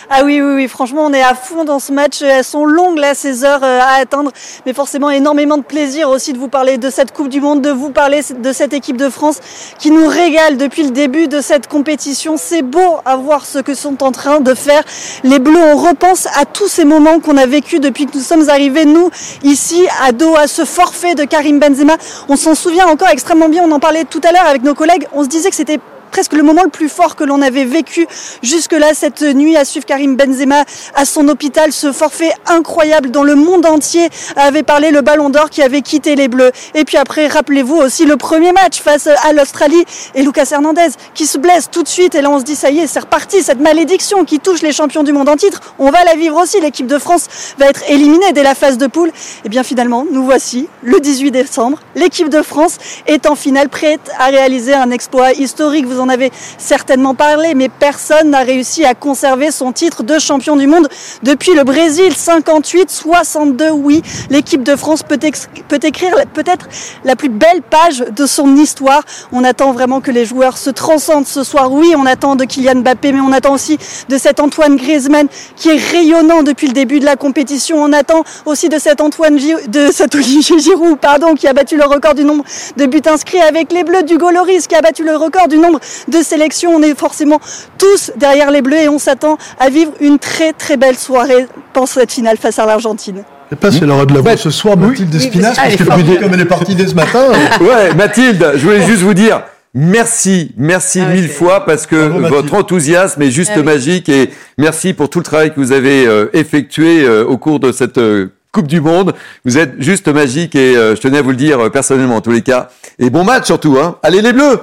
[0.08, 2.22] Ah oui, oui, oui, franchement, on est à fond dans ce match.
[2.22, 4.32] Elles sont longues, là, ces heures euh, à attendre.
[4.68, 7.72] Mais forcément, énormément de plaisir aussi de vous parler de cette Coupe du Monde, de
[7.72, 9.40] vous parler de cette équipe de France
[9.80, 12.36] qui nous régale depuis le début de cette compétition.
[12.38, 14.84] C'est beau à voir ce que sont en train de faire
[15.24, 15.58] les Bleus.
[15.58, 19.10] On repense à tous ces moments qu'on a vécu depuis que nous sommes arrivés, nous,
[19.42, 21.98] ici, à Doha, ce forfait de Karim Benzema.
[22.30, 23.64] On s'en souvient encore extrêmement bien.
[23.64, 25.08] On en parlait tout à l'heure avec nos collègues.
[25.14, 25.80] On se disait que c'était
[26.12, 28.08] presque le moment le plus fort que l'on avait vécu
[28.42, 30.64] jusque-là cette nuit à suivre Karim Benzema
[30.96, 31.72] à son hôpital.
[31.72, 36.16] Ce forfait incroyable dont le monde entier avait parlé, le ballon d'or qui avait quitté
[36.16, 36.52] les Bleus.
[36.74, 39.84] Et puis après, rappelez-vous aussi le premier match face à l'Australie
[40.14, 42.16] et Lucas Hernandez qui se blesse tout de suite.
[42.16, 43.44] Et là, on se dit, ça y est, c'est reparti.
[43.44, 46.60] Cette malédiction qui touche les champions du monde en titre, on va la vivre aussi.
[46.60, 47.28] L'équipe de France
[47.58, 49.12] va être éliminée dès la phase de poule.
[49.44, 51.80] Et bien finalement, nous voici le 18 décembre.
[51.96, 52.78] L'équipe de France
[53.08, 55.86] est en finale prête à réaliser un exploit historique.
[55.86, 60.68] Vous avez certainement parlé, mais personne n'a réussi à conserver son titre de champion du
[60.68, 60.88] monde
[61.24, 62.14] depuis le Brésil.
[62.16, 64.02] 58, 62, oui.
[64.30, 65.20] L'équipe de France peut,
[65.68, 66.68] peut écrire peut-être
[67.04, 69.02] la plus belle page de son histoire.
[69.32, 71.72] On attend vraiment que les joueurs se transcendent ce soir.
[71.72, 73.78] Oui, on attend de Kylian Mbappé, mais on attend aussi
[74.10, 77.82] de cet Antoine Griezmann qui est rayonnant depuis le début de la compétition.
[77.82, 79.38] On attend aussi de cet Antoine
[79.68, 82.44] de cet Olivier Giroud, pardon, qui a battu le record du nombre
[82.78, 85.80] de buts inscrits avec les Bleus, du Loris qui a battu le record du nombre
[86.08, 86.72] de sélections.
[86.76, 87.40] On est forcément
[87.78, 91.88] tous derrière les Bleus et on s'attend à vivre une très très belle soirée pour
[91.88, 93.24] cette finale face à l'Argentine.
[93.46, 96.20] Je sais pas si elle aura de la voix ce soir, Mathilde Espinasse, parce que
[96.20, 97.26] comme elle est partie dès ce matin.
[97.62, 99.44] ouais, Mathilde, je voulais juste vous dire,
[99.78, 103.66] Merci, merci Ah mille fois parce que votre enthousiasme est juste Ah oui.
[103.66, 107.60] magique et merci pour tout le travail que vous avez euh, effectué euh, au cours
[107.60, 109.14] de cette euh, Coupe du Monde.
[109.44, 112.42] Vous êtes juste magique et je tenais à vous le dire personnellement en tous les
[112.42, 112.70] cas.
[113.00, 113.98] Et bon match surtout, hein.
[114.02, 114.62] Allez les Bleus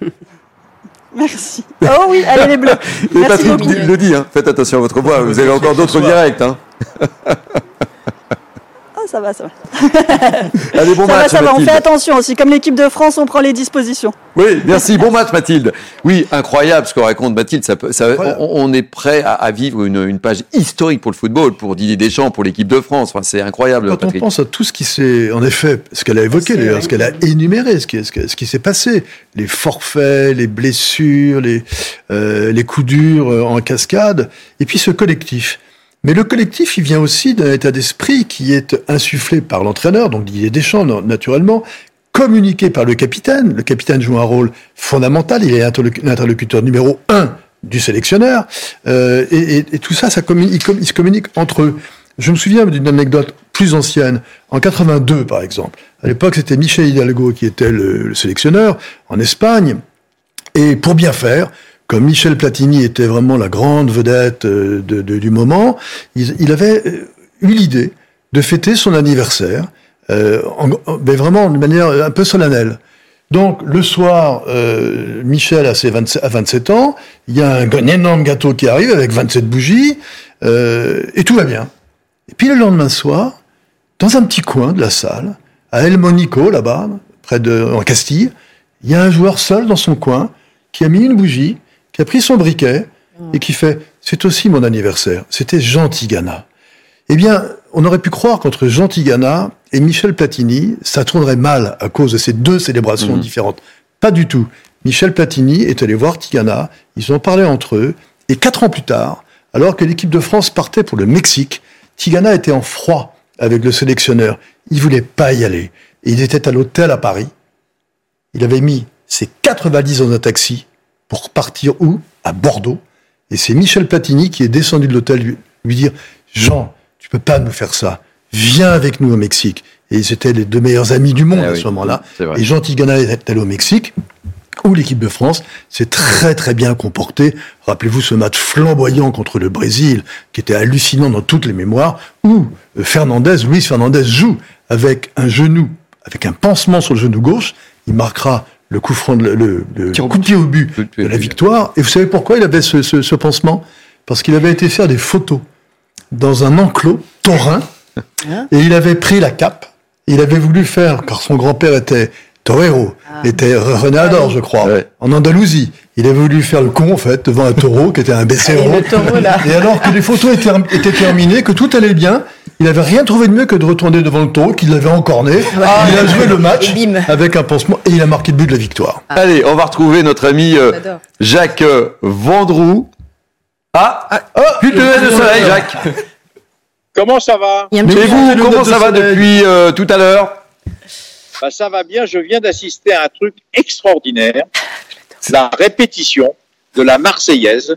[1.16, 1.64] Merci.
[1.82, 2.72] Oh oui, allez les Bleus.
[3.14, 4.26] Et Merci Patrick le dit, hein.
[4.32, 6.40] faites attention à votre voix, vous avez encore d'autres directs.
[6.42, 6.56] Hein.
[9.06, 9.50] Ah, ça va, ça va.
[10.74, 11.54] Allez, bon ça va, match ça va.
[11.54, 12.34] On fait attention aussi.
[12.34, 14.12] Comme l'équipe de France, on prend les dispositions.
[14.34, 14.98] Oui, merci.
[14.98, 15.72] Bon match, Mathilde.
[16.04, 17.64] Oui, incroyable ce que raconte Mathilde.
[17.64, 21.10] Ça, peut- ça- on, on est prêt à, à vivre une, une page historique pour
[21.12, 23.10] le football, pour Didier Deschamps, pour l'équipe de France.
[23.14, 26.18] Enfin, c'est incroyable, Quand on pense à tout ce qui s'est, en effet, ce qu'elle
[26.18, 29.04] a évoqué d'ailleurs, ce qu'elle a énuméré, ce qui, ce qui- ce qui s'est passé,
[29.36, 31.62] les forfaits, les blessures, les,
[32.10, 34.30] euh, les coups durs euh, en cascade,
[34.60, 35.60] et puis ce collectif.
[36.06, 40.24] Mais le collectif, il vient aussi d'un état d'esprit qui est insufflé par l'entraîneur, donc
[40.24, 41.64] Didier Deschamps, na- naturellement,
[42.12, 43.52] communiqué par le capitaine.
[43.54, 47.34] Le capitaine joue un rôle fondamental, il est interlocu- l'interlocuteur numéro un
[47.64, 48.46] du sélectionneur.
[48.86, 51.76] Euh, et, tout ça, ça communique, se communiquent entre eux.
[52.18, 54.20] Je me souviens d'une anecdote plus ancienne.
[54.50, 55.80] En 82, par exemple.
[56.02, 58.78] À l'époque, c'était Michel Hidalgo qui était le sélectionneur
[59.08, 59.76] en Espagne.
[60.54, 61.50] Et pour bien faire,
[61.86, 65.76] comme Michel Platini était vraiment la grande vedette euh, du moment,
[66.14, 67.08] il, avait euh,
[67.40, 67.92] eu l'idée
[68.32, 69.66] de fêter son anniversaire,
[70.10, 70.42] euh,
[71.04, 72.78] mais vraiment de manière un peu solennelle.
[73.30, 74.44] Donc le soir,
[75.24, 76.94] Michel a ses 27, à 27 ans,
[77.26, 79.98] il y a un, un énorme gâteau qui arrive avec 27 bougies,
[80.42, 81.68] et tout va bien.
[82.30, 83.42] Et puis le lendemain soir,
[83.98, 85.34] dans un petit coin de la salle,
[85.72, 86.88] à El Monico, là-bas,
[87.22, 88.30] près de, en Castille,
[88.84, 90.30] il y a un joueur seul dans son coin
[90.70, 91.56] qui a mis une bougie,
[91.96, 92.86] qui a pris son briquet
[93.32, 95.24] et qui fait C'est aussi mon anniversaire.
[95.30, 96.46] C'était Jean Tigana.
[97.08, 97.42] Eh bien,
[97.72, 102.12] on aurait pu croire qu'entre Jean Tigana et Michel Platini, ça tournerait mal à cause
[102.12, 103.20] de ces deux célébrations Mhm.
[103.20, 103.62] différentes.
[103.98, 104.46] Pas du tout.
[104.84, 107.94] Michel Platini est allé voir Tigana, ils ont parlé entre eux,
[108.28, 109.24] et quatre ans plus tard,
[109.54, 111.62] alors que l'équipe de France partait pour le Mexique,
[111.96, 114.38] Tigana était en froid avec le sélectionneur.
[114.70, 115.70] Il voulait pas y aller.
[116.04, 117.28] Et il était à l'hôtel à Paris.
[118.34, 120.66] Il avait mis ses quatre valises dans un taxi
[121.08, 122.00] pour partir où?
[122.24, 122.78] À Bordeaux.
[123.30, 125.92] Et c'est Michel Platini qui est descendu de l'hôtel lui, lui dire
[126.32, 128.02] Jean, tu peux pas nous faire ça.
[128.32, 129.64] Viens avec nous au Mexique.
[129.90, 132.02] Et ils étaient les deux meilleurs amis du monde Ah à oui, ce moment-là.
[132.36, 133.94] Et Jean Tigana est allé au Mexique
[134.64, 137.34] où l'équipe de France s'est très très bien comportée.
[137.66, 140.02] Rappelez-vous ce match flamboyant contre le Brésil,
[140.32, 142.46] qui était hallucinant dans toutes les mémoires, où
[142.78, 144.38] euh, Fernandez, Luis Fernandez joue
[144.68, 145.68] avec un genou,
[146.04, 147.54] avec un pansement sur le genou gauche.
[147.86, 151.06] Il marquera le coup franc, de- le, le- le coup de pied au but de
[151.06, 151.72] la victoire.
[151.76, 153.62] Et vous savez pourquoi il avait ce, ce- ce pansement?
[154.06, 155.40] Parce qu'il avait été faire des photos
[156.12, 157.60] dans un enclos taurin,
[158.52, 159.66] et il avait pris la cape.
[160.06, 162.12] Il avait voulu faire, car son grand-père était
[162.44, 162.94] torero,
[163.24, 164.66] était Re- René Ador, je crois,
[165.00, 165.72] en Andalousie.
[165.96, 168.70] Il avait voulu faire le con, en fait, devant un taureau qui était un becerro.
[168.72, 169.38] Et le taureau, là.
[169.46, 172.22] Et alors que les photos étaient, étaient terminées, que tout allait bien,
[172.58, 175.40] il n'avait rien trouvé de mieux que de retourner devant le taureau, qu'il l'avait encorné.
[175.62, 176.72] Ah, il a joué le match
[177.08, 179.02] avec un pansement et il a marqué le but de la victoire.
[179.08, 180.72] Allez, on va retrouver notre ami euh.
[181.20, 182.88] Jacques euh, Vendroux.
[183.74, 184.08] Ah,
[184.60, 185.76] plus de lunettes de soleil, Jacques.
[186.94, 187.68] Comment ça va?
[187.72, 190.42] Et vous, comment ça va depuis euh, tout à l'heure?
[191.42, 194.44] Bah, Ça va bien, je viens d'assister à un truc extraordinaire,
[195.28, 196.34] la répétition
[196.74, 197.76] de la Marseillaise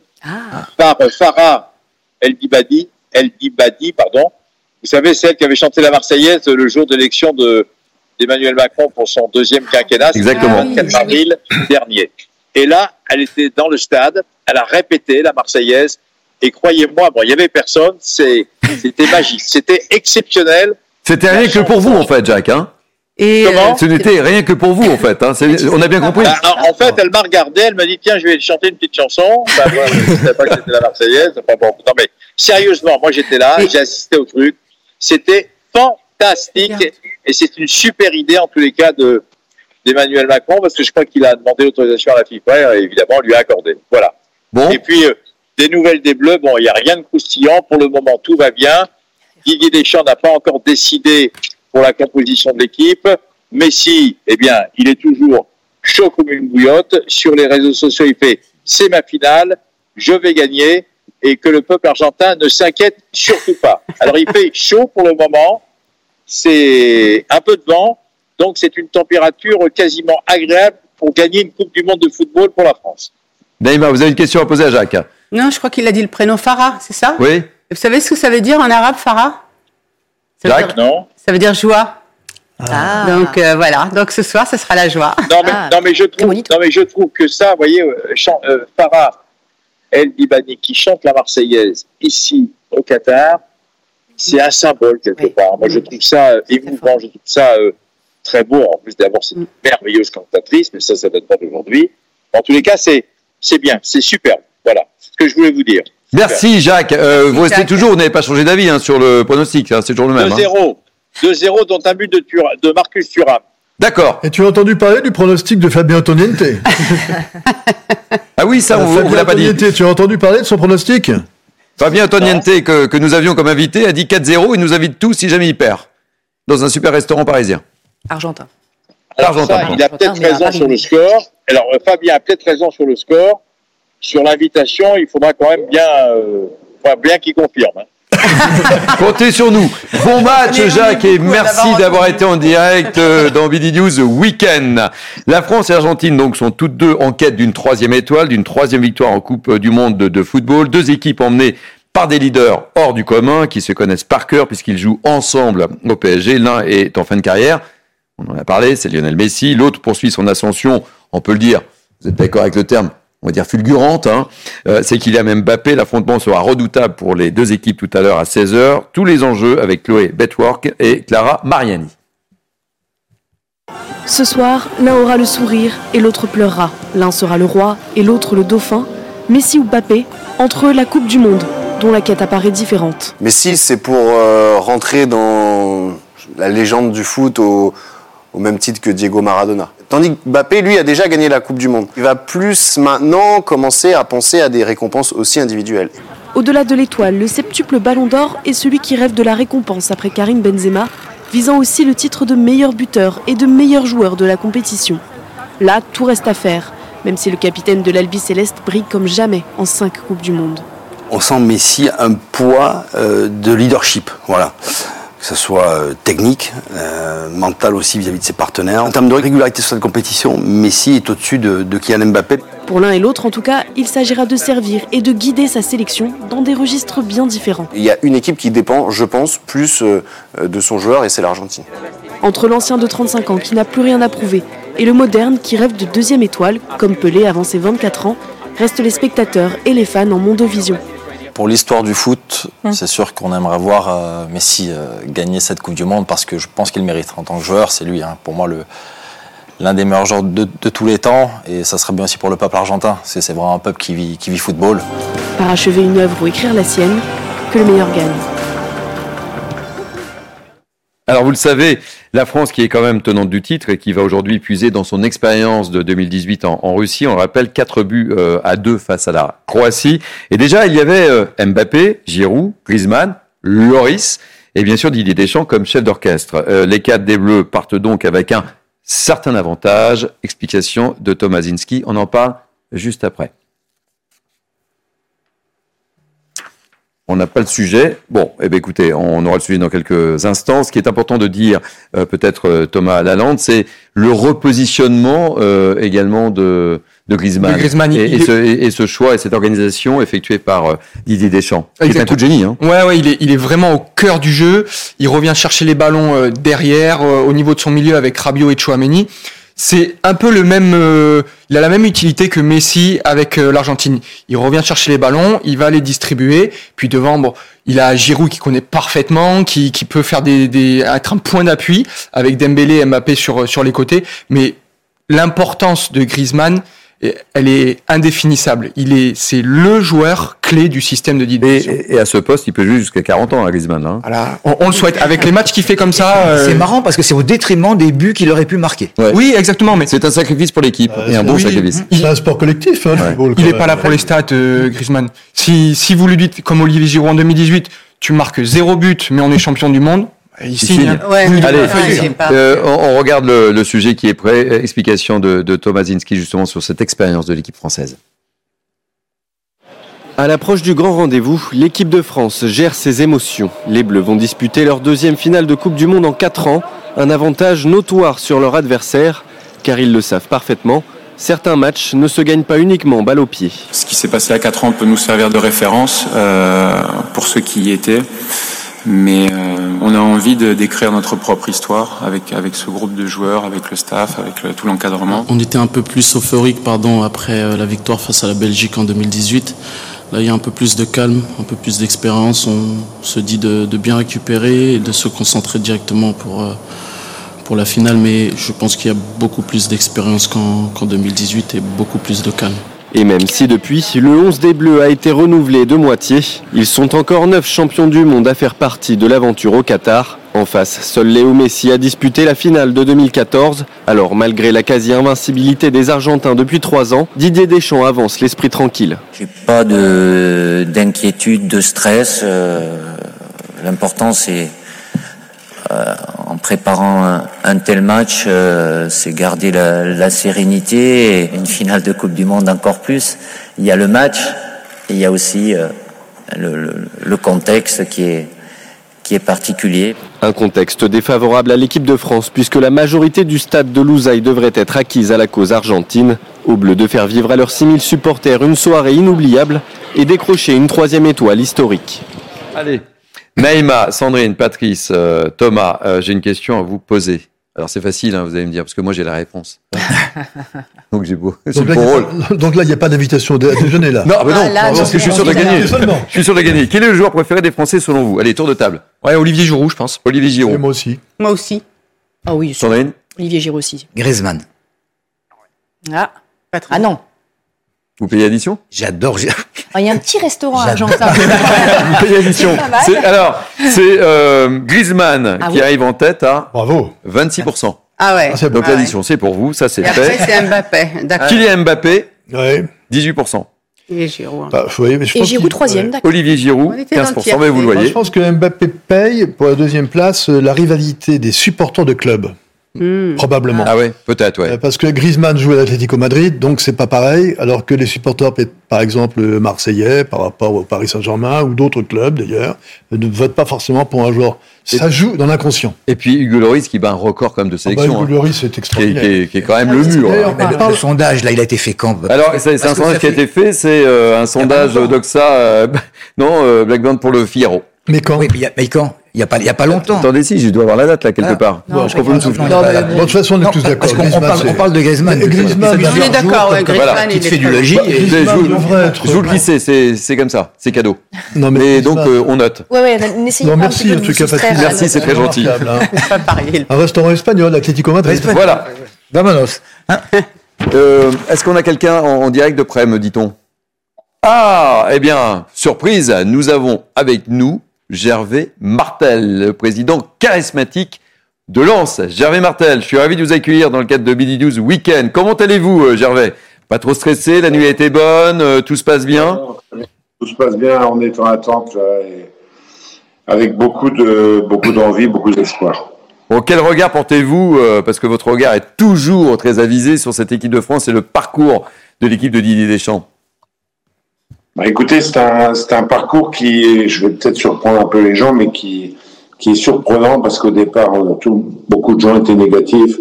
[0.77, 1.73] par euh, Farah
[2.21, 4.31] El Dibadi, El Dibadi, pardon.
[4.81, 7.67] Vous savez, celle qui avait chanté la Marseillaise le jour de l'élection de
[8.19, 10.63] d'Emmanuel Macron pour son deuxième quinquennat, Exactement.
[10.63, 11.37] le 24 avril
[11.69, 12.11] dernier.
[12.53, 15.99] Et là, elle était dans le stade, elle a répété la Marseillaise.
[16.41, 18.47] Et croyez-moi, bon, il y avait personne, c'est,
[18.81, 20.73] c'était magique, c'était exceptionnel.
[21.03, 22.49] C'était rien que pour vous, en fait, Jacques.
[22.49, 22.71] Hein
[23.17, 23.77] Et Comment?
[23.77, 25.21] Ce n'était rien que pour vous, en fait.
[25.23, 25.33] Hein.
[25.71, 26.23] On a bien compris.
[26.23, 28.69] Bah, en en fait, elle m'a regardé, elle m'a dit tiens, je vais te chanter
[28.69, 29.43] une petite chanson.
[29.57, 31.31] Bah, moi, je ne savais pas que c'était la Marseillaise.
[31.37, 34.55] Enfin, bon, non, mais sérieusement, moi j'étais là, j'ai assisté au truc.
[34.99, 36.93] C'était fantastique
[37.25, 39.23] et, c'est une super idée en tous les cas de
[39.85, 43.15] d'Emmanuel Macron parce que je crois qu'il a demandé l'autorisation à la FIFA et évidemment
[43.17, 43.77] on lui a accordé.
[43.89, 44.13] Voilà.
[44.51, 44.69] Bon.
[44.69, 45.13] Et puis euh,
[45.57, 48.35] des nouvelles des Bleus, bon, il n'y a rien de croustillant pour le moment, tout
[48.35, 48.87] va bien.
[49.45, 51.31] Didier Deschamps n'a pas encore décidé
[51.71, 53.07] pour la composition de l'équipe.
[53.51, 55.47] Messi, eh bien, il est toujours
[55.81, 57.01] chaud comme une bouillotte.
[57.07, 59.57] Sur les réseaux sociaux, il fait c'est ma finale,
[59.95, 60.85] je vais gagner
[61.21, 63.81] et que le peuple argentin ne s'inquiète surtout pas.
[63.99, 65.61] Alors il fait chaud pour le moment,
[66.25, 67.97] c'est un peu de vent,
[68.37, 72.63] donc c'est une température quasiment agréable pour gagner une Coupe du Monde de football pour
[72.63, 73.11] la France.
[73.59, 74.95] Naïma, vous avez une question à poser à Jacques.
[75.31, 77.15] Non, je crois qu'il a dit le prénom Farah, c'est ça?
[77.19, 77.41] Oui.
[77.69, 79.43] Vous savez ce que ça veut dire en arabe, Farah?
[80.41, 81.07] Ça Jacques dire, Non.
[81.15, 81.95] Ça veut dire joie.
[82.59, 85.15] Donc euh, voilà, donc ce soir, ce sera la joie.
[85.31, 87.95] Non mais, non, mais je trouve, non, mais je trouve que ça, vous voyez, euh,
[88.15, 89.23] chan- euh, Farah
[89.91, 93.39] El Ibani qui chante la Marseillaise ici au Qatar,
[94.15, 95.57] c'est un symbole quelque part.
[95.57, 97.71] Moi, je trouve ça euh, émouvant, je trouve ça euh,
[98.23, 98.61] très beau.
[98.63, 101.89] En plus, d'abord, c'est une merveilleuse cantatrice, mais ça, ça date pas d'aujourd'hui.
[102.33, 103.05] En tous les cas, c'est
[103.41, 104.41] c'est bien, c'est superbe.
[104.65, 105.81] Voilà, c'est ce que je voulais vous dire.
[106.11, 106.91] Merci, Jacques.
[106.91, 107.67] Euh, vous restez Jacques.
[107.69, 109.71] toujours, vous n'avez pas changé d'avis hein, sur le pronostic.
[109.71, 110.31] hein, c'est toujours le même.
[110.31, 110.35] hein.
[110.35, 110.75] 2-0,
[111.23, 113.39] 2-0, dont un but de, Thura- de Marcus Thuram.
[113.79, 114.19] D'accord.
[114.23, 116.43] Et tu as entendu parler du pronostic de Fabien Antoniente
[118.37, 119.47] Ah oui, ça, Euh, on vous Fabien l'a pas dit.
[119.49, 121.11] Antoniente, tu as entendu parler de son pronostic?
[121.77, 124.51] Fabien Antoniente, que, que nous avions comme invité, a dit 4-0.
[124.55, 125.79] Il nous invite tous si jamais il perd.
[126.47, 127.61] Dans un super restaurant parisien.
[128.09, 128.47] Argentin.
[129.17, 129.75] Alors Argentin, ça, pardon.
[129.77, 131.31] il a peut-être raison sur le score.
[131.47, 133.41] Alors euh, Fabien a peut-être raison sur le score.
[134.01, 136.47] Sur l'invitation, il faudra quand même bien, euh,
[137.03, 137.77] bien qu'il confirme.
[137.77, 137.83] hein.
[138.97, 139.71] Comptez sur nous.
[140.03, 144.89] Bon match, Jacques, et merci d'avoir été en direct euh, dans BD News Weekend.
[145.27, 148.81] La France et l'Argentine donc sont toutes deux en quête d'une troisième étoile, d'une troisième
[148.81, 150.69] victoire en Coupe du Monde de, de football.
[150.69, 151.55] Deux équipes emmenées
[151.93, 155.95] par des leaders hors du commun qui se connaissent par cœur puisqu'ils jouent ensemble au
[155.95, 156.39] PSG.
[156.39, 157.61] L'un est en fin de carrière.
[158.17, 159.55] On en a parlé, c'est Lionel Messi.
[159.55, 161.61] L'autre poursuit son ascension, on peut le dire.
[162.01, 162.89] Vous êtes d'accord avec le terme
[163.21, 164.27] on va dire fulgurante, hein.
[164.67, 165.75] Euh, c'est Kylian Mbappé.
[165.75, 168.83] L'affrontement sera redoutable pour les deux équipes tout à l'heure à 16h.
[168.93, 171.87] Tous les enjeux avec Chloé Betwork et Clara Mariani.
[174.05, 176.71] Ce soir, l'un aura le sourire et l'autre pleurera.
[176.95, 178.85] L'un sera le roi et l'autre le dauphin.
[179.27, 180.05] Messi ou Mbappé,
[180.39, 181.43] entre eux la Coupe du Monde,
[181.81, 183.15] dont la quête apparaît différente.
[183.21, 185.91] Messi, c'est pour euh, rentrer dans
[186.37, 187.73] la légende du foot au,
[188.33, 189.69] au même titre que Diego Maradona.
[189.89, 191.87] Tandis que Mbappé, lui, a déjà gagné la Coupe du Monde.
[191.97, 195.89] Il va plus maintenant commencer à penser à des récompenses aussi individuelles.
[196.35, 200.11] Au-delà de l'étoile, le septuple Ballon d'Or est celui qui rêve de la récompense après
[200.11, 200.87] Karim Benzema,
[201.33, 204.99] visant aussi le titre de meilleur buteur et de meilleur joueur de la compétition.
[205.59, 206.71] Là, tout reste à faire,
[207.05, 210.59] même si le capitaine de l'Albi Céleste brille comme jamais en cinq Coupes du Monde.
[211.11, 214.53] on sent Messi un poids euh, de leadership, voilà.
[215.19, 218.85] Que ce soit euh, technique, euh, mental aussi vis-à-vis de ses partenaires.
[218.85, 222.37] En termes de régularité sur cette compétition, Messi est au-dessus de, de Kylian Mbappé.
[222.65, 225.61] Pour l'un et l'autre, en tout cas, il s'agira de servir et de guider sa
[225.61, 227.67] sélection dans des registres bien différents.
[227.75, 230.01] Il y a une équipe qui dépend, je pense, plus euh,
[230.41, 231.65] de son joueur et c'est l'Argentine.
[232.21, 234.41] Entre l'ancien de 35 ans qui n'a plus rien à prouver
[234.77, 238.15] et le moderne qui rêve de deuxième étoile, comme Pelé avant ses 24 ans,
[238.57, 240.77] restent les spectateurs et les fans en mondovision.
[241.39, 245.73] Pour l'histoire du foot, c'est sûr qu'on aimerait voir euh, Messi euh, gagner cette Coupe
[245.73, 247.13] du Monde parce que je pense qu'il le mérite.
[247.15, 248.49] En tant que joueur, c'est lui, hein, pour moi,
[249.61, 251.31] l'un des meilleurs joueurs de, de tous les temps.
[251.47, 252.97] Et ça serait bien aussi pour le peuple argentin.
[253.05, 254.81] C'est c'est vraiment un peuple qui vit, qui vit football.
[255.37, 256.99] Parachever une œuvre ou écrire la sienne,
[257.53, 258.38] que le meilleur gagne.
[261.09, 261.79] Alors vous le savez,
[262.13, 264.83] la France qui est quand même tenante du titre et qui va aujourd'hui puiser dans
[264.83, 268.77] son expérience de 2018 en, en Russie, on le rappelle 4 buts euh, à 2
[268.77, 269.99] face à la Croatie.
[270.29, 274.19] Et déjà il y avait euh, Mbappé, Giroud, Griezmann, Loris
[274.53, 276.45] et bien sûr Didier Deschamps comme chef d'orchestre.
[276.47, 278.45] Euh, les quatre des Bleus partent donc avec un
[278.83, 280.09] certain avantage.
[280.21, 282.35] Explication de Thomas Zinski, on en parle
[282.71, 283.31] juste après.
[287.11, 287.97] On n'a pas le sujet.
[288.11, 290.63] Bon, eh bien, écoutez, on aura le sujet dans quelques instants.
[290.63, 291.59] Ce qui est important de dire,
[291.97, 293.65] euh, peut-être euh, Thomas Lalande, c'est
[293.95, 297.53] le repositionnement euh, également de, de Griezmann.
[297.53, 300.75] De Griezmann, et, et ce, et- ce choix et cette organisation effectuée par euh,
[301.07, 301.67] Didier Deschamps.
[301.81, 302.43] C'est un coup de génie.
[302.43, 302.55] Hein.
[302.61, 304.67] Ouais, ouais, il est, il est vraiment au cœur du jeu.
[304.99, 308.51] Il revient chercher les ballons euh, derrière, euh, au niveau de son milieu avec Rabiot
[308.51, 309.07] et Chouameni.
[309.61, 310.73] C'est un peu le même.
[310.73, 313.99] euh, il a la même utilité que Messi avec euh, l'Argentine.
[314.29, 317.33] Il revient chercher les ballons, il va les distribuer, puis devant, bon,
[317.65, 321.43] il a Giroud qui connaît parfaitement, qui, qui peut faire des, des être un point
[321.43, 324.05] d'appui avec Dembélé, et Mbappé sur sur les côtés.
[324.29, 324.55] Mais
[325.09, 326.61] l'importance de Griezmann,
[327.33, 328.71] elle est indéfinissable.
[328.75, 331.59] Il est, c'est le joueur clé du système de Didier.
[331.59, 331.71] Deschamps.
[331.87, 333.85] Et à ce poste, il peut jouer jusqu'à 40 ans, à Griezmann.
[333.85, 334.01] Hein.
[334.43, 334.97] On, on le souhaite.
[335.01, 336.27] Avec les matchs qu'il fait comme ça.
[336.27, 338.91] euh, C'est marrant parce que c'est au détriment des buts qu'il aurait pu marquer.
[339.13, 339.75] Oui, exactement.
[339.77, 341.41] Mais c'est un sacrifice pour l'équipe et un bon oui.
[341.41, 341.83] sacrifice.
[341.91, 343.33] C'est un sport collectif, hein, le football.
[343.37, 345.07] Il quand est pas là pour les stats, euh, Griezmann.
[345.33, 347.69] Si, si vous lui dites, comme Olivier Giroud en 2018,
[348.01, 350.07] tu marques zéro but, mais on est champion du monde,
[350.43, 350.99] il signe.
[351.09, 351.27] Ouais.
[351.43, 351.59] Allez,
[352.31, 354.61] euh, on, on regarde le, le sujet qui est prêt.
[354.61, 355.59] Explication de, de
[356.11, 357.97] justement sur cette expérience de l'équipe française.
[360.17, 363.49] À l'approche du grand rendez-vous, l'équipe de France gère ses émotions.
[363.69, 366.61] Les Bleus vont disputer leur deuxième finale de Coupe du Monde en 4 ans,
[366.97, 369.23] un avantage notoire sur leur adversaire,
[369.63, 370.83] car ils le savent parfaitement,
[371.15, 373.49] certains matchs ne se gagnent pas uniquement balle au pied.
[373.71, 376.81] Ce qui s'est passé à 4 ans peut nous servir de référence euh,
[377.13, 378.01] pour ceux qui y étaient.
[378.85, 383.05] Mais euh, on a envie de d'écrire notre propre histoire avec, avec ce groupe de
[383.05, 385.25] joueurs, avec le staff, avec tout l'encadrement.
[385.29, 388.77] On était un peu plus euphorique pardon, après euh, la victoire face à la Belgique
[388.77, 389.55] en 2018.
[390.11, 392.47] Là, il y a un peu plus de calme, un peu plus d'expérience.
[392.47, 396.53] On se dit de, de bien récupérer et de se concentrer directement pour, euh,
[397.43, 397.97] pour la finale.
[397.97, 402.31] Mais je pense qu'il y a beaucoup plus d'expérience qu'en 2018 et beaucoup plus de
[402.31, 402.55] calme.
[402.95, 406.21] Et même si depuis, le 11 des Bleus a été renouvelé de moitié,
[406.53, 410.17] ils sont encore 9 champions du monde à faire partie de l'aventure au Qatar.
[410.33, 413.65] En face, seul Léo Messi a disputé la finale de 2014.
[413.87, 418.97] Alors malgré la quasi-invincibilité des Argentins depuis 3 ans, Didier Deschamps avance l'esprit tranquille.
[419.45, 422.21] pas de d'inquiétude, de stress.
[422.23, 422.95] euh,
[423.63, 424.49] L'important c'est
[425.71, 425.95] euh,
[426.27, 431.81] en préparant un, un tel match, euh, c'est garder la, la sérénité et une finale
[431.83, 433.17] de Coupe du Monde encore plus.
[433.57, 434.17] Il y a le match,
[434.89, 435.67] et il y a aussi euh,
[436.37, 438.27] le, le- le contexte qui est
[439.03, 439.95] qui est particulier.
[440.21, 444.51] Un contexte défavorable à l'équipe de France puisque la majorité du stade de Lousaï devrait
[444.53, 446.17] être acquise à la cause argentine.
[446.45, 449.61] Aux Bleus de faire vivre à leurs 6000 supporters une soirée inoubliable
[449.95, 452.03] et décrocher une troisième étoile historique.
[452.55, 452.81] Allez.
[453.41, 457.21] Naïma, Sandrine, Patrice, euh, Thomas, euh, j'ai une question à vous poser.
[457.55, 459.59] Alors c'est facile, hein, vous allez me dire, parce que moi j'ai la réponse.
[460.91, 462.37] Donc j'ai beau, c'est Donc là, rôle.
[462.37, 464.05] donc là, il n'y a pas d'invitation à déjeuner là.
[464.05, 465.61] Non, ah bah non, Ah, là, parce que je suis sûr de gagner.
[465.67, 466.67] Je suis sûr de gagner.
[466.67, 468.19] Quel est le joueur préféré des Français selon vous?
[468.19, 468.81] Allez, tour de table.
[469.03, 469.99] Ouais, Olivier Giroud, je pense.
[470.05, 470.59] Olivier Giroud.
[470.59, 470.99] moi aussi.
[471.19, 471.61] Moi aussi.
[472.25, 472.91] Ah oui, Sandrine?
[473.17, 473.87] Olivier Giroud aussi.
[473.95, 474.41] Griezmann.
[475.93, 476.11] Ah,
[476.69, 476.97] ah non.
[477.99, 479.19] Vous payez addition J'adore.
[479.73, 480.69] Ah, Il y a un petit restaurant à.
[480.69, 481.07] Argentin.
[482.85, 486.93] C'est- Alors, c'est euh, Griezmann Ah qui oui arrive en tête à Bravo.
[487.07, 487.75] 26%.
[487.97, 488.29] Ah ouais.
[488.49, 488.75] Donc Ah ouais.
[488.75, 490.31] l'addition, c'est pour vous, ça c'est Et après, fait.
[490.31, 490.87] c'est Mbappé.
[491.03, 491.27] D'accord.
[491.27, 492.65] Kylian Mbappé, Ouais.
[492.91, 493.45] 18%.
[493.91, 494.45] Et Giroud.
[494.45, 494.49] hein.
[494.51, 496.09] Bah, mais je Et pense Giroud qu'il- troisième, d'accord.
[496.09, 497.89] Olivier Giroud, On était dans le 15%, tiers, mais vous le Moi, voyez.
[497.89, 501.93] je pense que Mbappé paye pour la deuxième place euh, la rivalité des supporters de
[501.93, 502.31] club.
[502.75, 503.15] Hmm.
[503.15, 503.63] Probablement.
[503.67, 504.51] Ah ouais, peut-être, ouais.
[504.51, 507.87] Euh, Parce que Griezmann joue à l'Atlético Madrid, donc c'est pas pareil, alors que les
[507.87, 508.31] supporters,
[508.69, 512.57] par exemple, marseillais, par rapport au Paris Saint-Germain, ou d'autres clubs d'ailleurs,
[512.91, 514.37] ne votent pas forcément pour un joueur.
[514.63, 515.73] Ça joue dans l'inconscient.
[515.87, 517.93] Et puis Hugo Lloris qui bat un record même de Ah bah, sélection.
[518.03, 519.01] Hugo hein, Lloris, c'est qui, est, extraordinaire.
[519.03, 520.11] qui est- qui est quand même Ah le oui, mur.
[520.11, 520.35] hein.
[520.37, 521.97] Mais le, le sondage, là, il a été fait quand?
[522.07, 525.67] Alors, c'est un sondage qui a été fait, c'est euh, un sondage d'Oxa, euh,
[526.19, 527.63] non, euh, Black Band pour le Figaro.
[527.87, 528.19] Mais quand?
[528.19, 528.95] Oui, mais quand?
[529.15, 529.97] Il n'y a, pas- il y a pas longtemps.
[529.97, 531.35] Attendez, si, je dois avoir la date là, quelque Ah.
[531.35, 531.61] part.
[531.67, 532.47] Non, je crois que vous me souvenez.
[532.47, 533.79] de toute façon, on est Non, tous d'accord.
[533.79, 535.19] parce qu'on- on parle- de Griezmann.
[535.19, 537.75] Griezmann, On est d'accord, Griezmann, Voilà, il fée du logis.
[537.75, 540.97] Bah, et- Je, vous, le glissais, c'est c'est comme ça, c'est cadeau.
[541.35, 542.63] Non, mais donc, euh, on note.
[542.69, 545.47] Ouais, ouais, n'essayez pas merci, en de tout vous cas, à Merci, c'est très gentil.
[545.47, 545.79] Hein.
[546.69, 548.21] Un restaurant espagnol, Atlético Madrid.
[548.33, 548.65] Voilà.
[549.11, 549.61] Vamonos.
[550.73, 553.33] Euh, Est-ce qu'on a quelqu'un en, en direct de près, me dit-on?
[554.21, 561.01] Ah, eh bien, surprise, nous avons avec nous Gervais Martel, le président charismatique
[561.47, 562.01] de Lens.
[562.07, 565.11] Gervais Martel, je suis ravi de vous accueillir dans le cadre de Midi News Weekend.
[565.11, 566.33] Comment allez-vous, euh, Gervais?
[566.67, 569.41] Pas trop stressé, la nuit a été bonne, euh, tout se passe bien?
[570.19, 572.29] Tout se passe bien, on est en attente là, et
[573.25, 575.89] avec beaucoup de beaucoup d'envie, beaucoup d'espoir.
[576.29, 580.31] Bon, quel regard portez-vous euh, Parce que votre regard est toujours très avisé sur cette
[580.31, 581.65] équipe de France et le parcours
[582.01, 583.09] de l'équipe de Didier Deschamps?
[584.55, 588.33] Bah, écoutez, c'est un, un parcours qui, je vais peut-être surprendre un peu les gens,
[588.33, 588.97] mais qui,
[589.37, 592.97] qui est surprenant parce qu'au départ, a tout, beaucoup de gens étaient négatifs,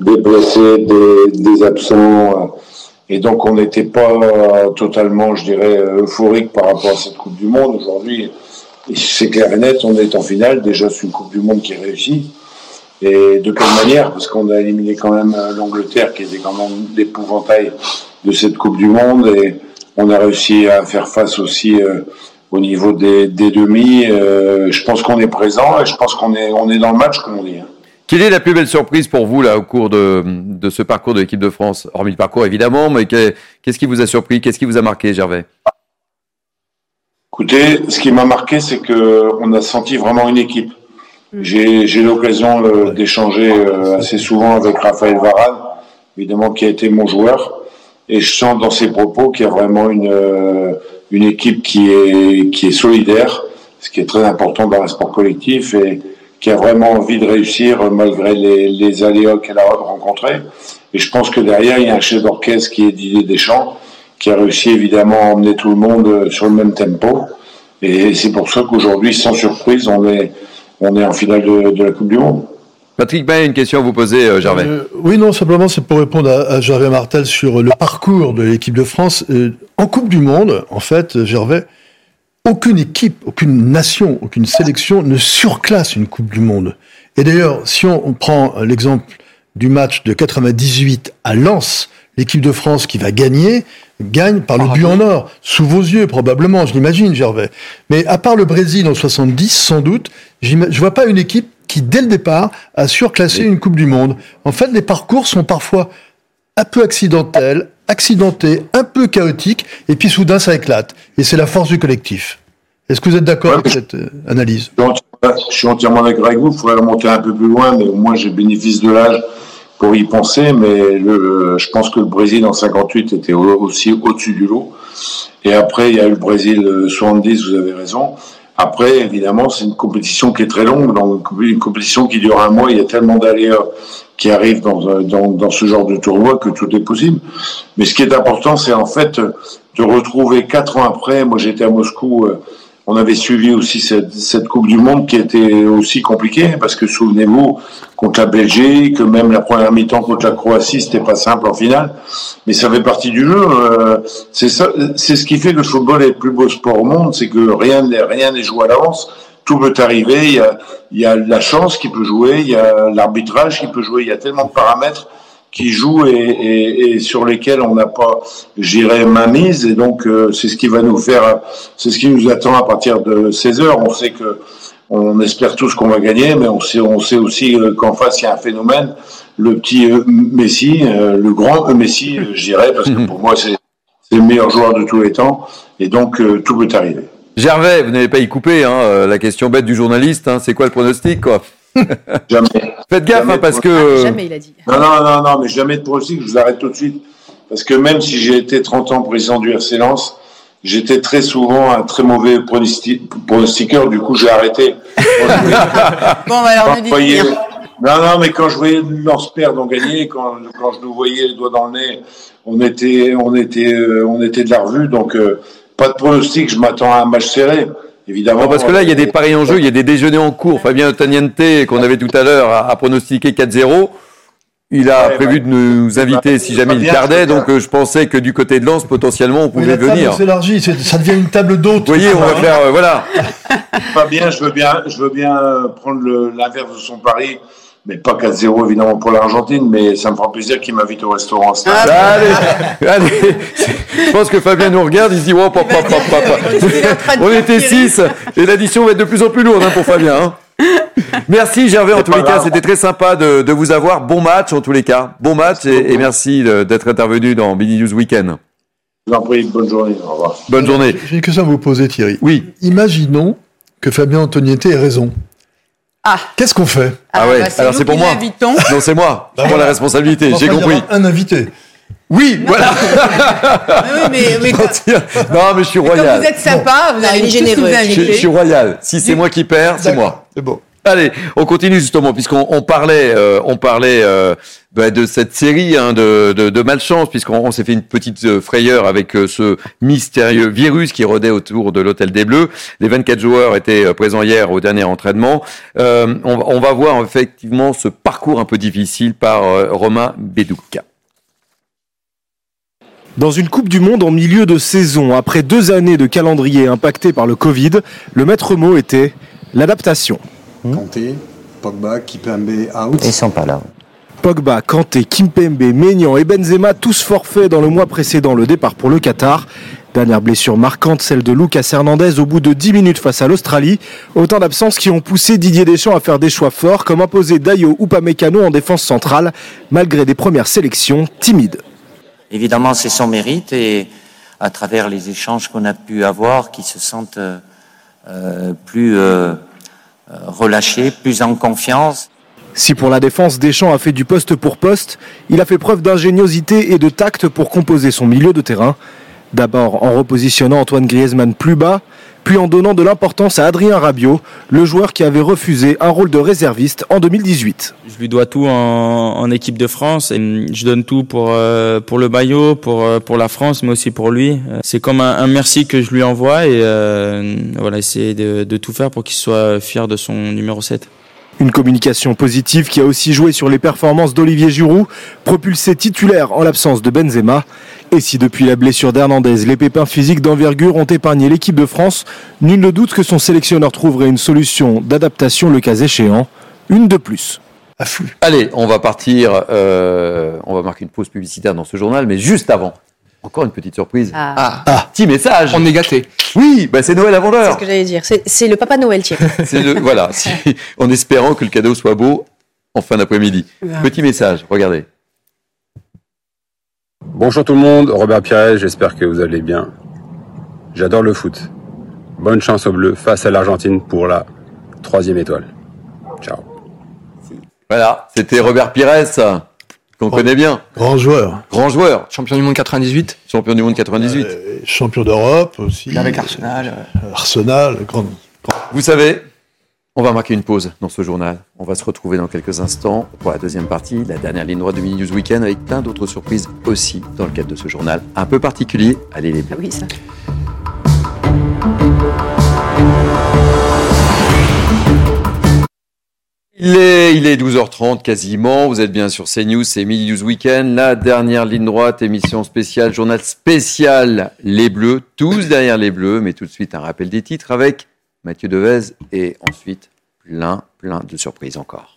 [0.00, 2.46] des blessés, des, des absents, euh,
[3.08, 7.36] et donc on n'était pas euh, totalement, je dirais, euphorique par rapport à cette Coupe
[7.36, 7.76] du Monde.
[7.76, 8.30] Aujourd'hui,
[8.94, 10.62] c'est clair et net, on est en finale.
[10.62, 12.30] Déjà, c'est une Coupe du Monde qui est réussie.
[13.02, 14.12] Et de quelle manière?
[14.12, 17.72] Parce qu'on a éliminé quand même euh, l'Angleterre, qui était quand même l'épouvantail
[18.24, 19.56] de cette Coupe du Monde, et
[19.96, 22.00] on a réussi à faire face aussi euh,
[22.50, 24.06] au niveau des, des demi.
[24.10, 26.98] Euh, je pense qu'on est présent et je pense qu'on est, on est dans le
[26.98, 27.58] match, comme on dit.
[27.58, 27.66] hein.
[28.06, 31.14] Quelle est la plus belle surprise pour vous là au cours de, de ce parcours
[31.14, 31.88] de l'équipe de France?
[31.94, 33.32] Hormis le parcours évidemment, mais que-
[33.62, 34.40] qu'est-ce qui vous a surpris?
[34.42, 35.46] Qu'est-ce qui vous a marqué, Gervais?
[37.32, 40.72] Écoutez, ce qui m'a marqué, c'est que on a senti vraiment une équipe.
[41.40, 45.56] J'ai j'ai eu l'occasion euh, d'échanger euh, assez souvent avec Raphaël Varane,
[46.18, 47.61] évidemment qui a été mon joueur,
[48.12, 50.74] et je sens dans ses propos qu'il y a vraiment une euh,
[51.10, 53.42] une équipe qui est qui est solidaire,
[53.80, 56.00] ce qui est très important dans un sport collectif et
[56.38, 60.40] qui a vraiment envie de réussir malgré les, les aléas qu'elle a rencontrés.
[60.92, 63.78] Et je pense que derrière, il y a un chef d'orchestre qui est Didier Deschamps,
[64.18, 67.22] qui a réussi évidemment à emmener tout le monde euh, sur le même tempo.
[67.80, 70.32] Et c'est pour ça qu'aujourd'hui, sans surprise, on est,
[70.80, 72.44] on est en finale de la Coupe du Monde.
[72.96, 74.64] Patrick Bay, une question à vous poser, euh, Gervais.
[74.66, 78.42] Euh, oui, non, simplement, c'est pour répondre à, à Gervais Martel sur le parcours de
[78.42, 79.24] l'équipe de France.
[79.30, 81.66] Euh, en Coupe du Monde, en fait, Gervais,
[82.48, 86.76] aucune équipe, aucune nation, aucune sélection ne surclasse une Coupe du Monde.
[87.16, 89.16] Et d'ailleurs, si on, on prend l'exemple
[89.56, 93.64] du match de 98 à Lens, l'équipe de France qui va gagner,
[94.02, 97.50] gagne par le but en or, sous vos yeux probablement, je l'imagine, Gervais.
[97.88, 100.10] Mais à part le Brésil en 70, sans doute,
[100.42, 104.16] je vois pas une équipe qui, dès le départ, a surclassé une Coupe du Monde.
[104.44, 105.88] En fait, les parcours sont parfois
[106.56, 110.94] un peu accidentels, accidentés, un peu chaotiques, et puis soudain ça éclate.
[111.16, 112.38] Et c'est la force du collectif.
[112.88, 114.70] Est-ce que vous êtes d'accord avec cette euh, analyse?
[114.78, 116.52] Je suis entièrement- d'accord avec vous.
[116.52, 119.22] Il faudrait remonter un peu plus loin, mais au moins j'ai bénéfice de l'âge
[119.78, 120.52] pour y penser.
[120.52, 124.72] Mais le, je pense que le Brésil en 58 était au- aussi au-dessus du lot.
[125.44, 128.16] Et après, il y a eu le Brésil euh, 70, vous avez raison.
[128.56, 130.96] Après, évidemment, c'est une compétition qui est très longue.
[131.40, 133.56] Une compétition qui dure un mois, il y a tellement d'aléas
[134.16, 137.18] qui arrivent dans, euh, dans, dans ce genre de tournoi que tout est possible.
[137.76, 141.24] Mais ce qui est important, c'est en fait de retrouver quatre ans après.
[141.24, 142.26] Moi, j'étais à Moscou.
[142.26, 142.40] euh,
[142.86, 146.86] on avait suivi aussi cette, cette Coupe du Monde qui était aussi compliquée parce que
[146.86, 147.60] souvenez-vous
[147.96, 151.94] contre la Belgique, même la première mi-temps contre la Croatie, c'était pas simple en finale,
[152.46, 153.36] mais ça fait partie du jeu.
[153.36, 153.98] euh,
[154.32, 156.84] c'est ça, c'est ce qui fait que le football est le plus beau sport au
[156.84, 159.08] monde, c'est que rien n'est rien n'est joué à l'avance.
[159.44, 160.18] Tout peut arriver.
[160.24, 160.58] Il y a,
[160.92, 164.02] il y a la chance qui peut jouer, il y a l'arbitrage qui peut jouer.
[164.02, 165.08] Il y a tellement de paramètres
[165.52, 168.20] qui jouent et, et, et sur lesquels on n'a pas,
[168.58, 169.66] j'irais, main mise.
[169.66, 171.40] Et donc, euh, c'est ce qui va nous faire,
[171.76, 173.78] c'est ce qui nous attend à partir de 16 heures.
[173.78, 174.40] On sait que,
[174.94, 178.20] on espère tous qu'on va gagner, mais on sait, on sait aussi euh, qu'en face,
[178.20, 178.94] il y a un phénomène.
[179.38, 183.56] Le petit euh, Messi, euh, le grand Messi, dirais, parce que pour moi, c'est
[184.10, 185.46] le meilleur joueur de tous les temps.
[185.80, 187.04] Et donc, tout peut arriver.
[187.38, 190.66] Gervais, vous n'avez pas y coupé, hein, la question bête du journaliste, hein, c'est quoi
[190.66, 191.42] le pronostic, quoi?
[192.28, 192.74] Jamais.
[192.90, 193.96] Faites gaffe, Jamais hein, parce que...
[194.02, 194.54] Jamais, il a dit.
[194.66, 197.02] Non, non, non, non, mais jamais de pronostic, je vous arrête tout de suite.
[197.48, 200.16] Parce que même si j'ai été 30 ans président du RC Lens,
[200.64, 204.74] j'étais très souvent un très mauvais pronosti- pronostiqueur, du coup j'ai arrêté.
[206.26, 207.36] Bon, bah alors, ne voyais- rien.
[207.84, 211.28] Non, non, mais quand je voyais Lens perdre, on gagnait, quand, quand je nous voyais
[211.28, 212.00] les doigts dans le nez,
[212.46, 215.40] on était, on était, euh, on était de la revue, donc euh,
[215.76, 217.66] pas de pronostic, je m'attends à un match serré,
[218.08, 218.42] évidemment.
[218.42, 219.82] Non, parce que là, il y a des paris en jeu, il y a des
[219.84, 220.60] déjeuners en cours.
[220.60, 223.88] Fabien Otaniente, qu'on avait tout à l'heure, a, a pronostiqué 4-0.
[224.74, 225.40] Il a Ouais, prévu ouais.
[225.40, 227.36] de nous inviter si jamais il Fabien, perdait, Fabien.
[227.36, 229.90] donc euh, je pensais que du côté de Lens, potentiellement, on Mais pouvait la table
[229.90, 230.14] venir.
[230.14, 231.80] s'élargit, ça devient une table d'hôtes.
[231.86, 233.04] Vous voyez, on va faire, euh, voilà.
[233.92, 236.00] Pas bien, je veux bien, je veux bien euh, prendre
[236.34, 237.38] l'inverse de son pari,
[237.86, 241.52] mais pas 4-0 évidemment pour l'Argentine, mais ça me fera plaisir qu'il m'invite au restaurant.
[241.66, 242.14] Ah.
[242.14, 243.36] Allez, allez.
[244.06, 245.50] Je pense que Fabien nous regarde, il se dit, oh.
[247.20, 248.00] On était 6,
[248.36, 250.14] et l'addition va être de plus en plus lourde hein, pour Fabien.
[250.14, 250.34] hein.
[251.28, 254.00] Merci Gervais, en tous les cas, c'était très sympa de, de vous avoir.
[254.06, 257.78] Bon match en tous les cas, bon match, et, et merci d'être intervenu dans Mini
[257.78, 258.36] News Weekend.
[259.08, 260.36] Je vous en prie, bonne journée, au revoir.
[260.48, 260.94] Bonne journée.
[261.08, 262.18] J'ai une question à vous poser, Thierry.
[262.22, 262.52] Oui.
[262.60, 263.34] Imaginons
[263.80, 265.10] que Fabien Antoniette ait raison.
[266.04, 266.18] Ah.
[266.36, 268.08] Qu'est-ce qu'on fait Ah, ouais, bah, c'est alors c'est pour moi.
[268.08, 268.54] l'invitons.
[268.54, 269.32] Non, c'est moi.
[269.38, 270.82] Je prends la responsabilité, j'ai compris.
[270.90, 271.48] Un invité.
[272.10, 272.72] Oui, voilà.
[274.10, 274.86] Mais, mais quand,
[275.32, 276.20] Non, mais je suis quand royal.
[276.20, 277.70] vous êtes sympa, vous Ah, allez généreux.
[277.88, 278.78] Je, je suis royal.
[278.82, 280.26] Si c'est moi qui perds, c'est moi.
[280.34, 280.60] C'est bon.
[280.84, 284.34] Allez, on continue justement puisqu'on on parlait, euh, on parlait euh,
[284.72, 288.24] bah, de cette série hein, de, de, de malchance puisqu'on on s'est fait une petite
[288.24, 292.48] euh, frayeur avec euh, ce mystérieux virus qui rôdait autour de l'hôtel des Bleus.
[292.80, 295.44] Les 24 joueurs étaient euh, présents hier au dernier entraînement.
[295.78, 300.14] Euh, on, va- on va voir effectivement ce parcours un peu difficile par euh, Romain
[300.18, 300.82] Bedouka.
[303.18, 307.12] Dans une Coupe du Monde en milieu de saison, après deux années de calendrier impacté
[307.12, 307.70] par le Covid,
[308.14, 309.12] le maître mot était
[309.54, 310.18] l'adaptation.
[310.62, 311.14] Kanté,
[311.60, 313.00] Pogba, Kipembe out.
[313.04, 313.60] Ils sont pas là.
[314.22, 318.88] Pogba, Kanté, Kimpembe, Maignan et Benzema, tous forfaits dans le mois précédent le départ pour
[318.88, 319.48] le Qatar.
[319.94, 323.80] Dernière blessure marquante, celle de Lucas Hernandez au bout de 10 minutes face à l'Australie.
[324.14, 327.74] Autant d'absences qui ont poussé Didier Deschamps à faire des choix forts, comme imposer Dayo
[327.78, 329.32] ou Pamecano en défense centrale,
[329.72, 331.60] malgré des premières sélections timides.
[332.30, 333.88] Évidemment, c'est son mérite et
[334.38, 337.38] à travers les échanges qu'on a pu avoir, qui se sentent euh,
[338.08, 339.34] euh, plus euh,
[340.12, 342.10] euh, relâchés, plus en confiance.
[342.54, 344.98] Si pour la défense, Deschamps a fait du poste pour poste,
[345.30, 348.76] il a fait preuve d'ingéniosité et de tact pour composer son milieu de terrain.
[349.32, 351.80] D'abord en repositionnant Antoine Griezmann plus bas,
[352.24, 354.20] puis en donnant de l'importance à Adrien Rabiot,
[354.50, 357.74] le joueur qui avait refusé un rôle de réserviste en 2018.
[357.88, 361.98] Je lui dois tout en, équipe de France et je donne tout pour euh, pour
[361.98, 364.40] le maillot, pour euh, pour la France, mais aussi pour lui.
[364.50, 368.44] Euh, C'est comme un, un merci que je lui envoie et euh, voilà, essayer de,
[368.44, 370.88] de tout faire pour qu'il soit fier de son numéro 7.
[371.42, 374.86] Une communication positive qui a aussi joué sur les performances d'Olivier Giroud,
[375.24, 377.44] propulsé titulaire en l'absence de Benzema.
[377.90, 382.04] Et si depuis la blessure d'Hernandez, les pépins physiques d'envergure ont épargné l'équipe de France,
[382.42, 386.28] nul ne doute que son sélectionneur trouverait une solution d'adaptation le cas échéant,
[386.68, 387.40] une de plus.
[388.20, 392.18] Allez, on va partir, euh, on va marquer une pause publicitaire dans ce journal, mais
[392.18, 392.72] juste avant,
[393.22, 394.10] encore une petite surprise.
[394.14, 394.64] Ah.
[394.92, 395.52] Petit message.
[395.54, 396.06] On est gâté.
[396.34, 397.52] Oui, bah c'est Noël avant C'est l'heure.
[397.54, 398.04] ce que j'allais dire.
[398.04, 399.24] C'est c'est le Papa Noël, Thierry.
[399.44, 400.30] C'est le- voilà, si-
[400.78, 402.24] en espérant que le cadeau soit beau
[402.74, 403.44] en fin d'après-midi.
[403.82, 404.84] Petit message, regardez.
[407.04, 409.70] Bonjour tout le monde, Robert Pires, j'espère que vous allez bien.
[410.74, 411.50] J'adore le foot.
[412.18, 414.24] Bonne chance aux Bleus face à l'Argentine pour la
[414.82, 415.44] troisième étoile.
[416.22, 416.38] Ciao.
[417.68, 418.88] Voilà, c'était Robert Pires,
[420.02, 420.60] qu'on connaît bien.
[420.74, 421.42] Grand joueur.
[421.50, 422.06] Grand joueur.
[422.10, 423.18] Champion du monde 98.
[423.30, 424.26] Champion du monde 98.
[424.64, 425.96] Champion d'Europe aussi.
[425.96, 426.86] Avec Arsenal.
[427.12, 428.04] Arsenal, grand.
[428.72, 429.22] Vous savez,
[429.94, 431.38] on va marquer une pause dans ce journal.
[431.58, 434.74] On va se retrouver dans quelques instants pour la deuxième partie, la dernière ligne droite
[434.74, 438.02] de Mini News Weekend, avec plein d'autres surprises aussi dans le cadre de ce journal
[438.16, 438.96] un peu particulier.
[439.12, 439.56] Allez les bleus.
[439.60, 439.86] oui, ça.
[446.64, 450.76] Il est, il est 12h30 quasiment, vous êtes bien sur CNews, c'est Midi News Weekend,
[450.76, 456.34] la dernière ligne droite, émission spéciale, journal spécial Les Bleus, tous derrière les Bleus, mais
[456.34, 457.88] tout de suite un rappel des titres avec
[458.22, 459.90] Mathieu Devez et ensuite
[460.20, 461.91] plein, plein de surprises encore.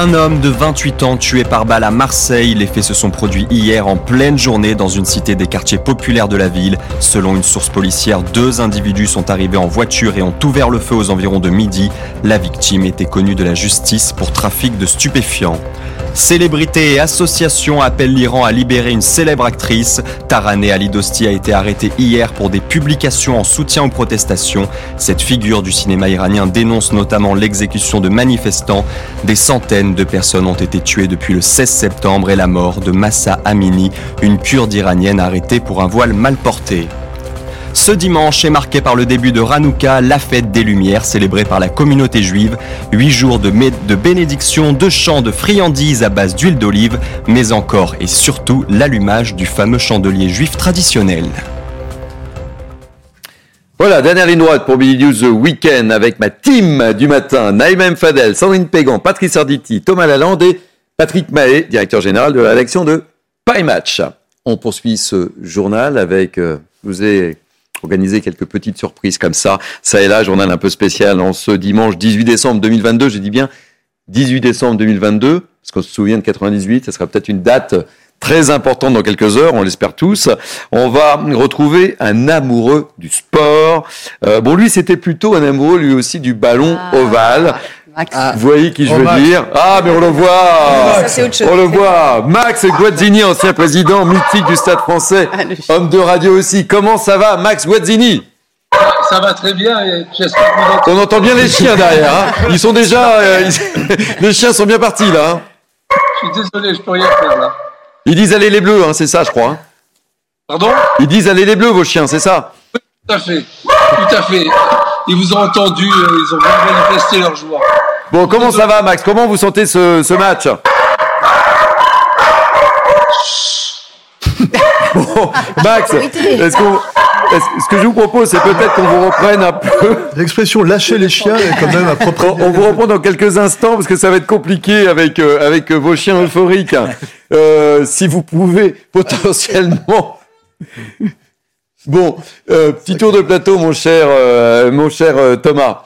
[0.00, 2.54] Un homme de 28 ans tué par balle à Marseille.
[2.54, 6.28] Les faits se sont produits hier en pleine journée dans une cité des quartiers populaires
[6.28, 6.78] de la ville.
[7.00, 10.94] Selon une source policière, deux individus sont arrivés en voiture et ont ouvert le feu
[10.94, 11.90] aux environs de midi.
[12.22, 15.58] La victime était connue de la justice pour trafic de stupéfiants.
[16.14, 20.02] Célébrités et associations appellent l'Iran à libérer une célèbre actrice.
[20.26, 24.68] Taraneh Ali Dosti a été arrêtée hier pour des publications en soutien aux protestations.
[24.96, 28.84] Cette figure du cinéma iranien dénonce notamment l'exécution de manifestants.
[29.24, 32.90] Des centaines de personnes ont été tuées depuis le 16 septembre et la mort de
[32.90, 33.90] Massa Amini,
[34.22, 36.88] une kurde iranienne arrêtée pour un voile mal porté.
[37.74, 41.60] Ce dimanche est marqué par le début de Hanouka, la fête des Lumières célébrée par
[41.60, 42.56] la communauté juive.
[42.92, 47.94] Huit jours de, de bénédiction, de chants, de friandises à base d'huile d'olive, mais encore
[48.00, 51.26] et surtout l'allumage du fameux chandelier juif traditionnel.
[53.80, 57.86] Voilà, dernière ligne droite pour Billy News The Weekend avec ma team du matin, Naïma
[57.86, 57.94] M.
[57.94, 60.60] Fadel, Sandrine Pégan, Patrice Arditi, Thomas Lalande et
[60.96, 63.04] Patrick Mahé, directeur général de la rédaction de
[63.44, 64.02] Paris Match.
[64.44, 67.36] On poursuit ce journal avec, euh, je vous ai
[67.84, 71.52] organisé quelques petites surprises comme ça, ça et là, journal un peu spécial en ce
[71.52, 73.48] dimanche 18 décembre 2022, je dis bien
[74.08, 77.76] 18 décembre 2022, parce qu'on se souvient de 98, ça sera peut-être une date
[78.20, 80.28] très importante dans quelques heures, on l'espère tous.
[80.72, 83.84] On va retrouver un amoureux du sport.
[84.26, 87.54] Euh, bon, lui, c'était plutôt un amoureux, lui aussi, du ballon ovale.
[88.34, 89.20] Vous voyez qui je veux Max.
[89.22, 90.28] dire Ah, mais on le voit
[91.00, 91.48] Ça, c'est autre chose.
[91.50, 95.28] On le voit Max Guazzini, ancien président mythique du Stade français,
[95.68, 96.66] homme de radio aussi.
[96.68, 98.24] Comment ça va, Max Guazzini
[99.10, 100.96] Ça va très bien et j'espère que vous entendez.
[100.96, 102.12] On entend bien les chiens derrière.
[102.14, 102.46] hein.
[102.50, 103.18] Ils sont déjà...
[103.18, 105.30] euh, ils- les chiens sont bien partis, là.
[105.32, 105.40] hein.
[105.90, 107.52] Je suis désolé, je peux rien faire là.
[108.08, 109.50] Ils disent allez les bleus, hein, c'est ça, je crois.
[109.50, 109.58] hein.
[110.48, 110.72] Pardon?
[110.98, 113.42] Ils disent allez les bleus, vos chiens, c'est ça Tout à fait.
[113.42, 114.46] Tout à fait.
[115.08, 117.60] Ils vous ont entendu, euh, ils ont manifesté leur joie.
[118.10, 119.02] Bon, comment ça va, Max?
[119.02, 120.48] Comment vous sentez ce, ce match?
[124.94, 125.30] Bon,
[125.62, 126.76] Max, est-ce qu'on-
[127.36, 129.96] est-ce- ce que je vous propose, c'est peut-être qu'on vous reprenne un peu.
[130.16, 132.32] L'expression lâcher les chiens est quand même On, appropriée.
[132.40, 135.70] on vous reprend dans quelques instants parce que ça va être compliqué avec, euh, avec
[135.70, 136.74] euh, vos chiens euphoriques.
[137.32, 140.18] Euh, si vous pouvez potentiellement.
[141.86, 142.16] Bon,
[142.50, 145.84] euh, petit tour de plateau, mon cher, euh, mon cher Thomas.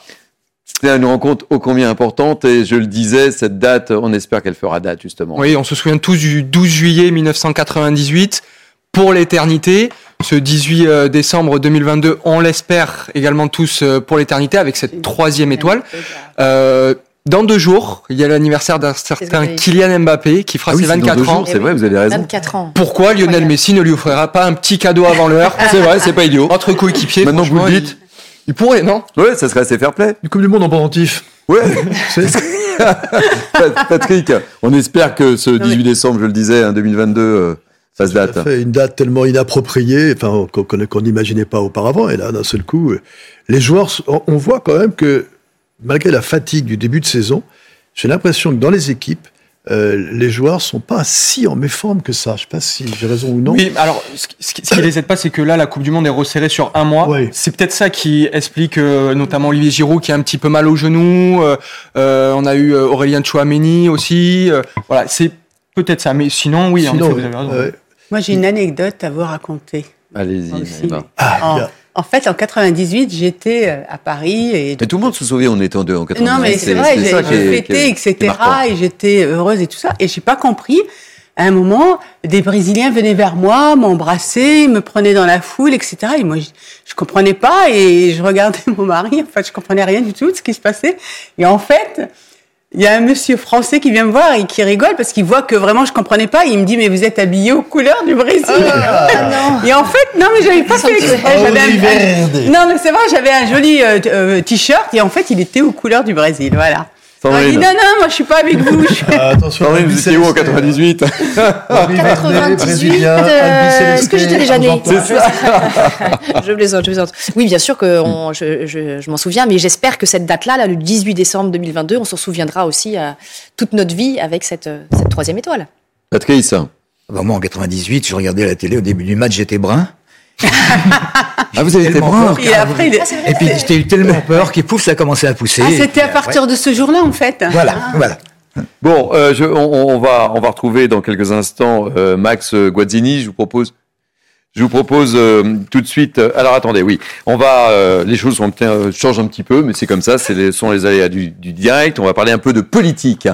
[0.65, 4.55] C'était une rencontre ô combien importante et je le disais, cette date, on espère qu'elle
[4.55, 5.37] fera date justement.
[5.39, 8.43] Oui, on se souvient tous du 12 juillet 1998
[8.91, 9.91] pour l'éternité.
[10.23, 15.83] Ce 18 euh, décembre 2022, on l'espère également tous pour l'éternité avec cette troisième étoile.
[17.27, 20.83] Dans deux jours, il y a l'anniversaire d'un certain Kylian Mbappé qui fera Ah oui,
[20.83, 21.35] ses c'est dans 24 deux ans.
[21.39, 22.17] jours, c'est vrai, vous avez raison.
[22.17, 22.73] 24 ans.
[22.75, 26.13] Pourquoi Lionel Messi ne lui offrira pas un petit cadeau avant l'heure C'est vrai, c'est
[26.13, 26.49] pas idiot.
[26.51, 27.25] Entre coéquipiers.
[27.25, 27.97] Maintenant que vous le dites.
[28.47, 29.03] Il, il pourrait, non?
[29.17, 30.17] Ouais, ça serait assez fair play.
[30.23, 31.25] Du Coupe du Monde en pendentif.
[31.49, 31.61] Ouais.
[33.89, 34.33] Patrick,
[34.63, 37.55] on espère que ce 18 décembre, je le disais, hein, 2022, euh,
[37.95, 38.35] fasse date.
[38.35, 42.09] Ça fait une date tellement inappropriée, enfin qu'on n'imaginait pas auparavant.
[42.09, 43.01] Et là, d'un seul coup, euh,
[43.49, 43.91] les joueurs,
[44.27, 45.27] on voit quand même que
[45.85, 47.43] malgré la fatigue du début de saison,
[47.95, 49.29] j'ai l'impression que dans les équipes,
[49.71, 52.35] euh, les joueurs sont pas si en méforme que ça.
[52.35, 53.53] Je sais pas si j'ai raison ou non.
[53.53, 55.93] Oui, alors ce qui, ce qui- les aide pas, c'est que là, la Coupe du
[55.93, 57.07] Monde est resserrée sur un mois.
[57.31, 60.67] C'est peut-être ça qui explique euh, notamment Olivier Giroud qui a un petit peu mal
[60.67, 61.43] au genou.
[61.45, 64.51] euh, on a eu Aurélien Chouameni aussi.
[64.51, 65.31] euh, voilà, c'est
[65.77, 66.13] peut-être ça.
[66.13, 67.73] Mais sinon, oui, en Sinon, effet, vous avez raison.
[68.11, 69.87] Moi, j'ai une anecdote à vous raconter.
[70.15, 70.53] Allez-y.
[71.95, 75.51] En, fait, en 98, j'étais euh, à Paris et Mais tout le monde se souvient,
[75.51, 76.31] on était en deux en 98.
[76.31, 78.35] non, mais c'est vrai, j'ai fêté, etc.
[78.69, 79.91] Et j'étais heureuse et tout ça.
[79.99, 80.81] Et j'ai pas compris.
[81.35, 85.97] À un moment, des Brésiliens venaient vers moi, m'embrassaient, me prenaient dans la foule, etc.
[86.19, 86.49] Et moi, je,
[86.85, 89.23] je comprenais pas et je regardais mon mari.
[89.23, 90.99] En fait, je comprenais rien du tout de ce qui se passait.
[91.39, 92.11] Et en fait,
[92.75, 95.25] il y a un monsieur français qui vient me voir et qui rigole parce qu'il
[95.25, 96.45] voit que vraiment je comprenais pas.
[96.47, 98.45] Il me dit mais vous êtes habillé aux couleurs du Brésil.
[99.67, 101.39] Et en fait non mais j'avais pas fait exprès.
[101.45, 105.09] J'avais un- un- non mais c'est vrai j'avais un joli euh, euh, t-shirt et en
[105.09, 106.51] fait il était aux couleurs du Brésil.
[106.55, 106.87] Voilà.
[107.23, 107.45] Sandrine.
[107.45, 108.83] Il dit non non moi je suis pas avec vous.
[108.89, 111.05] Je suis- attention, Sandrine, vous étiez où en 98
[111.69, 115.31] 98, euh, est-ce que j'étais déjà née C'est ça.
[116.47, 117.13] je plaisante, je plaisante.
[117.37, 120.57] Oui, bien sûr que on- je, je- je m'en souviens, mais j'espère que cette date-là,
[120.57, 123.17] là, le 18 décembre 2022, on s'en souviendra aussi à
[123.57, 125.67] toute notre vie avec cette, euh, cette troisième étoile.
[126.11, 126.55] Patrice.
[127.09, 129.89] Bah, moi, en 98, je regardais la télé, au début du match, j'étais brun.
[131.57, 132.45] Ah, vous avez été Tellement brun peur.
[132.45, 135.27] Et après il est- Et puis, j'ai eu tellement peur qu'il pouf, ça a commencé
[135.27, 135.63] à pousser.
[135.65, 137.45] Ah, c'était à partir de ce jour-là en fait.
[137.53, 137.93] Voilà, Ah.
[137.97, 138.19] voilà.
[138.83, 143.21] Bon, euh, je, on, on va on va retrouver dans quelques instants euh, Max Guazzini.
[143.23, 143.73] Je vous propose
[144.55, 146.19] je vous propose euh, tout de suite.
[146.19, 147.71] euh, alors attendez, oui, on va.
[147.71, 150.17] euh, les choses peut-être, euh, changent un petit peu, mais c'est comme ça.
[150.29, 151.99] Les, sont les aléas du, du direct.
[151.99, 153.29] On va parler un peu de politique.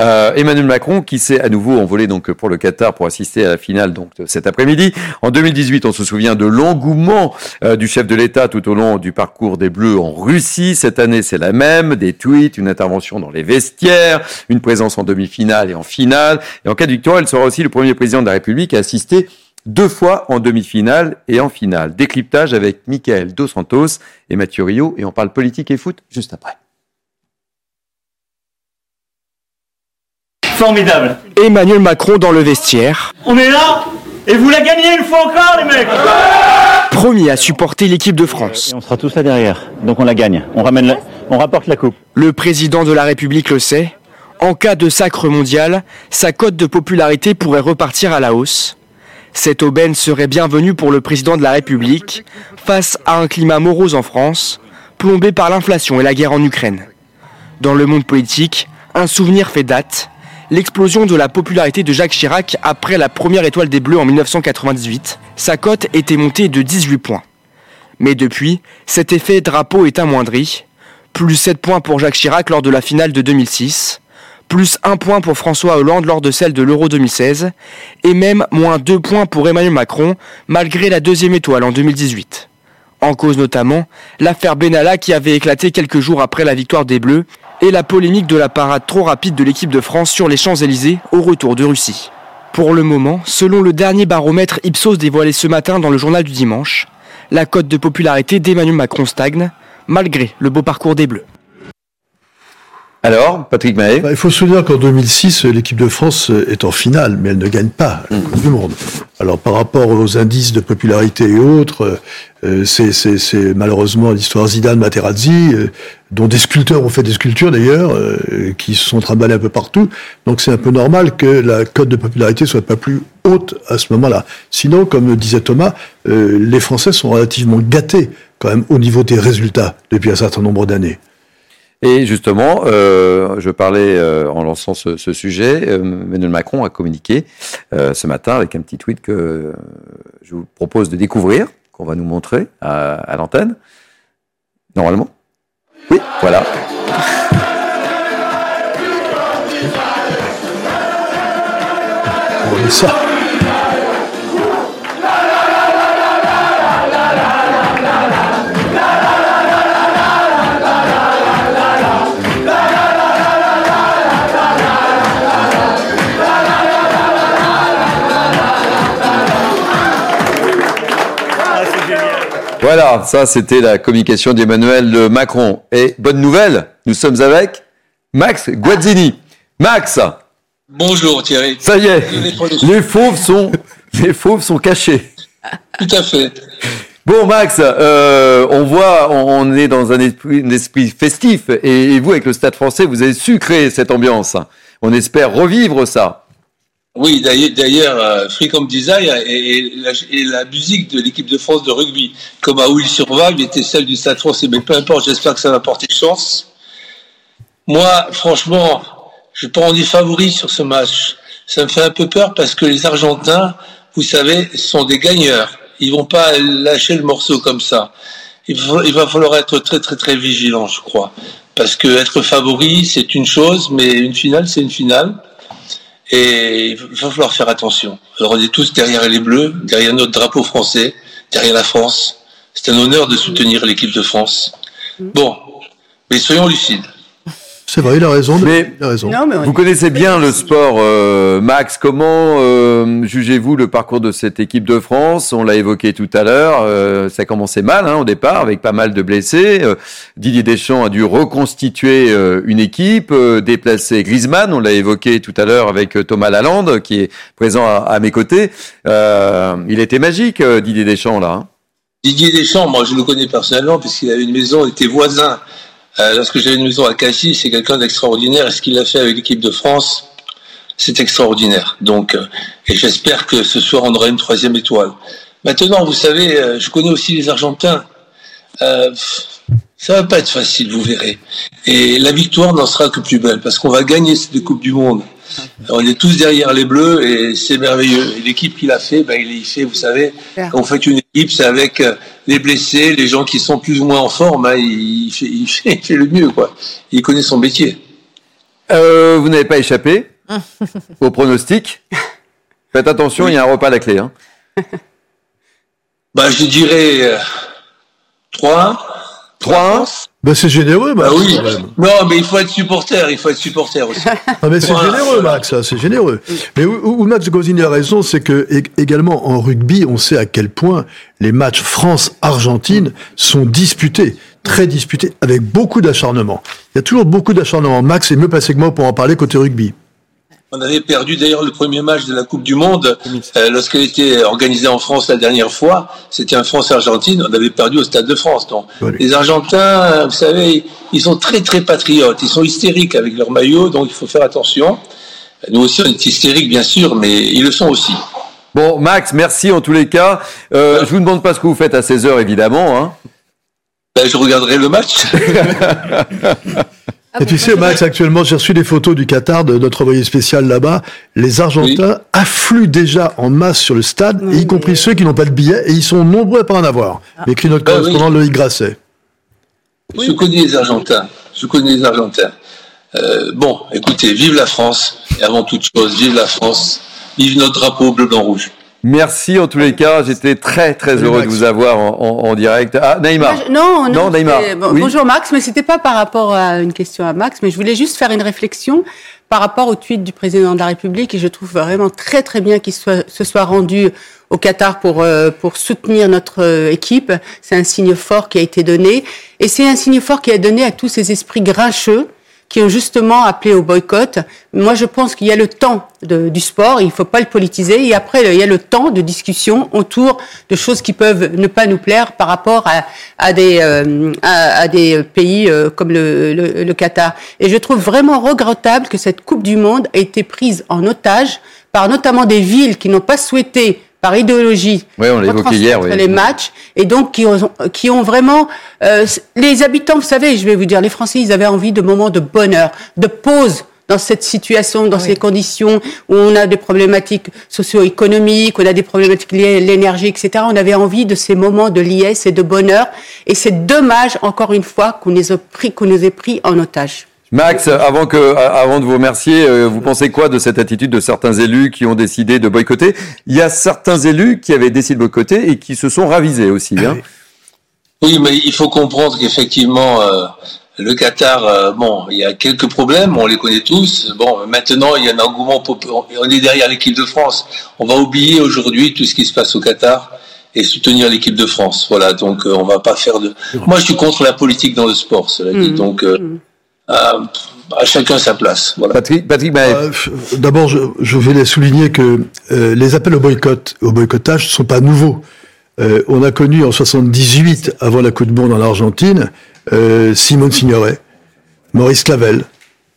[0.00, 3.50] Euh, Emmanuel Macron, qui s'est à nouveau envolé donc pour le Qatar pour assister à
[3.50, 4.92] la finale donc cet après-midi.
[5.22, 8.98] En 2018, on se souvient de l'engouement euh, du chef de l'État tout au long
[8.98, 10.74] du parcours des Bleus en Russie.
[10.74, 11.94] Cette année, c'est la même.
[11.94, 16.40] Des tweets, une intervention dans les vestiaires, une présence en demi-finale et en finale.
[16.64, 18.78] Et en cas de victoire, il sera aussi le premier président de la République à
[18.78, 19.28] assister
[19.66, 21.94] deux fois en demi-finale et en finale.
[21.96, 23.98] Décryptage avec Michael Dos Santos
[24.30, 26.56] et Mathieu Rio et on parle politique et foot juste après.
[30.56, 31.16] Formidable.
[31.44, 33.84] Emmanuel Macron dans le vestiaire, On est là
[34.26, 35.88] et vous la gagnez une fois encore, les mecs.
[36.92, 38.72] premier à supporter l'équipe de France.
[38.74, 40.44] on sera tous là derrière, donc on la gagne.
[40.54, 41.94] On ramène, la- on rapporte la coupe.
[42.14, 43.94] Le président de la République le sait.
[44.40, 48.76] En cas de sacre mondial, sa cote de popularité pourrait repartir à la hausse.
[49.36, 52.24] Cette aubaine serait bienvenue pour le président de la République
[52.56, 54.60] face à un climat morose en France,
[54.96, 56.86] plombé par l'inflation et la guerre en Ukraine.
[57.60, 60.08] Dans le monde politique, un souvenir fait date,
[60.50, 65.18] l'explosion de la popularité de Jacques Chirac après la première étoile des Bleus en 1998.
[65.36, 67.22] Sa cote était montée de 18 points.
[67.98, 70.64] Mais depuis, cet effet drapeau est amoindri.
[71.12, 74.00] Plus 7 points pour Jacques Chirac lors de la finale de 2006,
[74.54, 77.50] plus 1 point pour François Hollande lors de celle de l'Euro 2016,
[78.04, 80.14] et même moins 2 points pour Emmanuel Macron
[80.46, 82.48] malgré la deuxième étoile en 2018.
[83.00, 83.88] En cause notamment
[84.20, 87.24] l'affaire Benalla qui avait éclaté quelques jours après la victoire des Bleus
[87.62, 91.00] et la polémique de la parade trop rapide de l'équipe de France sur les Champs-Élysées
[91.10, 92.12] au retour de Russie.
[92.52, 96.30] Pour le moment, selon le dernier baromètre Ipsos dévoilé ce matin dans le journal du
[96.30, 96.86] dimanche,
[97.32, 99.50] la cote de popularité d'Emmanuel Macron stagne,
[99.88, 101.24] malgré le beau parcours des Bleus.
[103.04, 106.70] Alors, Patrick Mahé Bah, Il faut se souvenir qu'en 2006, l'équipe de France est en
[106.70, 108.72] finale, mais elle ne gagne pas la Coupe du Monde.
[109.20, 112.00] Alors par rapport aux indices de popularité et autres,
[112.44, 115.66] euh, c'est malheureusement l'histoire Zidane-Materazzi, euh,
[116.12, 119.50] dont des sculpteurs ont fait des sculptures d'ailleurs, euh, qui se sont trimballés un peu
[119.50, 119.90] partout.
[120.26, 123.76] Donc c'est un peu normal que la cote de popularité soit pas plus haute à
[123.76, 124.24] ce moment-là.
[124.50, 125.74] Sinon, comme disait Thomas,
[126.08, 128.08] euh, les Français sont relativement gâtés
[128.38, 130.98] quand même au niveau des résultats depuis un certain nombre d'années.
[131.82, 135.78] Et justement, euh, je parlais euh, en lançant ce, ce sujet, euh,
[136.28, 137.24] Macron a communiqué
[137.72, 139.52] euh, ce matin avec un petit tweet que euh,
[140.22, 143.56] je vous propose de découvrir, qu'on va nous montrer à, à l'antenne,
[144.74, 145.08] normalement.
[145.90, 146.42] Oui, voilà.
[172.76, 175.62] Voilà, ça c'était la communication d'Emmanuel Macron.
[175.70, 177.62] Et bonne nouvelle, nous sommes avec
[178.12, 179.14] Max Guazzini.
[179.60, 180.00] Max
[180.68, 181.56] Bonjour Thierry.
[181.60, 182.02] Ça y est,
[182.64, 183.52] les fauves sont,
[184.02, 185.08] les fauves sont cachés.
[185.78, 186.32] Tout à fait.
[187.06, 192.00] Bon Max, euh, on voit, on, est dans un esprit, un esprit festif et, et
[192.00, 194.36] vous avec le Stade français, vous avez su créer cette ambiance.
[194.82, 196.23] On espère revivre ça.
[196.96, 201.72] Oui, d'ailleurs, euh, Freecom Design et, la, et la musique de l'équipe de France de
[201.72, 204.46] rugby, comme à Will Survive, était celle du Stade français.
[204.46, 206.52] Mais peu importe, j'espère que ça va porter chance.
[207.66, 208.82] Moi, franchement,
[209.32, 211.16] je pas en dire favori sur ce match.
[211.46, 213.56] Ça me fait un peu peur parce que les Argentins,
[213.96, 215.58] vous savez, sont des gagneurs.
[215.80, 217.92] Ils vont pas lâcher le morceau comme ça.
[218.46, 221.12] Il va, il va falloir être très très très vigilant, je crois,
[221.54, 225.14] parce que être favori, c'est une chose, mais une finale, c'est une finale.
[226.10, 227.98] Et il va falloir faire attention.
[228.18, 230.94] Alors on est tous derrière les Bleus, derrière notre drapeau français,
[231.32, 232.20] derrière la France.
[232.52, 234.52] C'est un honneur de soutenir l'équipe de France.
[234.98, 235.36] Bon,
[236.10, 236.84] mais soyons lucides.
[237.74, 238.38] C'est vrai, il a raison.
[238.38, 239.10] Mais, il a raison.
[239.44, 241.76] Vous connaissez bien le sport, euh, Max.
[241.76, 245.32] Comment euh, jugez-vous le parcours de cette équipe de France?
[245.32, 246.60] On l'a évoqué tout à l'heure.
[246.62, 249.58] euh, ça commençait mal hein, au départ, avec pas mal de blessés.
[249.64, 249.74] Euh,
[250.16, 254.52] Didier Deschamps a dû reconstituer euh, une équipe, euh, déplacer Griezmann.
[254.52, 258.12] On l'a évoqué tout à l'heure avec Thomas Lalande, qui est présent à, à mes
[258.12, 258.52] côtés.
[258.86, 261.32] Euh, il était magique, euh, Didier Deschamps là.
[261.32, 261.48] hein.
[262.04, 265.40] Didier Deschamps, moi je le connais personnellement puisqu'il avait une maison, il était voisin.
[265.98, 268.48] Euh, lorsque j'avais une maison à Cassis, c'est quelqu'un d'extraordinaire.
[268.48, 270.08] Et ce qu'il a fait avec l'équipe de France,
[270.76, 271.76] c'est extraordinaire.
[271.80, 272.26] Donc, euh,
[272.66, 274.90] et j'espère que ce soir on aura une troisième étoile.
[275.44, 277.84] Maintenant, vous savez, euh, je connais aussi les Argentins.
[278.62, 278.90] Euh,
[279.76, 281.18] ça va pas être facile, vous verrez.
[281.66, 284.72] Et la victoire n'en sera que plus belle parce qu'on va gagner cette Coupe du
[284.72, 285.02] Monde.
[285.68, 288.14] On est tous derrière les Bleus et c'est merveilleux.
[288.16, 290.14] Et l'équipe qu'il a fait, ben, il y fait, vous savez,
[290.52, 291.94] vous faites une équipe, c'est avec euh,
[292.26, 295.46] les blessés, les gens qui sont plus ou moins en forme, hein, il, fait, il,
[295.46, 296.54] fait, il fait le mieux, quoi.
[296.90, 297.78] Il connaît son métier.
[298.70, 300.10] Euh, vous n'avez pas échappé
[301.00, 301.82] au pronostic.
[302.72, 303.98] Faites attention, il y a un repas à la clé.
[303.98, 304.12] Hein.
[306.14, 307.18] Bah, je dirais euh,
[308.38, 308.76] 3-1.
[309.40, 311.10] 3-1 Ben, c'est généreux, Max.
[311.12, 311.38] Ah oui.
[311.76, 314.00] Non, mais il faut être supporter, il faut être supporter aussi.
[314.26, 314.90] Ah, mais c'est Voilà.
[314.90, 316.20] généreux, Max, ça, c'est généreux.
[316.56, 320.16] Mais où, où Max Gosini a raison, c'est que ég- également en rugby, on sait
[320.16, 320.86] à quel point
[321.20, 326.42] les matchs France-Argentine sont disputés, très disputés, avec beaucoup d'acharnement.
[326.74, 327.82] Il y a toujours beaucoup d'acharnement.
[327.82, 329.74] Max est mieux passé que moi pour en parler côté rugby.
[330.56, 332.96] On avait perdu d'ailleurs le premier match de la Coupe du Monde
[333.36, 335.88] euh, lorsqu'elle était organisée en France la dernière fois.
[336.10, 337.26] C'était un France-Argentine.
[337.28, 338.46] On avait perdu au Stade de France.
[338.46, 338.66] Donc,
[339.00, 342.22] les Argentins, euh, vous savez, ils sont très très patriotes.
[342.22, 344.78] Ils sont hystériques avec leur maillot, donc il faut faire attention.
[345.50, 347.92] Nous aussi, on est hystériques, bien sûr, mais ils le sont aussi.
[348.54, 350.20] Bon, Max, merci en tous les cas.
[350.54, 352.78] Euh, je vous demande pas ce que vous faites à 16h, évidemment.
[352.78, 352.92] Hein.
[353.96, 355.04] Ben, je regarderai le match.
[357.20, 360.48] Et tu sais, Max, actuellement, j'ai reçu des photos du Qatar de notre envoyé spécial
[360.48, 360.82] là-bas.
[361.14, 365.14] Les Argentins affluent déjà en masse sur le stade, et y compris ceux qui n'ont
[365.14, 367.00] pas de billets, et ils sont nombreux à pas en avoir.
[367.26, 367.82] M'écrit notre Ah oui.
[367.82, 368.76] correspondant Loïc Grasset.
[369.96, 371.08] Je connais les Argentins.
[371.36, 372.32] Je connais les Argentins.
[372.96, 374.98] Euh, bon, écoutez, vive la France.
[375.20, 376.80] Et avant toute chose, vive la France.
[377.16, 378.50] Vive notre drapeau bleu, blanc, rouge.
[378.86, 380.02] Merci en tous les cas.
[380.02, 382.76] J'étais très très heureux de vous avoir en, en- en direct.
[382.80, 383.34] Ah, Naïma.
[383.46, 384.10] Je- Non, non.
[384.10, 384.40] Naïma.
[384.44, 384.80] c'est- bon, Oui.
[384.82, 387.74] Bonjour Max, mais c'était pas par rapport à une question à Max, mais je voulais
[387.74, 388.84] juste faire une réflexion
[389.30, 392.42] par rapport au tweet du président de la République et je trouve vraiment très très
[392.42, 393.88] bien qu'il soit, se soit rendu
[394.28, 397.10] au Qatar pour euh, pour soutenir notre euh, équipe.
[397.40, 399.02] C'est un signe fort qui a été donné
[399.40, 402.08] et c'est un signe fort qui a donné à tous ces esprits grincheux
[402.54, 404.20] qui ont justement appelé au boycott.
[404.52, 407.26] Moi, je pense qu'il y a le temps du sport, il ne faut pas le
[407.26, 410.18] politiser, et après, il y a le temps de discussion autour
[410.48, 412.64] de choses qui peuvent ne pas nous plaire par rapport
[413.18, 417.16] à, des, euh, à, des pays euh, comme le, le Qatar.
[417.40, 421.40] Et je trouve vraiment regrettable que cette Coupe du Monde ait été prise en otage
[421.72, 425.80] par notamment des villes qui n'ont pas souhaité par idéologie Oui, on l'a évoqué hier,
[425.80, 425.88] oui.
[425.96, 428.48] les matchs et donc qui ont, qui ont vraiment
[428.82, 431.80] euh, les habitants, vous savez, je vais vous dire, les Français, ils avaient envie de
[431.80, 436.58] moments de bonheur, de pause dans cette situation, dans ces conditions où on a des
[436.58, 440.44] problématiques socio-économiques, on a des problématiques liées à l'énergie, etc.
[440.50, 442.88] On avait envie de ces moments de liesse et de bonheur.
[443.26, 446.58] Et c'est dommage, encore une fois, qu'on les a pris, qu'on les ait pris en
[446.58, 447.06] otage.
[447.34, 451.00] Max, avant, que, avant de vous remercier, euh, vous pensez quoi de cette attitude de
[451.00, 452.94] certains élus qui ont décidé de boycotter?
[453.26, 456.52] Il y a certains élus qui avaient décidé de boycotter et qui se sont ravisés
[456.52, 456.76] aussi.
[456.78, 456.98] Hein.
[458.02, 460.26] Oui, mais il faut comprendre qu'effectivement, euh,
[460.78, 464.14] le Qatar, euh, bon, il y a quelques problèmes, on les connaît tous.
[464.16, 467.48] Bon, maintenant, il y a un engouement, on est derrière l'équipe de France.
[467.80, 470.12] On va oublier aujourd'hui tout ce qui se passe au Qatar
[470.54, 471.88] et soutenir l'équipe de France.
[471.90, 473.34] Voilà, donc on va pas faire de.
[473.66, 475.70] Moi, je suis contre la politique dans le sport, cela dit.
[475.70, 475.74] Mmh.
[475.74, 476.04] Donc,
[476.88, 478.74] à chacun sa place.
[478.76, 478.94] Voilà.
[478.94, 479.90] Patrick, Patrick euh,
[480.36, 482.20] D'abord, je, je voulais souligner que
[482.50, 485.22] euh, les appels au boycott, au boycottage, ne sont pas nouveaux.
[485.80, 489.30] Euh, on a connu en 78, avant la Coupe du Monde en Argentine,
[490.14, 491.00] Simone Signoret,
[491.72, 492.44] Maurice Clavel,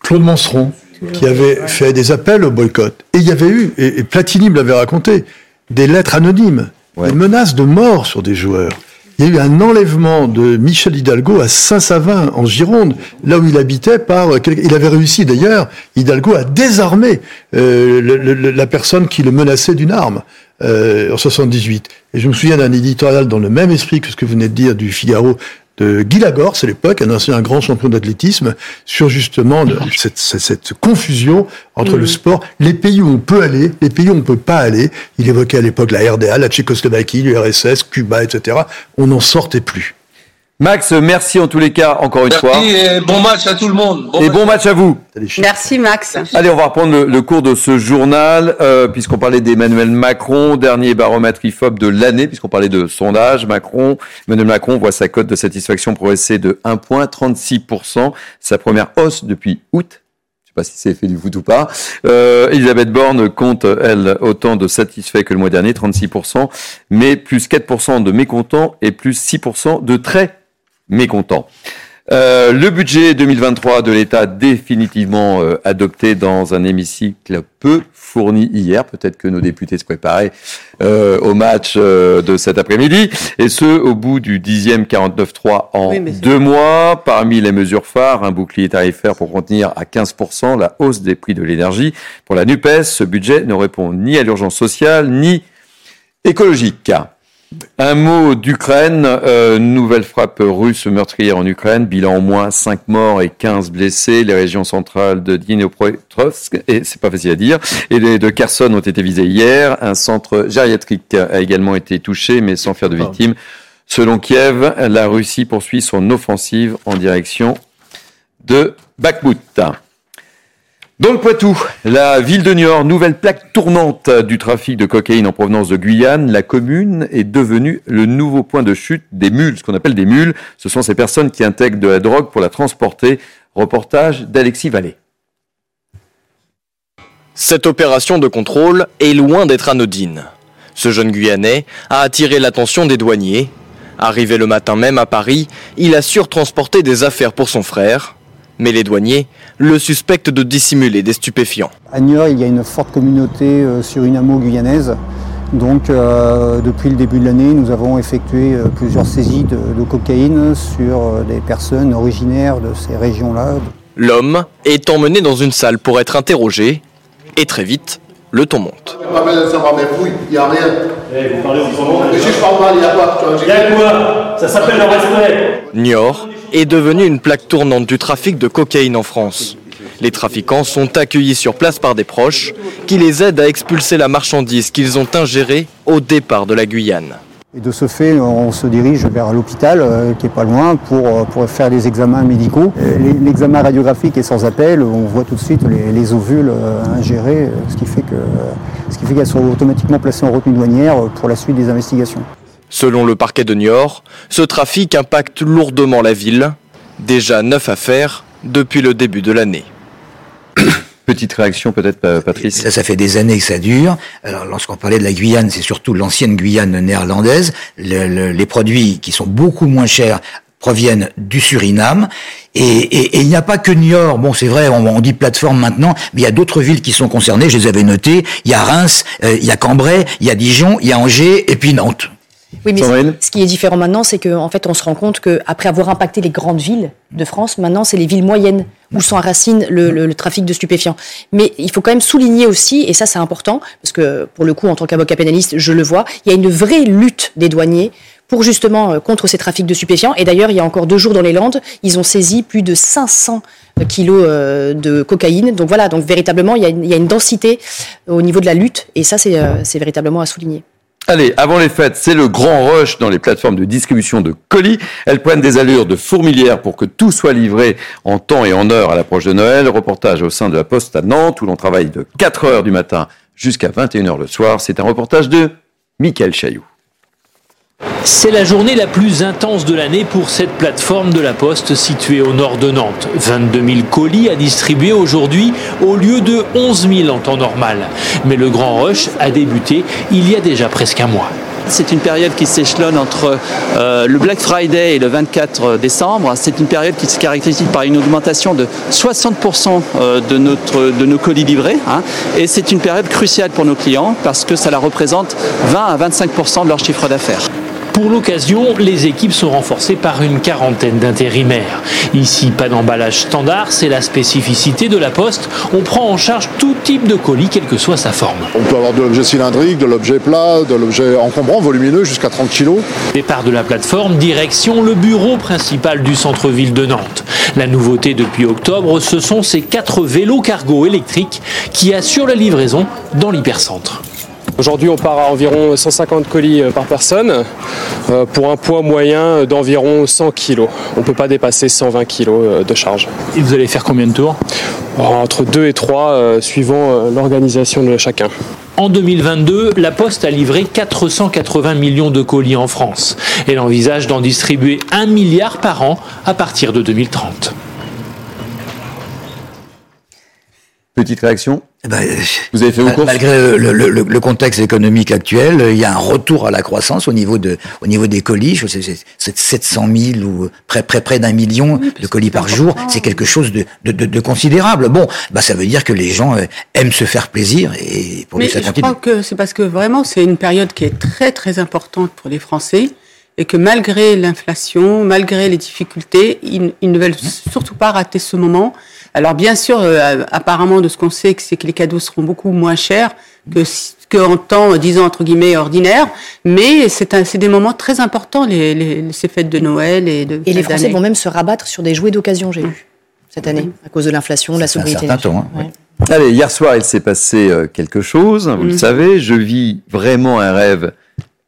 [0.02, 0.74] Claude Monceron,
[1.14, 2.94] qui avaient fait des appels au boycott.
[3.14, 5.24] Et il y avait eu, et, et Platini me l'avait raconté,
[5.70, 8.72] des lettres anonymes, des menaces de mort sur des joueurs.
[9.20, 12.96] Il y a eu un enlèvement de Michel Hidalgo à Saint-Savin, en Gironde,
[13.26, 14.30] là où il habitait par...
[14.46, 17.22] Il avait réussi d'ailleurs, Hidalgo, à désarmer
[17.56, 20.22] euh, la personne qui le menaçait d'une arme
[20.62, 21.88] euh, en 78.
[22.14, 24.50] Et je me souviens d'un éditorial dans le même esprit que ce que vous venez
[24.50, 25.38] de dire du Figaro
[25.78, 28.56] de Guy Lagor, c'est l'époque, un ancien grand champion d'athlétisme,
[28.86, 32.00] sur justement cette, cette, cette, confusion entre Mm.
[32.00, 34.90] le sport, les pays où on peut aller, les pays où on peut pas aller.
[35.20, 38.58] Il évoquait à l'époque la RDA, la Tchécoslovaquie, l'URSS, Cuba, etc.
[38.98, 39.96] On n'en sortait plus.
[40.60, 42.54] Max, merci en tous les cas, encore une fois.
[42.60, 44.10] Merci et bon match à tout le monde.
[44.20, 44.98] et bon match à vous.
[45.38, 46.18] Merci Max.
[46.34, 50.56] Allez, on va reprendre le, le cours de ce journal, euh, puisqu'on parlait d'Emmanuel Macron,
[50.56, 53.46] dernier baromètre IFOP de l'année, puisqu'on parlait de sondage.
[53.46, 58.88] Macron, Emmanuel Macron voit sa cote de satisfaction progresser de 1 point, 36%, sa première
[58.98, 60.02] hausse depuis août.
[60.44, 61.68] Je sais pas si c'est fait du foot ou pas.
[62.08, 66.50] Euh, Elisabeth Borne compte, elle, autant de satisfaits que le mois dernier, 36%,
[66.90, 70.34] mais plus 4% de mécontents et plus 6% de très
[70.90, 71.48] mécontents.
[72.10, 78.86] Euh, le budget 2023 de l'État définitivement euh, adopté dans un hémicycle peu fourni hier.
[78.86, 80.32] Peut-être que nos députés se préparaient
[80.82, 83.10] euh, au match de cet après-midi.
[83.40, 87.04] Et ce, au bout du dixième 49.3 en Oui, deux mois.
[87.04, 91.34] Parmi les mesures phares, un bouclier tarifaire pour contenir à 15% la hausse des prix
[91.34, 91.94] de l'énergie.
[92.24, 95.44] Pour la NUPES, ce budget ne répond ni à l'urgence sociale, ni
[96.24, 96.92] écologique.
[97.78, 103.22] Un mot d'Ukraine, euh, nouvelle frappe russe meurtrière en Ukraine, bilan au moins 5 morts
[103.22, 104.26] et 15 blessés.
[104.26, 107.60] Les régions centrales de Dnipropetrovsk, et c'est pas facile à dire,
[107.90, 109.78] et les de Kherson ont été visées hier.
[109.82, 113.36] Un centre gériatrique a également été touché, mais sans faire de victimes.
[113.86, 117.58] Selon Kiev, la Russie poursuit son offensive en direction
[118.44, 119.62] de Bakhmut.
[121.00, 121.56] Dans le Poitou,
[121.86, 126.32] la ville de Niort, nouvelle plaque tournante du trafic de cocaïne en provenance de Guyane,
[126.32, 130.08] la commune est devenue le nouveau point de chute des mules, ce qu'on appelle des
[130.08, 130.34] mules.
[130.58, 133.20] Ce sont ces personnes qui intègrent de la drogue pour la transporter.
[133.54, 134.96] Reportage d'Alexis Vallée.
[137.36, 140.24] Cette opération de contrôle est loin d'être anodine.
[140.74, 143.52] Ce jeune Guyanais a attiré l'attention des douaniers.
[144.00, 145.48] Arrivé le matin même à Paris,
[145.78, 148.17] il a surtransporté des affaires pour son frère.
[148.60, 149.28] Mais les douaniers
[149.58, 151.70] le suspectent de dissimuler des stupéfiants.
[151.92, 154.96] À Niort, il y a une forte communauté euh, sur une hameau guyanaise.
[155.54, 159.84] Donc, euh, depuis le début de l'année, nous avons effectué euh, plusieurs saisies de, de
[159.84, 163.56] cocaïne sur des personnes originaires de ces régions-là.
[163.96, 166.82] L'homme est emmené dans une salle pour être interrogé.
[167.38, 168.00] Et très vite,
[168.32, 168.98] le ton monte.
[169.14, 170.68] Pas besoin de savoir mes fouilles, il n'y a rien.
[171.12, 172.02] vous parlez autrement.
[172.12, 174.78] Mais si je parle mal, il n'y a quoi Il y a quoi Ça s'appelle
[174.78, 175.64] le respect.
[175.74, 179.58] Niort est devenu une plaque tournante du trafic de cocaïne en France.
[180.02, 182.54] Les trafiquants sont accueillis sur place par des proches
[182.86, 187.16] qui les aident à expulser la marchandise qu'ils ont ingérée au départ de la Guyane.
[187.56, 191.08] Et de ce fait, on se dirige vers l'hôpital, euh, qui est pas loin, pour,
[191.08, 192.74] euh, pour faire des examens médicaux.
[192.78, 196.52] Euh, l'e- L'examen radiographique est sans appel, on voit tout de suite les, les ovules
[196.98, 198.04] ingérés, ce qui fait
[199.16, 202.22] qu'elles sont automatiquement placées en retenue douanière pour la suite des investigations.
[202.70, 206.52] Selon le parquet de Niort, ce trafic impacte lourdement la ville.
[207.00, 209.64] Déjà neuf affaires depuis le début de l'année.
[211.08, 213.98] Petite réaction peut-être, Patrice Ça, ça fait des années que ça dure.
[214.26, 217.54] Alors, lorsqu'on parlait de la Guyane, c'est surtout l'ancienne Guyane néerlandaise.
[217.78, 220.20] Le- le- les produits qui sont beaucoup moins chers
[220.60, 222.10] proviennent du Suriname.
[222.56, 224.20] Et, et- et il n'y a pas que Niort.
[224.20, 226.92] Bon, c'est vrai, on, on dit plateforme maintenant, mais il y a d'autres villes qui
[226.92, 227.50] sont concernées.
[227.50, 228.26] Je les avais notées.
[228.44, 230.92] Il y a Reims, euh, il y a Cambrai, il y a Dijon, il y
[230.92, 232.10] a Angers et puis Nantes.
[232.66, 232.80] Oui, mais
[233.20, 236.22] ce qui est différent maintenant, c'est qu'en fait, on se rend compte qu'après avoir impacté
[236.22, 240.14] les grandes villes de France, maintenant, c'est les villes moyennes où s'enracine le, le- le
[240.14, 240.96] trafic de stupéfiants.
[241.34, 244.54] Mais il faut quand même souligner aussi, et ça c'est important, parce que pour le
[244.54, 247.50] coup, en tant qu'avocat pénaliste, je le vois, il y a une vraie lutte des
[247.50, 247.92] douaniers
[248.30, 250.14] pour justement euh, contre ces trafics de stupéfiants.
[250.16, 252.62] Et d'ailleurs, il y a encore deux jours dans les Landes, ils ont saisi plus
[252.62, 253.42] de 500
[253.90, 255.54] kilos euh, de cocaïne.
[255.54, 257.60] Donc voilà, donc véritablement, il y, a une, il y a une densité
[258.08, 260.64] au niveau de la lutte, et ça, c'est euh, c'est véritablement à souligner.
[261.10, 264.78] Allez, avant les fêtes, c'est le grand rush dans les plateformes de distribution de colis.
[265.06, 268.70] Elles prennent des allures de fourmilière pour que tout soit livré en temps et en
[268.70, 269.70] heure à l'approche de Noël.
[269.70, 272.72] Reportage au sein de la Poste à Nantes où l'on travaille de 4 heures du
[272.72, 274.60] matin jusqu'à 21h le soir.
[274.60, 275.50] C'est un reportage de
[275.98, 276.66] Michael Chailloux.
[278.10, 282.22] C'est la journée la plus intense de l'année pour cette plateforme de la Poste située
[282.22, 283.08] au nord de Nantes.
[283.16, 285.54] 22 000 colis à distribuer aujourd'hui
[285.86, 287.90] au lieu de 11 000 en temps normal.
[288.26, 291.30] Mais le grand rush a débuté il y a déjà presque un mois.
[291.68, 293.38] C'est une période qui s'échelonne entre
[293.76, 296.32] euh, le Black Friday et le 24 décembre.
[296.36, 300.38] C'est une période qui se caractérise par une augmentation de 60% euh, de,
[301.06, 301.78] nos colis livrés.
[301.88, 302.02] hein.
[302.38, 305.36] Et c'est une période cruciale pour nos clients parce que ça représente
[305.68, 307.42] 20 à 25% de leur chiffre d'affaires.
[307.98, 311.82] Pour l'occasion, les équipes sont renforcées par une quarantaine d'intérimaires.
[312.14, 315.50] Ici, pas d'emballage standard, c'est la spécificité de la Poste.
[315.74, 318.38] On prend en charge tout type de colis, quelle que soit sa forme.
[318.54, 322.52] On peut avoir de l'objet cylindrique, de l'objet plat, de l'objet encombrant, volumineux, jusqu'à 30
[322.52, 322.74] kg.
[323.16, 327.24] Départ de la plateforme, direction le bureau principal du centre-ville de Nantes.
[327.56, 331.42] La nouveauté depuis octobre, ce sont ces quatre vélos cargo électriques
[331.74, 334.04] qui assurent la livraison dans l'hypercentre.
[334.60, 337.44] Aujourd'hui, on part à environ 150 colis euh, par personne
[338.10, 340.62] euh, pour un poids moyen d'environ 100 kg.
[340.96, 343.08] On ne peut pas dépasser 120 kg euh, de charge.
[343.36, 344.36] Et vous allez faire combien de tours?
[344.98, 348.30] Entre 2 et 3, suivant l'organisation de chacun.
[348.78, 353.16] En 2022, la Poste a livré 480 millions de colis en France.
[353.48, 357.54] Elle envisage d'en distribuer 1 milliard par an à partir de 2030.
[360.96, 362.04] Petite réaction Ben,
[362.54, 365.86] Vous avez fait vos courses Malgré le, le- le- le contexte économique actuel, il y
[365.86, 368.56] a un retour à la croissance au niveau, de, au niveau des colis.
[368.56, 372.48] Je sais, c'est- c'est 700 000 ou près, près, près d'un million de colis par
[372.48, 372.76] jour.
[372.90, 374.90] C'est quelque chose de, de, de- de considérable.
[374.90, 378.40] Bon, bah, ça veut dire que les gens euh, aiment se faire plaisir et pour
[378.40, 378.82] Mais lui, ça je continue.
[378.84, 382.30] crois que c'est parce que vraiment, c'est une période qui est très, très importante pour
[382.30, 382.90] les Français
[383.38, 388.36] et que malgré l'inflation, malgré les difficultés, ils, ils ne veulent surtout pas rater ce
[388.36, 388.74] moment.
[389.14, 392.52] Alors bien sûr, euh, apparemment, de ce qu'on sait, c'est que les cadeaux seront beaucoup
[392.52, 393.12] moins chers
[393.54, 396.08] que si- qu'en temps, disons, entre guillemets, ordinaire.
[396.46, 400.42] Mais c'est un- des moments très importants, les, les- ces fêtes de Noël et de
[400.46, 402.88] Et les Français vont même se rabattre sur des jouets d'occasion, j'ai vu,
[403.30, 405.08] cette année, à cause de l'inflation, la sobriété.
[405.08, 405.70] certain temps, hein, Ouais.
[406.10, 408.78] Allez, hier soir, il s'est passé euh, quelque chose, vous le Mhm.
[408.78, 409.20] savez.
[409.20, 410.92] Je vis vraiment un rêve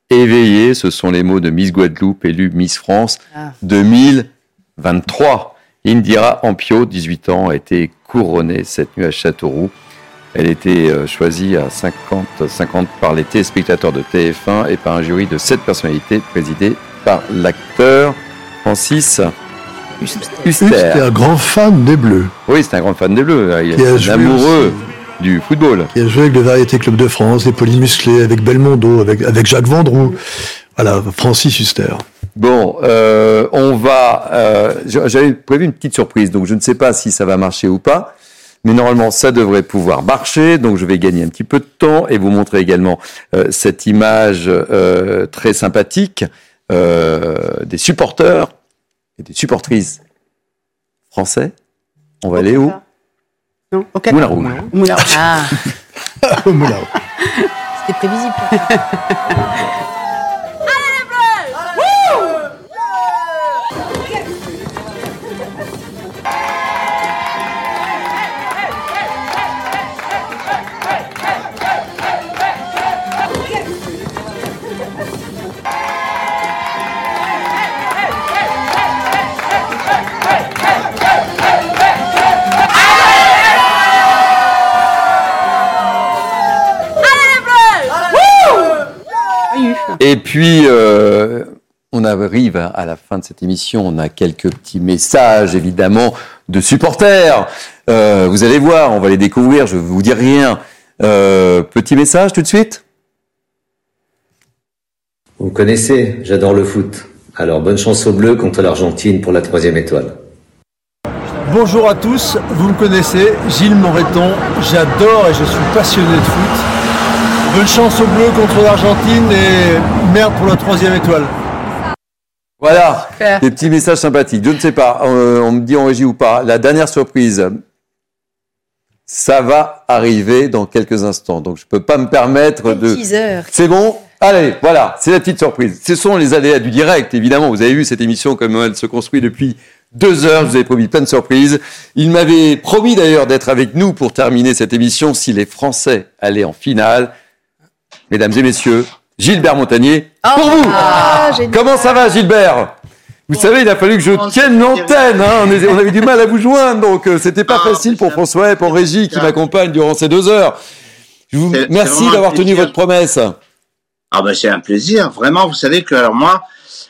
[0.10, 0.74] éveillé.
[0.74, 3.52] Ce sont les mots de Miss Guadeloupe, élue Miss France Ah.
[3.62, 5.56] 2023.
[5.86, 9.70] Indira Ampio, 18 ans, a été couronnée cette nuit à Châteauroux.
[10.34, 15.02] Elle était euh, choisie à 50, 50 par les téléspectateurs de TF1 et par un
[15.02, 16.74] jury de 7 personnalités présidé
[17.06, 18.14] par l'acteur
[18.62, 19.22] Francis
[20.02, 20.28] Huster.
[20.52, 22.28] C'était un grand fan des Bleus.
[22.48, 23.52] Oui, c'est un grand fan des Bleus.
[23.64, 24.74] Il est amoureux
[25.22, 25.86] du football.
[25.94, 29.22] Qui a joué avec le Variété Club de France, les Pauline Musclé, avec Belmondo, avec,
[29.22, 30.16] avec Jacques Vendroux.
[30.76, 31.94] Voilà, Francis Huster.
[32.36, 34.30] Bon, euh, on va.
[34.32, 37.68] euh, J'avais prévu une petite surprise, donc je ne sais pas si ça va marcher
[37.68, 38.16] ou pas.
[38.66, 40.58] Mais normalement, ça devrait pouvoir marcher.
[40.58, 43.00] Donc, je vais gagner un petit peu de temps et vous montrer également
[43.34, 46.26] euh, cette image euh, très sympathique
[46.72, 47.36] euh,
[47.66, 48.48] des supporters
[49.18, 50.02] et des supportrices
[51.10, 51.54] français.
[52.24, 52.72] On va aller où?
[53.72, 54.48] Non, au Moulin Rouge.
[54.74, 55.16] Moulin Rouge.
[55.16, 55.42] Ah,
[56.48, 56.88] Au Moulin Rouge.
[57.86, 58.34] c'était prévisible.
[90.00, 91.44] Et puis, euh,
[91.92, 93.86] on arrive à- la fin de cette émission.
[93.86, 96.14] On a quelques petits messages, évidemment,
[96.48, 97.48] de supporters.
[97.90, 99.68] Euh, vous allez voir, on va les découvrir.
[99.68, 100.60] Je ne vous dire rien.
[101.02, 102.86] Euh, petit message tout de suite.
[105.38, 107.06] Vous me connaissez, j'adore le foot.
[107.38, 110.16] Alors bonne chance aux Bleus contre l'Argentine pour la troisième étoile.
[111.54, 114.32] Bonjour à tous, vous me connaissez, Gilles Moreton,
[114.62, 116.69] j'adore et je suis passionné de foot.
[117.56, 121.24] Bonne chance aux Bleus contre l'Argentine et merde pour la troisième étoile.
[122.60, 123.40] Voilà, Super.
[123.40, 124.44] des petits messages sympathiques.
[124.44, 126.44] Je ne sais pas, euh, on me dit en régie ou pas.
[126.44, 127.50] La dernière surprise,
[129.06, 131.42] ça va arriver dans quelques instants.
[131.42, 132.98] Donc je ne peux pas me permettre de.
[133.52, 133.96] C'est bon?
[134.22, 135.80] Allez, voilà, c'est la petite surprise.
[135.84, 137.50] Ce sont les aléas du direct, évidemment.
[137.50, 139.56] Vous avez vu cette émission comme elle se construit depuis
[139.94, 140.42] deux heures.
[140.42, 141.60] Je vous avais promis plein de surprises.
[141.96, 146.44] Il m'avait promis d'ailleurs d'être avec nous pour terminer cette émission si les Français allaient
[146.44, 147.12] en finale.
[148.12, 148.86] Mesdames et messieurs,
[149.18, 150.70] Gilbert Montagnier, pour vous.
[150.74, 151.52] Ah, génial.
[151.52, 152.76] Comment ça va, Gilbert?
[153.28, 155.22] Vous savez, il a fallu que je tienne l'antenne.
[155.22, 155.46] Hein.
[155.46, 158.56] On, avait du mal à vous joindre, donc euh, c'était pas facile pour François et
[158.56, 160.60] pour Régie qui m'accompagne durant ces deux heures.
[161.32, 163.20] Je vous merci d'avoir tenu votre promesse.
[164.12, 165.48] Ah ben c'est un plaisir, vraiment.
[165.48, 166.42] Vous savez que alors moi,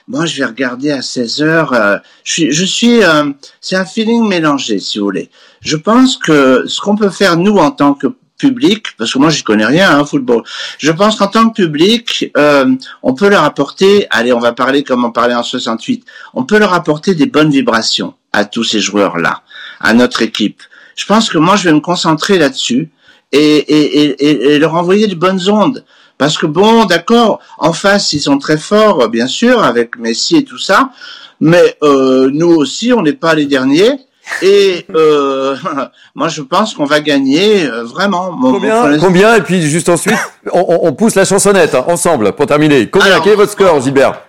[0.07, 1.73] moi je vais regarder à 16 heures.
[1.73, 3.25] euh, je suis, je suis, euh,
[3.59, 5.29] c'est un feeling mélangé, si vous voulez.
[5.59, 8.07] Je pense que ce qu'on peut faire nous en tant que
[8.39, 10.41] public, parce que moi j'y connais rien, hein, football.
[10.79, 14.83] Je pense qu'en tant que public, euh, on peut leur apporter, allez, on va parler
[14.83, 16.03] comme on parlait en 68,
[16.33, 19.43] on peut leur apporter des bonnes vibrations à tous ces joueurs-là,
[19.79, 20.61] à notre équipe.
[20.95, 22.89] Je pense que moi je vais me concentrer là-dessus
[23.31, 25.85] et, et, et, et- leur envoyer de bonnes ondes.
[26.17, 30.43] Parce que bon, d'accord, en face, ils sont très forts, bien sûr, avec Messi et
[30.43, 30.91] tout ça,
[31.39, 33.93] mais euh, nous aussi, on n'est pas les derniers.
[34.41, 35.55] Et euh,
[36.15, 38.31] moi, je pense qu'on va gagner euh, vraiment.
[38.31, 40.15] Mon- Combien, pronostic- combien Et puis juste ensuite,
[40.51, 42.89] on, on- on pousse la chansonnette hein, ensemble pour terminer.
[42.89, 44.21] Combien Quel est votre score, Gilbert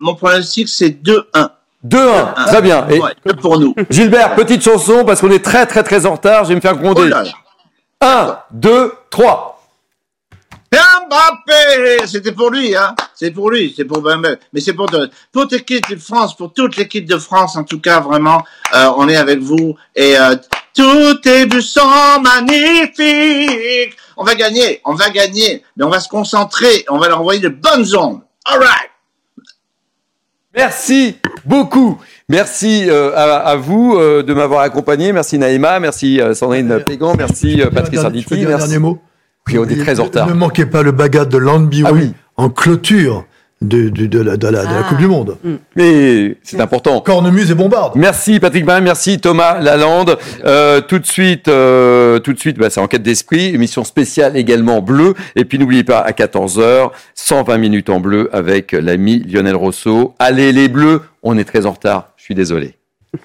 [0.00, 1.22] Mon pronostic, c'est 2-1.
[1.86, 2.86] 2-1, très bien.
[2.88, 3.74] Et Ouais, que pour nous.
[3.90, 6.44] Gilbert, petite chanson parce qu'on est très très très en retard.
[6.44, 7.02] Je vais me faire gronder.
[7.04, 7.30] Oh là là.
[8.00, 9.53] 1, 2, 3.
[11.08, 14.36] Mbappé C'était pour lui, hein C'est pour lui, c'est pour Mbappé.
[14.52, 17.64] Mais c'est pour, de- pour toute l'équipe de France, pour toute l'équipe de France, en
[17.64, 18.42] tout cas, vraiment,
[18.74, 19.76] euh, on est avec vous.
[19.94, 20.34] Et euh,
[20.74, 25.62] tout est du sang magnifique On va gagner, on va gagner.
[25.76, 28.20] Mais on va se concentrer, on va leur envoyer de bonnes ondes.
[28.46, 28.90] All right
[30.56, 31.98] Merci beaucoup.
[32.28, 35.12] Merci euh, à, à vous euh, de m'avoir accompagné.
[35.12, 38.34] Merci Naïma, merci euh, Sandrine Pégan, merci euh, Patrice Arditi.
[38.36, 38.46] Merci.
[38.68, 38.98] dernier mot?
[39.48, 40.26] Oui, on est très en retard.
[40.28, 42.12] Ne manquez pas le bagat de Landby Ah oui.
[42.36, 43.24] en clôture
[43.60, 44.88] de, de, de la, de la- de la Ah.
[44.88, 45.36] Coupe du Monde.
[45.76, 47.00] Mais c'est important.
[47.00, 47.92] Cornemuse et Bombarde.
[47.96, 50.18] Merci Patrick Bain, merci Thomas Lalande.
[50.44, 54.80] Euh, tout de suite, euh, tout de suite, bah, c'est Enquête d'esprit, émission spéciale également
[54.82, 55.14] bleu.
[55.36, 60.14] Et puis n'oubliez pas à 14h, 120 minutes en bleu avec l'ami Lionel Rousseau.
[60.18, 62.10] Allez les bleus, on est très en retard.
[62.16, 62.74] Je suis désolé.